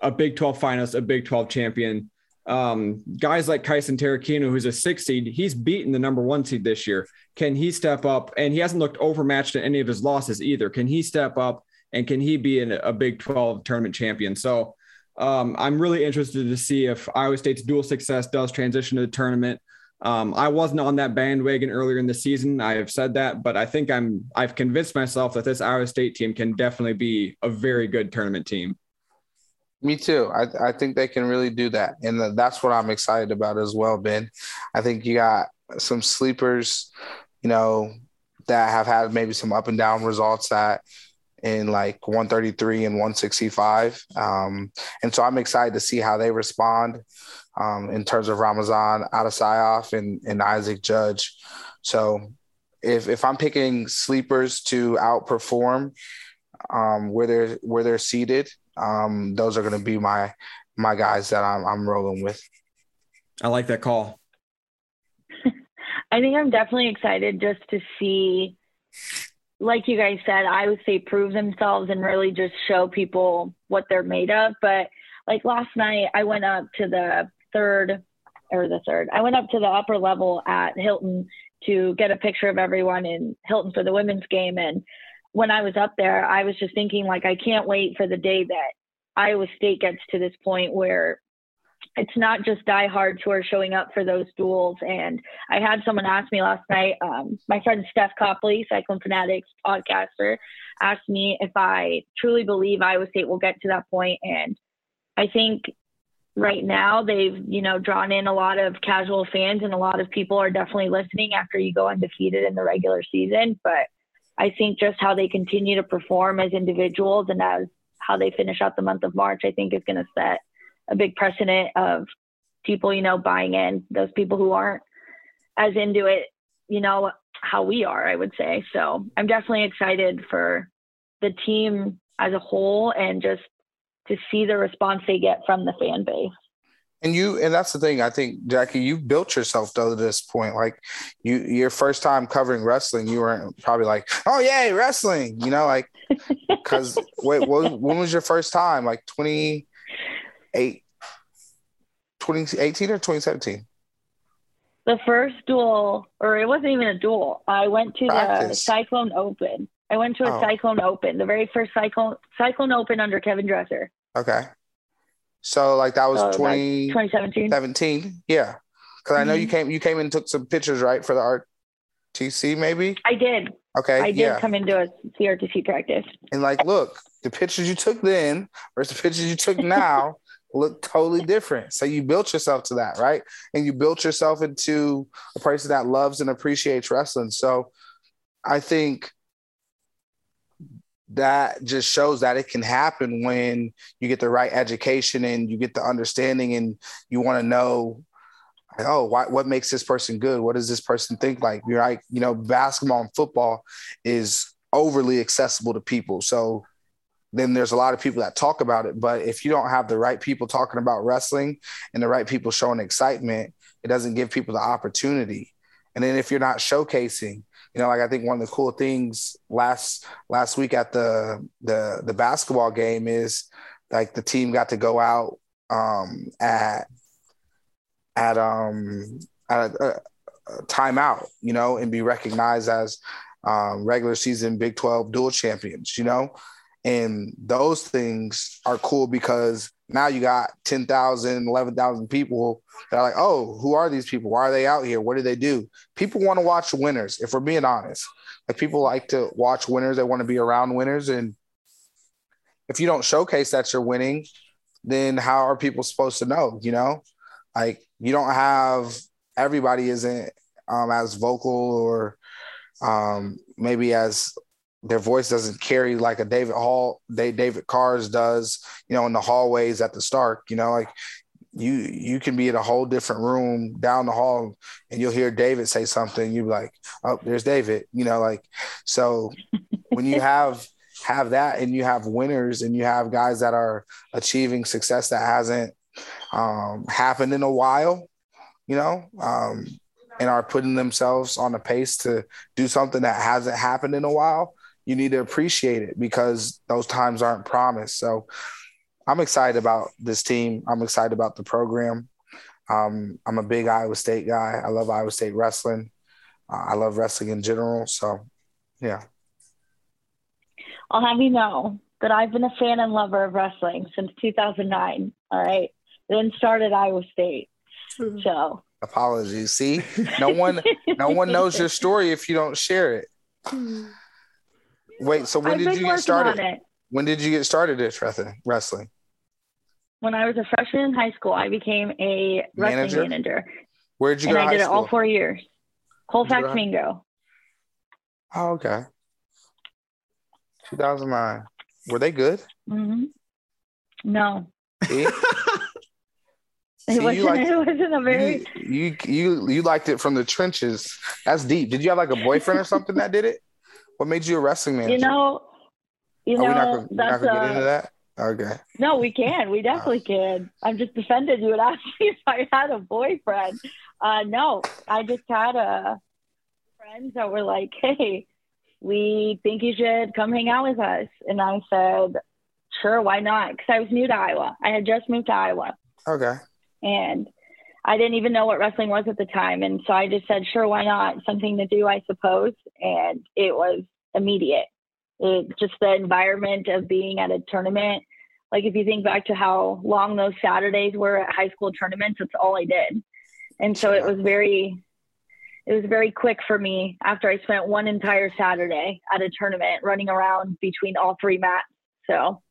a 0.00 0.10
Big 0.10 0.36
12 0.36 0.58
finalist, 0.58 0.94
a 0.94 1.00
Big 1.00 1.24
12 1.24 1.48
champion. 1.48 2.10
Um, 2.48 3.04
guys 3.20 3.46
like 3.46 3.62
Kysen 3.62 3.98
Terukina, 3.98 4.48
who's 4.50 4.64
a 4.64 4.72
six 4.72 5.04
seed, 5.04 5.26
he's 5.26 5.54
beaten 5.54 5.92
the 5.92 5.98
number 5.98 6.22
one 6.22 6.44
seed 6.44 6.64
this 6.64 6.86
year. 6.86 7.06
Can 7.36 7.54
he 7.54 7.70
step 7.70 8.06
up? 8.06 8.32
And 8.38 8.54
he 8.54 8.60
hasn't 8.60 8.80
looked 8.80 8.96
overmatched 8.98 9.54
in 9.54 9.62
any 9.62 9.80
of 9.80 9.86
his 9.86 10.02
losses 10.02 10.42
either. 10.42 10.70
Can 10.70 10.86
he 10.86 11.02
step 11.02 11.36
up 11.36 11.62
and 11.92 12.06
can 12.06 12.20
he 12.20 12.38
be 12.38 12.60
a 12.60 12.92
Big 12.92 13.18
12 13.18 13.64
tournament 13.64 13.94
champion? 13.94 14.34
So 14.34 14.74
um, 15.18 15.56
I'm 15.58 15.80
really 15.80 16.04
interested 16.04 16.44
to 16.44 16.56
see 16.56 16.86
if 16.86 17.08
Iowa 17.14 17.36
State's 17.36 17.62
dual 17.62 17.82
success 17.82 18.28
does 18.28 18.50
transition 18.50 18.96
to 18.96 19.02
the 19.02 19.12
tournament. 19.12 19.60
Um, 20.00 20.32
I 20.34 20.48
wasn't 20.48 20.80
on 20.80 20.96
that 20.96 21.14
bandwagon 21.14 21.70
earlier 21.70 21.98
in 21.98 22.06
the 22.06 22.14
season. 22.14 22.60
I 22.60 22.76
have 22.76 22.90
said 22.90 23.14
that, 23.14 23.42
but 23.42 23.56
I 23.56 23.66
think 23.66 23.90
I'm 23.90 24.24
I've 24.36 24.54
convinced 24.54 24.94
myself 24.94 25.34
that 25.34 25.44
this 25.44 25.60
Iowa 25.60 25.88
State 25.88 26.14
team 26.14 26.34
can 26.34 26.54
definitely 26.54 26.92
be 26.92 27.36
a 27.42 27.48
very 27.48 27.88
good 27.88 28.12
tournament 28.12 28.46
team. 28.46 28.78
Me 29.80 29.96
too. 29.96 30.30
I, 30.34 30.68
I 30.68 30.72
think 30.72 30.96
they 30.96 31.06
can 31.06 31.24
really 31.24 31.50
do 31.50 31.68
that. 31.70 31.94
And 32.02 32.36
that's 32.36 32.62
what 32.62 32.72
I'm 32.72 32.90
excited 32.90 33.30
about 33.30 33.58
as 33.58 33.74
well, 33.74 33.96
Ben. 33.96 34.30
I 34.74 34.80
think 34.80 35.04
you 35.04 35.14
got 35.14 35.48
some 35.78 36.02
sleepers, 36.02 36.90
you 37.42 37.48
know, 37.48 37.92
that 38.48 38.70
have 38.70 38.86
had 38.86 39.12
maybe 39.12 39.32
some 39.32 39.52
up 39.52 39.68
and 39.68 39.78
down 39.78 40.04
results 40.04 40.48
that 40.48 40.80
in 41.42 41.68
like 41.68 42.08
133 42.08 42.86
and 42.86 42.94
165. 42.96 44.02
Um, 44.16 44.72
and 45.02 45.14
so 45.14 45.22
I'm 45.22 45.38
excited 45.38 45.74
to 45.74 45.80
see 45.80 45.98
how 45.98 46.16
they 46.16 46.30
respond 46.30 47.02
um, 47.56 47.90
in 47.90 48.04
terms 48.04 48.28
of 48.28 48.38
Ramazan 48.38 49.04
Attasauov 49.12 49.92
and, 49.92 50.20
and 50.26 50.42
Isaac 50.42 50.82
Judge. 50.82 51.36
So 51.82 52.32
if, 52.82 53.08
if 53.08 53.24
I'm 53.24 53.36
picking 53.36 53.86
sleepers 53.88 54.62
to 54.62 54.94
outperform 54.94 55.92
um, 56.70 57.10
where 57.10 57.26
they're 57.26 57.58
where 57.62 57.84
they're 57.84 57.98
seated, 57.98 58.50
um, 58.78 59.34
those 59.34 59.56
are 59.56 59.62
going 59.62 59.78
to 59.78 59.84
be 59.84 59.98
my 59.98 60.32
my 60.76 60.94
guys 60.94 61.30
that 61.30 61.42
I'm, 61.42 61.66
I'm 61.66 61.88
rolling 61.88 62.22
with. 62.22 62.40
I 63.42 63.48
like 63.48 63.66
that 63.66 63.80
call. 63.80 64.18
I 66.12 66.20
think 66.20 66.36
I'm 66.36 66.50
definitely 66.50 66.88
excited 66.88 67.40
just 67.40 67.60
to 67.70 67.80
see, 67.98 68.56
like 69.58 69.88
you 69.88 69.96
guys 69.96 70.18
said, 70.24 70.46
I 70.46 70.68
would 70.68 70.80
say 70.86 71.00
prove 71.00 71.32
themselves 71.32 71.90
and 71.90 72.00
really 72.00 72.30
just 72.30 72.54
show 72.68 72.86
people 72.88 73.54
what 73.66 73.84
they're 73.88 74.04
made 74.04 74.30
of. 74.30 74.54
But 74.62 74.88
like 75.26 75.44
last 75.44 75.70
night, 75.76 76.06
I 76.14 76.24
went 76.24 76.44
up 76.44 76.66
to 76.78 76.88
the 76.88 77.30
third 77.52 78.02
or 78.50 78.68
the 78.68 78.80
third. 78.86 79.08
I 79.12 79.20
went 79.20 79.36
up 79.36 79.48
to 79.50 79.58
the 79.58 79.66
upper 79.66 79.98
level 79.98 80.42
at 80.46 80.78
Hilton 80.78 81.26
to 81.66 81.94
get 81.96 82.10
a 82.10 82.16
picture 82.16 82.48
of 82.48 82.58
everyone 82.58 83.04
in 83.04 83.36
Hilton 83.44 83.72
for 83.72 83.82
the 83.82 83.92
women's 83.92 84.26
game. 84.30 84.58
And 84.58 84.84
when 85.38 85.52
I 85.52 85.62
was 85.62 85.76
up 85.76 85.94
there, 85.96 86.24
I 86.24 86.42
was 86.42 86.56
just 86.58 86.74
thinking, 86.74 87.06
like, 87.06 87.24
I 87.24 87.36
can't 87.36 87.68
wait 87.68 87.96
for 87.96 88.08
the 88.08 88.16
day 88.16 88.42
that 88.42 88.72
Iowa 89.16 89.46
State 89.54 89.80
gets 89.80 89.98
to 90.10 90.18
this 90.18 90.32
point 90.42 90.74
where 90.74 91.20
it's 91.96 92.16
not 92.16 92.44
just 92.44 92.64
diehards 92.64 93.20
who 93.24 93.30
are 93.30 93.44
showing 93.44 93.72
up 93.72 93.90
for 93.94 94.04
those 94.04 94.26
duals. 94.36 94.82
And 94.82 95.22
I 95.48 95.60
had 95.60 95.82
someone 95.84 96.06
ask 96.06 96.32
me 96.32 96.42
last 96.42 96.64
night, 96.68 96.94
um, 97.00 97.38
my 97.46 97.60
friend 97.62 97.84
Steph 97.88 98.10
Copley, 98.18 98.66
Cyclone 98.68 98.98
Fanatics 98.98 99.46
podcaster, 99.64 100.38
asked 100.82 101.08
me 101.08 101.38
if 101.38 101.52
I 101.54 102.02
truly 102.18 102.42
believe 102.42 102.82
Iowa 102.82 103.06
State 103.08 103.28
will 103.28 103.38
get 103.38 103.60
to 103.60 103.68
that 103.68 103.88
point. 103.92 104.18
And 104.24 104.58
I 105.16 105.28
think 105.28 105.62
right 106.34 106.64
now 106.64 107.04
they've 107.04 107.44
you 107.46 107.62
know 107.62 107.78
drawn 107.78 108.10
in 108.10 108.26
a 108.26 108.34
lot 108.34 108.58
of 108.58 108.74
casual 108.80 109.26
fans 109.32 109.62
and 109.62 109.72
a 109.72 109.78
lot 109.78 110.00
of 110.00 110.10
people 110.10 110.38
are 110.38 110.50
definitely 110.50 110.88
listening 110.88 111.32
after 111.32 111.58
you 111.58 111.72
go 111.72 111.88
undefeated 111.88 112.44
in 112.44 112.54
the 112.54 112.62
regular 112.62 113.02
season 113.02 113.58
but 113.64 113.88
i 114.38 114.54
think 114.56 114.78
just 114.78 114.96
how 115.00 115.14
they 115.14 115.28
continue 115.28 115.76
to 115.76 115.82
perform 115.82 116.40
as 116.40 116.52
individuals 116.52 117.26
and 117.28 117.42
as 117.42 117.66
how 117.98 118.16
they 118.16 118.30
finish 118.30 118.60
out 118.60 118.76
the 118.76 118.82
month 118.82 119.02
of 119.02 119.14
march 119.14 119.42
i 119.44 119.50
think 119.50 119.74
is 119.74 119.82
going 119.86 119.96
to 119.96 120.06
set 120.16 120.40
a 120.90 120.96
big 120.96 121.14
precedent 121.16 121.70
of 121.76 122.06
people, 122.64 122.92
you 122.92 123.02
know, 123.02 123.18
buying 123.18 123.54
in, 123.54 123.84
those 123.90 124.10
people 124.14 124.38
who 124.38 124.52
aren't 124.52 124.82
as 125.56 125.74
into 125.76 126.06
it, 126.06 126.24
you 126.68 126.80
know, 126.80 127.10
how 127.40 127.62
we 127.62 127.84
are, 127.84 128.06
I 128.06 128.16
would 128.16 128.32
say. 128.36 128.64
So 128.72 129.06
I'm 129.16 129.26
definitely 129.26 129.64
excited 129.64 130.24
for 130.28 130.68
the 131.20 131.30
team 131.46 132.00
as 132.18 132.32
a 132.32 132.38
whole 132.38 132.92
and 132.92 133.22
just 133.22 133.42
to 134.08 134.16
see 134.30 134.44
the 134.46 134.56
response 134.56 135.02
they 135.06 135.18
get 135.18 135.42
from 135.46 135.64
the 135.64 135.74
fan 135.78 136.04
base. 136.04 136.30
And 137.00 137.14
you, 137.14 137.40
and 137.40 137.54
that's 137.54 137.72
the 137.72 137.78
thing. 137.78 138.00
I 138.00 138.10
think 138.10 138.46
Jackie, 138.48 138.80
you've 138.80 139.06
built 139.06 139.36
yourself 139.36 139.72
though 139.72 139.90
to 139.90 139.94
this 139.94 140.20
point. 140.20 140.56
Like 140.56 140.80
you, 141.22 141.36
your 141.38 141.70
first 141.70 142.02
time 142.02 142.26
covering 142.26 142.64
wrestling, 142.64 143.06
you 143.06 143.20
were 143.20 143.52
probably 143.62 143.86
like, 143.86 144.08
"Oh 144.26 144.40
yeah, 144.40 144.70
wrestling," 144.70 145.40
you 145.40 145.50
know, 145.50 145.66
like 145.66 145.88
because 146.48 146.98
wait, 147.22 147.48
when, 147.48 147.80
when 147.80 147.98
was 147.98 148.12
your 148.12 148.22
first 148.22 148.52
time? 148.52 148.84
Like 148.84 149.06
28, 149.06 150.82
2018 152.18 152.90
or 152.90 152.94
2017? 152.94 153.64
The 154.86 154.98
first 155.06 155.36
dual, 155.46 156.06
or 156.18 156.38
it 156.38 156.48
wasn't 156.48 156.68
even 156.72 156.88
a 156.88 156.98
dual. 156.98 157.42
I 157.46 157.68
went 157.68 157.94
to 157.96 158.06
Practice. 158.06 158.48
the 158.48 158.54
Cyclone 158.56 159.12
Open. 159.12 159.68
I 159.90 159.98
went 159.98 160.16
to 160.16 160.24
a 160.24 160.36
oh. 160.36 160.40
Cyclone 160.40 160.80
Open, 160.80 161.18
the 161.18 161.26
very 161.26 161.48
first 161.52 161.72
Cyclone 161.74 162.16
Cyclone 162.36 162.72
Open 162.72 162.98
under 162.98 163.20
Kevin 163.20 163.46
Dresser. 163.46 163.90
Okay. 164.16 164.42
So 165.40 165.76
like 165.76 165.94
that 165.94 166.08
was 166.08 166.20
so 166.20 166.32
20, 166.32 166.88
2017. 166.88 167.50
17. 167.50 168.22
Yeah. 168.28 168.56
because 169.04 169.16
I 169.16 169.24
know 169.24 169.32
mm-hmm. 169.32 169.40
you 169.40 169.48
came 169.48 169.70
you 169.70 169.80
came 169.80 169.98
and 169.98 170.10
took 170.10 170.28
some 170.28 170.46
pictures, 170.46 170.80
right, 170.80 171.04
for 171.04 171.14
the 171.14 171.42
RTC 172.16 172.56
maybe? 172.56 172.96
I 173.04 173.14
did. 173.14 173.52
Okay. 173.78 174.00
I 174.00 174.10
did 174.10 174.16
yeah. 174.18 174.40
come 174.40 174.54
into 174.54 174.80
a 174.80 174.86
CRTC 175.20 175.64
practice. 175.64 176.04
And 176.32 176.42
like, 176.42 176.64
look, 176.64 176.98
the 177.22 177.30
pictures 177.30 177.68
you 177.68 177.74
took 177.74 178.00
then 178.02 178.48
versus 178.74 178.96
the 178.96 179.02
pictures 179.02 179.24
you 179.24 179.36
took 179.36 179.58
now 179.62 180.16
look 180.54 180.82
totally 180.82 181.24
different. 181.24 181.72
So 181.72 181.84
you 181.84 182.02
built 182.02 182.32
yourself 182.32 182.64
to 182.64 182.74
that, 182.74 182.98
right? 182.98 183.22
And 183.54 183.66
you 183.66 183.72
built 183.72 184.04
yourself 184.04 184.42
into 184.42 185.06
a 185.36 185.40
person 185.40 185.70
that 185.70 185.86
loves 185.86 186.20
and 186.20 186.30
appreciates 186.30 186.90
wrestling. 186.90 187.30
So 187.30 187.70
I 188.44 188.60
think 188.60 189.10
that 191.14 191.62
just 191.64 191.90
shows 191.90 192.20
that 192.20 192.36
it 192.36 192.48
can 192.48 192.62
happen 192.62 193.22
when 193.24 193.72
you 194.00 194.08
get 194.08 194.20
the 194.20 194.28
right 194.28 194.52
education 194.52 195.24
and 195.24 195.50
you 195.50 195.56
get 195.56 195.74
the 195.74 195.82
understanding 195.82 196.54
and 196.54 196.78
you 197.08 197.20
want 197.20 197.40
to 197.40 197.46
know 197.46 198.02
oh 198.80 199.04
why, 199.04 199.26
what 199.26 199.46
makes 199.46 199.70
this 199.70 199.82
person 199.82 200.18
good? 200.18 200.40
What 200.40 200.54
does 200.54 200.68
this 200.68 200.80
person 200.80 201.16
think 201.16 201.42
like? 201.42 201.62
You're 201.66 201.80
like 201.80 202.02
you 202.10 202.20
know 202.20 202.34
basketball 202.34 203.00
and 203.00 203.14
football 203.14 203.64
is 204.04 204.54
overly 204.72 205.20
accessible 205.20 205.74
to 205.74 205.80
people. 205.80 206.20
So 206.20 206.64
then 207.32 207.54
there's 207.54 207.72
a 207.72 207.76
lot 207.76 207.92
of 207.92 208.00
people 208.00 208.22
that 208.22 208.34
talk 208.36 208.62
about 208.62 208.86
it 208.86 208.98
but 208.98 209.20
if 209.20 209.44
you 209.44 209.50
don't 209.50 209.68
have 209.68 209.86
the 209.86 209.98
right 209.98 210.18
people 210.18 210.46
talking 210.46 210.78
about 210.78 211.04
wrestling 211.04 211.58
and 211.92 212.02
the 212.02 212.08
right 212.08 212.26
people 212.26 212.50
showing 212.50 212.80
excitement 212.80 213.52
it 213.82 213.88
doesn't 213.88 214.14
give 214.14 214.30
people 214.30 214.54
the 214.54 214.60
opportunity. 214.60 215.52
And 215.94 216.04
then 216.04 216.16
if 216.16 216.30
you're 216.30 216.40
not 216.40 216.58
showcasing 216.58 217.42
you 217.74 217.80
know, 217.80 217.88
like 217.88 218.00
I 218.00 218.08
think 218.08 218.24
one 218.24 218.40
of 218.40 218.46
the 218.46 218.52
cool 218.52 218.72
things 218.72 219.36
last 219.48 220.06
last 220.28 220.56
week 220.58 220.74
at 220.74 220.92
the 220.92 221.46
the 221.62 222.02
the 222.04 222.14
basketball 222.14 222.70
game 222.70 223.08
is 223.08 223.44
like 223.90 224.14
the 224.14 224.22
team 224.22 224.52
got 224.52 224.70
to 224.70 224.76
go 224.76 224.98
out 224.98 225.38
um, 225.70 226.26
at 226.40 226.86
at 228.16 228.38
um 228.38 229.18
at 229.50 229.70
a, 229.74 230.00
a 230.48 230.62
timeout, 230.64 231.26
you 231.40 231.52
know, 231.52 231.76
and 231.76 231.92
be 231.92 232.02
recognized 232.02 232.68
as 232.68 232.98
um, 233.44 233.84
regular 233.84 234.14
season 234.14 234.58
Big 234.58 234.76
12 234.76 235.12
dual 235.12 235.30
champions, 235.30 235.96
you 235.96 236.04
know, 236.04 236.34
and 236.84 237.34
those 237.38 237.86
things 237.86 238.60
are 238.64 238.78
cool 238.78 239.06
because 239.06 239.70
now 239.88 240.06
you 240.06 240.20
got 240.20 240.50
10,000, 240.64 241.48
11,000 241.48 242.08
people 242.08 242.62
that 242.90 242.98
are 242.98 243.02
like, 243.02 243.14
oh, 243.16 243.58
who 243.58 243.74
are 243.74 243.88
these 243.88 244.08
people? 244.08 244.30
Why 244.30 244.48
are 244.48 244.50
they 244.50 244.66
out 244.66 244.84
here? 244.84 245.00
What 245.00 245.16
do 245.16 245.22
they 245.22 245.36
do? 245.36 245.68
People 245.96 246.20
want 246.20 246.38
to 246.38 246.44
watch 246.44 246.74
winners, 246.74 247.20
if 247.20 247.32
we're 247.32 247.40
being 247.40 247.64
honest. 247.64 248.06
Like 248.46 248.58
people 248.58 248.82
like 248.82 249.08
to 249.08 249.30
watch 249.34 249.68
winners, 249.68 249.96
they 249.96 250.02
want 250.02 250.20
to 250.20 250.26
be 250.26 250.38
around 250.38 250.74
winners. 250.74 251.08
And 251.08 251.34
if 252.68 252.80
you 252.80 252.86
don't 252.86 253.04
showcase 253.04 253.50
that 253.50 253.72
you're 253.72 253.82
winning, 253.82 254.26
then 254.84 255.16
how 255.16 255.38
are 255.46 255.56
people 255.56 255.82
supposed 255.82 256.18
to 256.18 256.26
know? 256.26 256.58
You 256.62 256.72
know, 256.72 257.02
like 257.54 257.80
you 257.98 258.12
don't 258.12 258.32
have 258.32 258.94
everybody 259.36 259.88
isn't 259.88 260.30
um, 260.68 260.90
as 260.90 261.14
vocal 261.14 261.50
or 261.50 262.16
um, 262.82 263.38
maybe 263.56 263.94
as 263.94 264.32
their 264.82 264.98
voice 264.98 265.28
doesn't 265.28 265.60
carry 265.60 265.96
like 265.96 266.20
a 266.20 266.24
David 266.24 266.54
Hall, 266.54 267.00
they 267.08 267.32
David 267.32 267.66
Carr's 267.66 268.08
does, 268.08 268.64
you 268.88 268.94
know, 268.94 269.06
in 269.06 269.12
the 269.12 269.20
hallways 269.20 269.80
at 269.80 269.92
the 269.92 270.00
Stark, 270.00 270.44
you 270.50 270.56
know, 270.56 270.70
like 270.70 270.88
you 271.52 271.72
you 271.72 272.20
can 272.20 272.36
be 272.36 272.48
in 272.48 272.54
a 272.54 272.62
whole 272.62 272.86
different 272.86 273.22
room 273.22 273.74
down 273.80 274.06
the 274.06 274.12
hall 274.12 274.56
and 274.90 275.00
you'll 275.00 275.12
hear 275.12 275.30
David 275.30 275.68
say 275.68 275.84
something, 275.84 276.32
you're 276.32 276.44
like, 276.44 276.72
oh, 277.04 277.18
there's 277.22 277.42
David, 277.42 277.84
you 277.92 278.04
know, 278.04 278.20
like 278.20 278.44
so 278.84 279.32
when 279.90 280.06
you 280.06 280.20
have 280.20 280.66
have 281.04 281.30
that 281.30 281.58
and 281.58 281.74
you 281.74 281.84
have 281.84 282.06
winners 282.06 282.62
and 282.62 282.76
you 282.76 282.84
have 282.84 283.10
guys 283.10 283.40
that 283.40 283.54
are 283.54 283.84
achieving 284.12 284.64
success 284.64 285.08
that 285.08 285.20
hasn't 285.20 285.72
um, 286.32 286.84
happened 286.88 287.32
in 287.32 287.42
a 287.42 287.50
while, 287.50 288.08
you 288.66 288.76
know, 288.76 289.04
um, 289.20 289.66
and 290.20 290.28
are 290.28 290.42
putting 290.42 290.74
themselves 290.74 291.36
on 291.36 291.54
a 291.54 291.58
pace 291.58 291.96
to 291.98 292.24
do 292.56 292.68
something 292.68 293.02
that 293.02 293.20
hasn't 293.20 293.56
happened 293.56 293.94
in 293.94 294.04
a 294.04 294.12
while 294.12 294.54
you 294.88 294.96
need 294.96 295.10
to 295.10 295.20
appreciate 295.20 295.82
it 295.82 296.00
because 296.00 296.62
those 296.66 296.86
times 296.86 297.20
aren't 297.20 297.44
promised. 297.44 297.98
So 297.98 298.26
I'm 299.06 299.20
excited 299.20 299.58
about 299.58 299.90
this 299.98 300.22
team. 300.22 300.62
I'm 300.66 300.80
excited 300.80 301.12
about 301.12 301.36
the 301.36 301.42
program. 301.42 302.08
Um, 302.70 303.18
I'm 303.26 303.36
a 303.36 303.42
big 303.42 303.68
Iowa 303.68 303.94
State 303.94 304.26
guy. 304.26 304.62
I 304.64 304.70
love 304.70 304.88
Iowa 304.88 305.10
State 305.10 305.34
wrestling. 305.34 305.90
Uh, 306.50 306.64
I 306.70 306.74
love 306.74 306.96
wrestling 306.96 307.28
in 307.28 307.42
general. 307.42 307.86
So, 307.86 308.20
yeah. 308.80 309.02
I'll 310.90 311.04
have 311.04 311.20
you 311.20 311.28
know 311.28 311.78
that 312.00 312.10
I've 312.10 312.32
been 312.32 312.44
a 312.44 312.54
fan 312.58 312.80
and 312.80 312.90
lover 312.90 313.24
of 313.24 313.34
wrestling 313.34 313.88
since 313.94 314.10
2009. 314.22 315.12
All 315.30 315.44
right. 315.44 315.68
Then 316.08 316.32
started 316.38 316.72
Iowa 316.72 317.02
State. 317.12 317.50
Hmm. 317.98 318.20
So, 318.24 318.62
apologies. 318.80 319.50
See, 319.50 319.82
no 320.18 320.30
one, 320.30 320.62
no 320.98 321.10
one 321.10 321.30
knows 321.30 321.58
your 321.58 321.68
story 321.68 322.10
if 322.10 322.26
you 322.30 322.34
don't 322.34 322.56
share 322.56 323.00
it. 323.00 323.08
Wait, 325.00 325.26
so 325.28 325.38
when 325.38 325.52
I've 325.52 325.58
did 325.58 325.76
you 325.76 325.86
get 325.86 326.00
started? 326.00 326.60
When 326.90 327.04
did 327.04 327.20
you 327.20 327.30
get 327.30 327.44
started 327.44 327.80
at 327.80 328.00
wrestling? 328.44 328.88
When 330.00 330.14
I 330.14 330.26
was 330.26 330.36
a 330.36 330.44
freshman 330.44 330.86
in 330.86 330.94
high 330.94 331.10
school, 331.12 331.32
I 331.32 331.48
became 331.48 331.92
a 331.98 332.46
wrestling 332.56 332.76
manager. 332.76 333.02
manager. 333.08 333.44
Where 333.98 334.14
did 334.14 334.22
you 334.22 334.28
and 334.30 334.36
go? 334.36 334.42
I 334.42 334.50
did 334.52 334.60
it 334.60 334.68
all 334.68 334.86
four 334.86 335.04
years. 335.04 335.40
Colfax 336.10 336.54
Mingo. 336.54 337.04
Oh, 338.34 338.50
okay. 338.52 338.84
2009. 340.70 341.44
Were 341.88 341.98
they 341.98 342.12
good? 342.12 342.40
Mm-hmm. 342.70 343.04
No. 344.04 344.46
See? 344.84 345.06
See, 346.88 346.96
it, 346.96 347.02
wasn't, 347.02 347.24
liked, 347.26 347.50
it 347.50 347.56
wasn't 347.56 347.94
a 347.94 348.00
very 348.00 348.46
you, 348.56 348.62
you 348.62 348.96
you 349.04 349.50
you 349.50 349.62
liked 349.62 349.90
it 349.90 350.00
from 350.00 350.14
the 350.14 350.24
trenches. 350.24 350.98
That's 351.26 351.44
deep. 351.44 351.70
Did 351.70 351.82
you 351.82 351.90
have 351.90 351.98
like 351.98 352.10
a 352.10 352.16
boyfriend 352.16 352.60
or 352.60 352.64
something 352.64 352.96
that 352.96 353.12
did 353.12 353.26
it? 353.26 353.42
What 353.98 354.08
made 354.08 354.26
you 354.26 354.36
a 354.36 354.40
wrestling 354.40 354.76
manager? 354.76 354.94
You 354.94 355.00
know, 355.00 355.42
you 356.24 356.38
know, 356.38 356.44
gonna, 356.44 356.88
that's 356.90 357.20
not 357.20 357.20
gonna 357.20 357.40
get 357.40 357.50
into 357.50 357.64
that. 357.64 357.92
Okay. 358.18 358.60
No, 358.78 358.98
we 358.98 359.12
can. 359.12 359.50
We 359.50 359.62
definitely 359.62 360.00
can. 360.00 360.50
I'm 360.62 360.78
just 360.78 360.96
offended 360.96 361.40
you 361.40 361.46
would 361.46 361.60
ask 361.60 361.80
me 362.00 362.08
if 362.08 362.16
I 362.26 362.48
had 362.50 362.70
a 362.70 362.78
boyfriend. 362.78 363.60
Uh, 364.00 364.22
no, 364.22 364.62
I 364.86 365.02
just 365.02 365.22
had 365.28 365.56
a 365.56 366.00
friends 366.78 367.14
that 367.14 367.30
were 367.30 367.42
like, 367.42 367.72
"Hey, 367.80 368.26
we 368.80 369.40
think 369.42 369.62
you 369.62 369.74
should 369.76 370.14
come 370.14 370.32
hang 370.32 370.48
out 370.48 370.68
with 370.68 370.78
us," 370.78 371.08
and 371.26 371.40
I 371.40 371.60
said, 371.68 372.14
"Sure, 372.80 373.02
why 373.02 373.18
not?" 373.18 373.52
Because 373.52 373.66
I 373.68 373.80
was 373.80 373.90
new 373.90 374.06
to 374.06 374.14
Iowa. 374.14 374.56
I 374.62 374.70
had 374.70 374.86
just 374.86 375.08
moved 375.08 375.26
to 375.26 375.34
Iowa. 375.34 375.76
Okay. 376.06 376.34
And 376.82 377.28
I 377.88 377.96
didn't 377.96 378.16
even 378.16 378.34
know 378.34 378.44
what 378.44 378.58
wrestling 378.58 378.90
was 378.90 379.06
at 379.08 379.16
the 379.16 379.24
time. 379.24 379.62
And 379.62 379.80
so 379.86 379.94
I 379.94 380.08
just 380.08 380.28
said, 380.28 380.42
sure, 380.52 380.68
why 380.68 380.84
not? 380.84 381.24
Something 381.24 381.56
to 381.56 381.66
do, 381.66 381.88
I 381.88 382.02
suppose. 382.06 382.52
And 382.78 383.26
it 383.34 383.54
was 383.54 383.80
immediate. 384.14 384.66
It 385.18 385.46
just 385.58 385.72
the 385.80 385.94
environment 385.94 386.68
of 386.68 386.86
being 386.86 387.18
at 387.18 387.30
a 387.30 387.40
tournament. 387.48 388.02
Like 388.52 388.64
if 388.64 388.74
you 388.74 388.84
think 388.84 389.04
back 389.04 389.24
to 389.26 389.34
how 389.34 389.80
long 389.82 390.16
those 390.16 390.34
Saturdays 390.42 390.92
were 390.94 391.16
at 391.16 391.34
high 391.34 391.48
school 391.48 391.72
tournaments, 391.72 392.18
that's 392.18 392.30
all 392.38 392.58
I 392.58 392.66
did. 392.66 393.02
And 393.58 393.76
so 393.76 393.92
it 393.92 394.04
was 394.04 394.20
very 394.20 394.84
it 395.66 395.72
was 395.72 395.84
very 395.86 396.10
quick 396.10 396.40
for 396.46 396.58
me 396.58 396.98
after 397.02 397.30
I 397.30 397.38
spent 397.38 397.68
one 397.68 397.88
entire 397.88 398.30
Saturday 398.36 399.00
at 399.10 399.22
a 399.22 399.30
tournament 399.30 399.82
running 399.82 400.10
around 400.10 400.58
between 400.60 400.98
all 400.98 401.16
three 401.18 401.38
mats. 401.38 401.64
So 402.06 402.42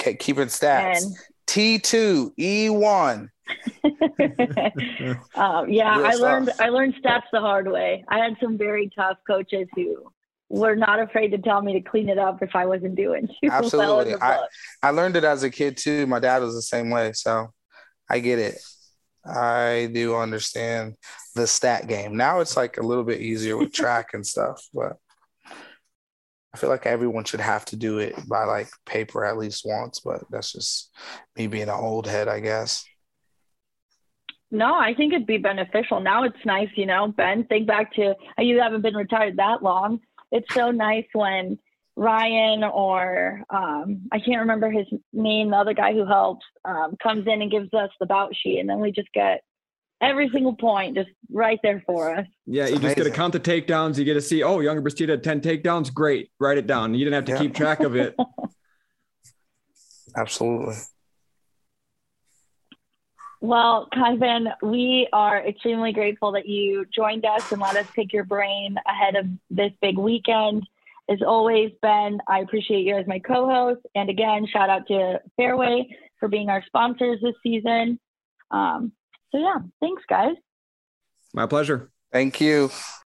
okay, 0.00 0.14
keeping 0.14 0.46
stats. 0.46 1.12
T2, 1.46 2.32
E1, 2.38 3.28
um, 5.34 5.68
yeah, 5.68 5.96
Real 5.96 6.06
I 6.06 6.14
learned 6.14 6.50
I 6.58 6.68
learned 6.68 6.94
stats 7.02 7.24
the 7.32 7.40
hard 7.40 7.70
way. 7.70 8.04
I 8.08 8.18
had 8.18 8.36
some 8.40 8.56
very 8.56 8.90
tough 8.96 9.18
coaches 9.26 9.68
who 9.74 10.10
were 10.48 10.76
not 10.76 11.00
afraid 11.00 11.28
to 11.28 11.38
tell 11.38 11.62
me 11.62 11.72
to 11.72 11.80
clean 11.80 12.08
it 12.08 12.18
up 12.18 12.42
if 12.42 12.54
I 12.54 12.66
wasn't 12.66 12.94
doing 12.94 13.26
too 13.42 13.50
Absolutely. 13.50 14.14
well. 14.14 14.48
I, 14.82 14.88
I 14.88 14.90
learned 14.90 15.16
it 15.16 15.24
as 15.24 15.42
a 15.42 15.50
kid 15.50 15.76
too. 15.76 16.06
My 16.06 16.20
dad 16.20 16.42
was 16.42 16.54
the 16.54 16.62
same 16.62 16.90
way. 16.90 17.12
So 17.14 17.52
I 18.08 18.20
get 18.20 18.38
it. 18.38 18.58
I 19.24 19.88
do 19.92 20.16
understand 20.16 20.96
the 21.34 21.46
stat 21.46 21.86
game. 21.88 22.16
Now 22.16 22.40
it's 22.40 22.56
like 22.56 22.76
a 22.76 22.82
little 22.82 23.04
bit 23.04 23.20
easier 23.20 23.56
with 23.56 23.72
track 23.74 24.10
and 24.12 24.26
stuff, 24.26 24.62
but 24.74 24.96
I 26.54 26.58
feel 26.58 26.68
like 26.68 26.84
everyone 26.84 27.24
should 27.24 27.40
have 27.40 27.64
to 27.66 27.76
do 27.76 27.98
it 27.98 28.14
by 28.28 28.44
like 28.44 28.68
paper 28.84 29.24
at 29.24 29.38
least 29.38 29.64
once, 29.64 30.00
but 30.00 30.22
that's 30.30 30.52
just 30.52 30.90
me 31.36 31.46
being 31.46 31.64
an 31.64 31.70
old 31.70 32.06
head, 32.06 32.28
I 32.28 32.40
guess. 32.40 32.84
No, 34.52 34.74
I 34.74 34.92
think 34.94 35.14
it'd 35.14 35.26
be 35.26 35.38
beneficial. 35.38 35.98
Now 36.00 36.24
it's 36.24 36.36
nice, 36.44 36.68
you 36.76 36.84
know, 36.84 37.08
Ben, 37.08 37.44
think 37.44 37.66
back 37.66 37.94
to 37.94 38.14
you 38.38 38.60
haven't 38.60 38.82
been 38.82 38.94
retired 38.94 39.38
that 39.38 39.62
long. 39.62 40.00
It's 40.30 40.52
so 40.54 40.70
nice 40.70 41.06
when 41.14 41.58
Ryan 41.96 42.62
or 42.62 43.42
um, 43.48 44.02
I 44.12 44.18
can't 44.18 44.40
remember 44.40 44.70
his 44.70 44.86
name, 45.12 45.50
the 45.50 45.56
other 45.56 45.72
guy 45.72 45.94
who 45.94 46.04
helps, 46.04 46.44
um, 46.66 46.96
comes 47.02 47.26
in 47.26 47.40
and 47.40 47.50
gives 47.50 47.72
us 47.72 47.90
the 47.98 48.06
bout 48.06 48.36
sheet, 48.36 48.60
and 48.60 48.68
then 48.68 48.78
we 48.80 48.92
just 48.92 49.10
get 49.14 49.42
every 50.02 50.28
single 50.28 50.54
point 50.54 50.96
just 50.96 51.08
right 51.30 51.58
there 51.62 51.82
for 51.86 52.14
us. 52.14 52.26
Yeah, 52.44 52.66
you 52.66 52.78
just 52.78 52.96
get 52.96 53.04
to 53.04 53.10
count 53.10 53.32
the 53.32 53.40
takedowns. 53.40 53.96
You 53.96 54.04
get 54.04 54.14
to 54.14 54.20
see, 54.20 54.42
oh, 54.42 54.58
Yonger 54.58 54.82
Bastida 54.82 55.10
had 55.10 55.24
10 55.24 55.40
takedowns. 55.40 55.92
Great. 55.94 56.30
Write 56.38 56.58
it 56.58 56.66
down. 56.66 56.92
You 56.92 57.04
didn't 57.04 57.14
have 57.14 57.24
to 57.24 57.32
yeah. 57.32 57.38
keep 57.38 57.54
track 57.54 57.80
of 57.80 57.96
it. 57.96 58.14
Absolutely. 60.16 60.74
Well, 63.42 63.88
Kyven, 63.92 64.54
we 64.62 65.08
are 65.12 65.44
extremely 65.44 65.92
grateful 65.92 66.30
that 66.30 66.46
you 66.46 66.86
joined 66.94 67.24
us 67.26 67.50
and 67.50 67.60
let 67.60 67.74
us 67.74 67.88
pick 67.92 68.12
your 68.12 68.22
brain 68.22 68.76
ahead 68.86 69.16
of 69.16 69.26
this 69.50 69.72
big 69.82 69.98
weekend. 69.98 70.64
As 71.10 71.18
always, 71.26 71.72
Ben, 71.82 72.20
I 72.28 72.38
appreciate 72.38 72.86
you 72.86 72.96
as 72.96 73.08
my 73.08 73.18
co 73.18 73.48
host. 73.48 73.80
And 73.96 74.08
again, 74.08 74.46
shout 74.46 74.70
out 74.70 74.86
to 74.86 75.20
Fareway 75.36 75.88
for 76.20 76.28
being 76.28 76.50
our 76.50 76.62
sponsors 76.66 77.18
this 77.20 77.34
season. 77.42 77.98
Um, 78.52 78.92
so, 79.32 79.38
yeah, 79.38 79.58
thanks, 79.80 80.04
guys. 80.08 80.36
My 81.34 81.46
pleasure. 81.46 81.90
Thank 82.12 82.40
you. 82.40 82.70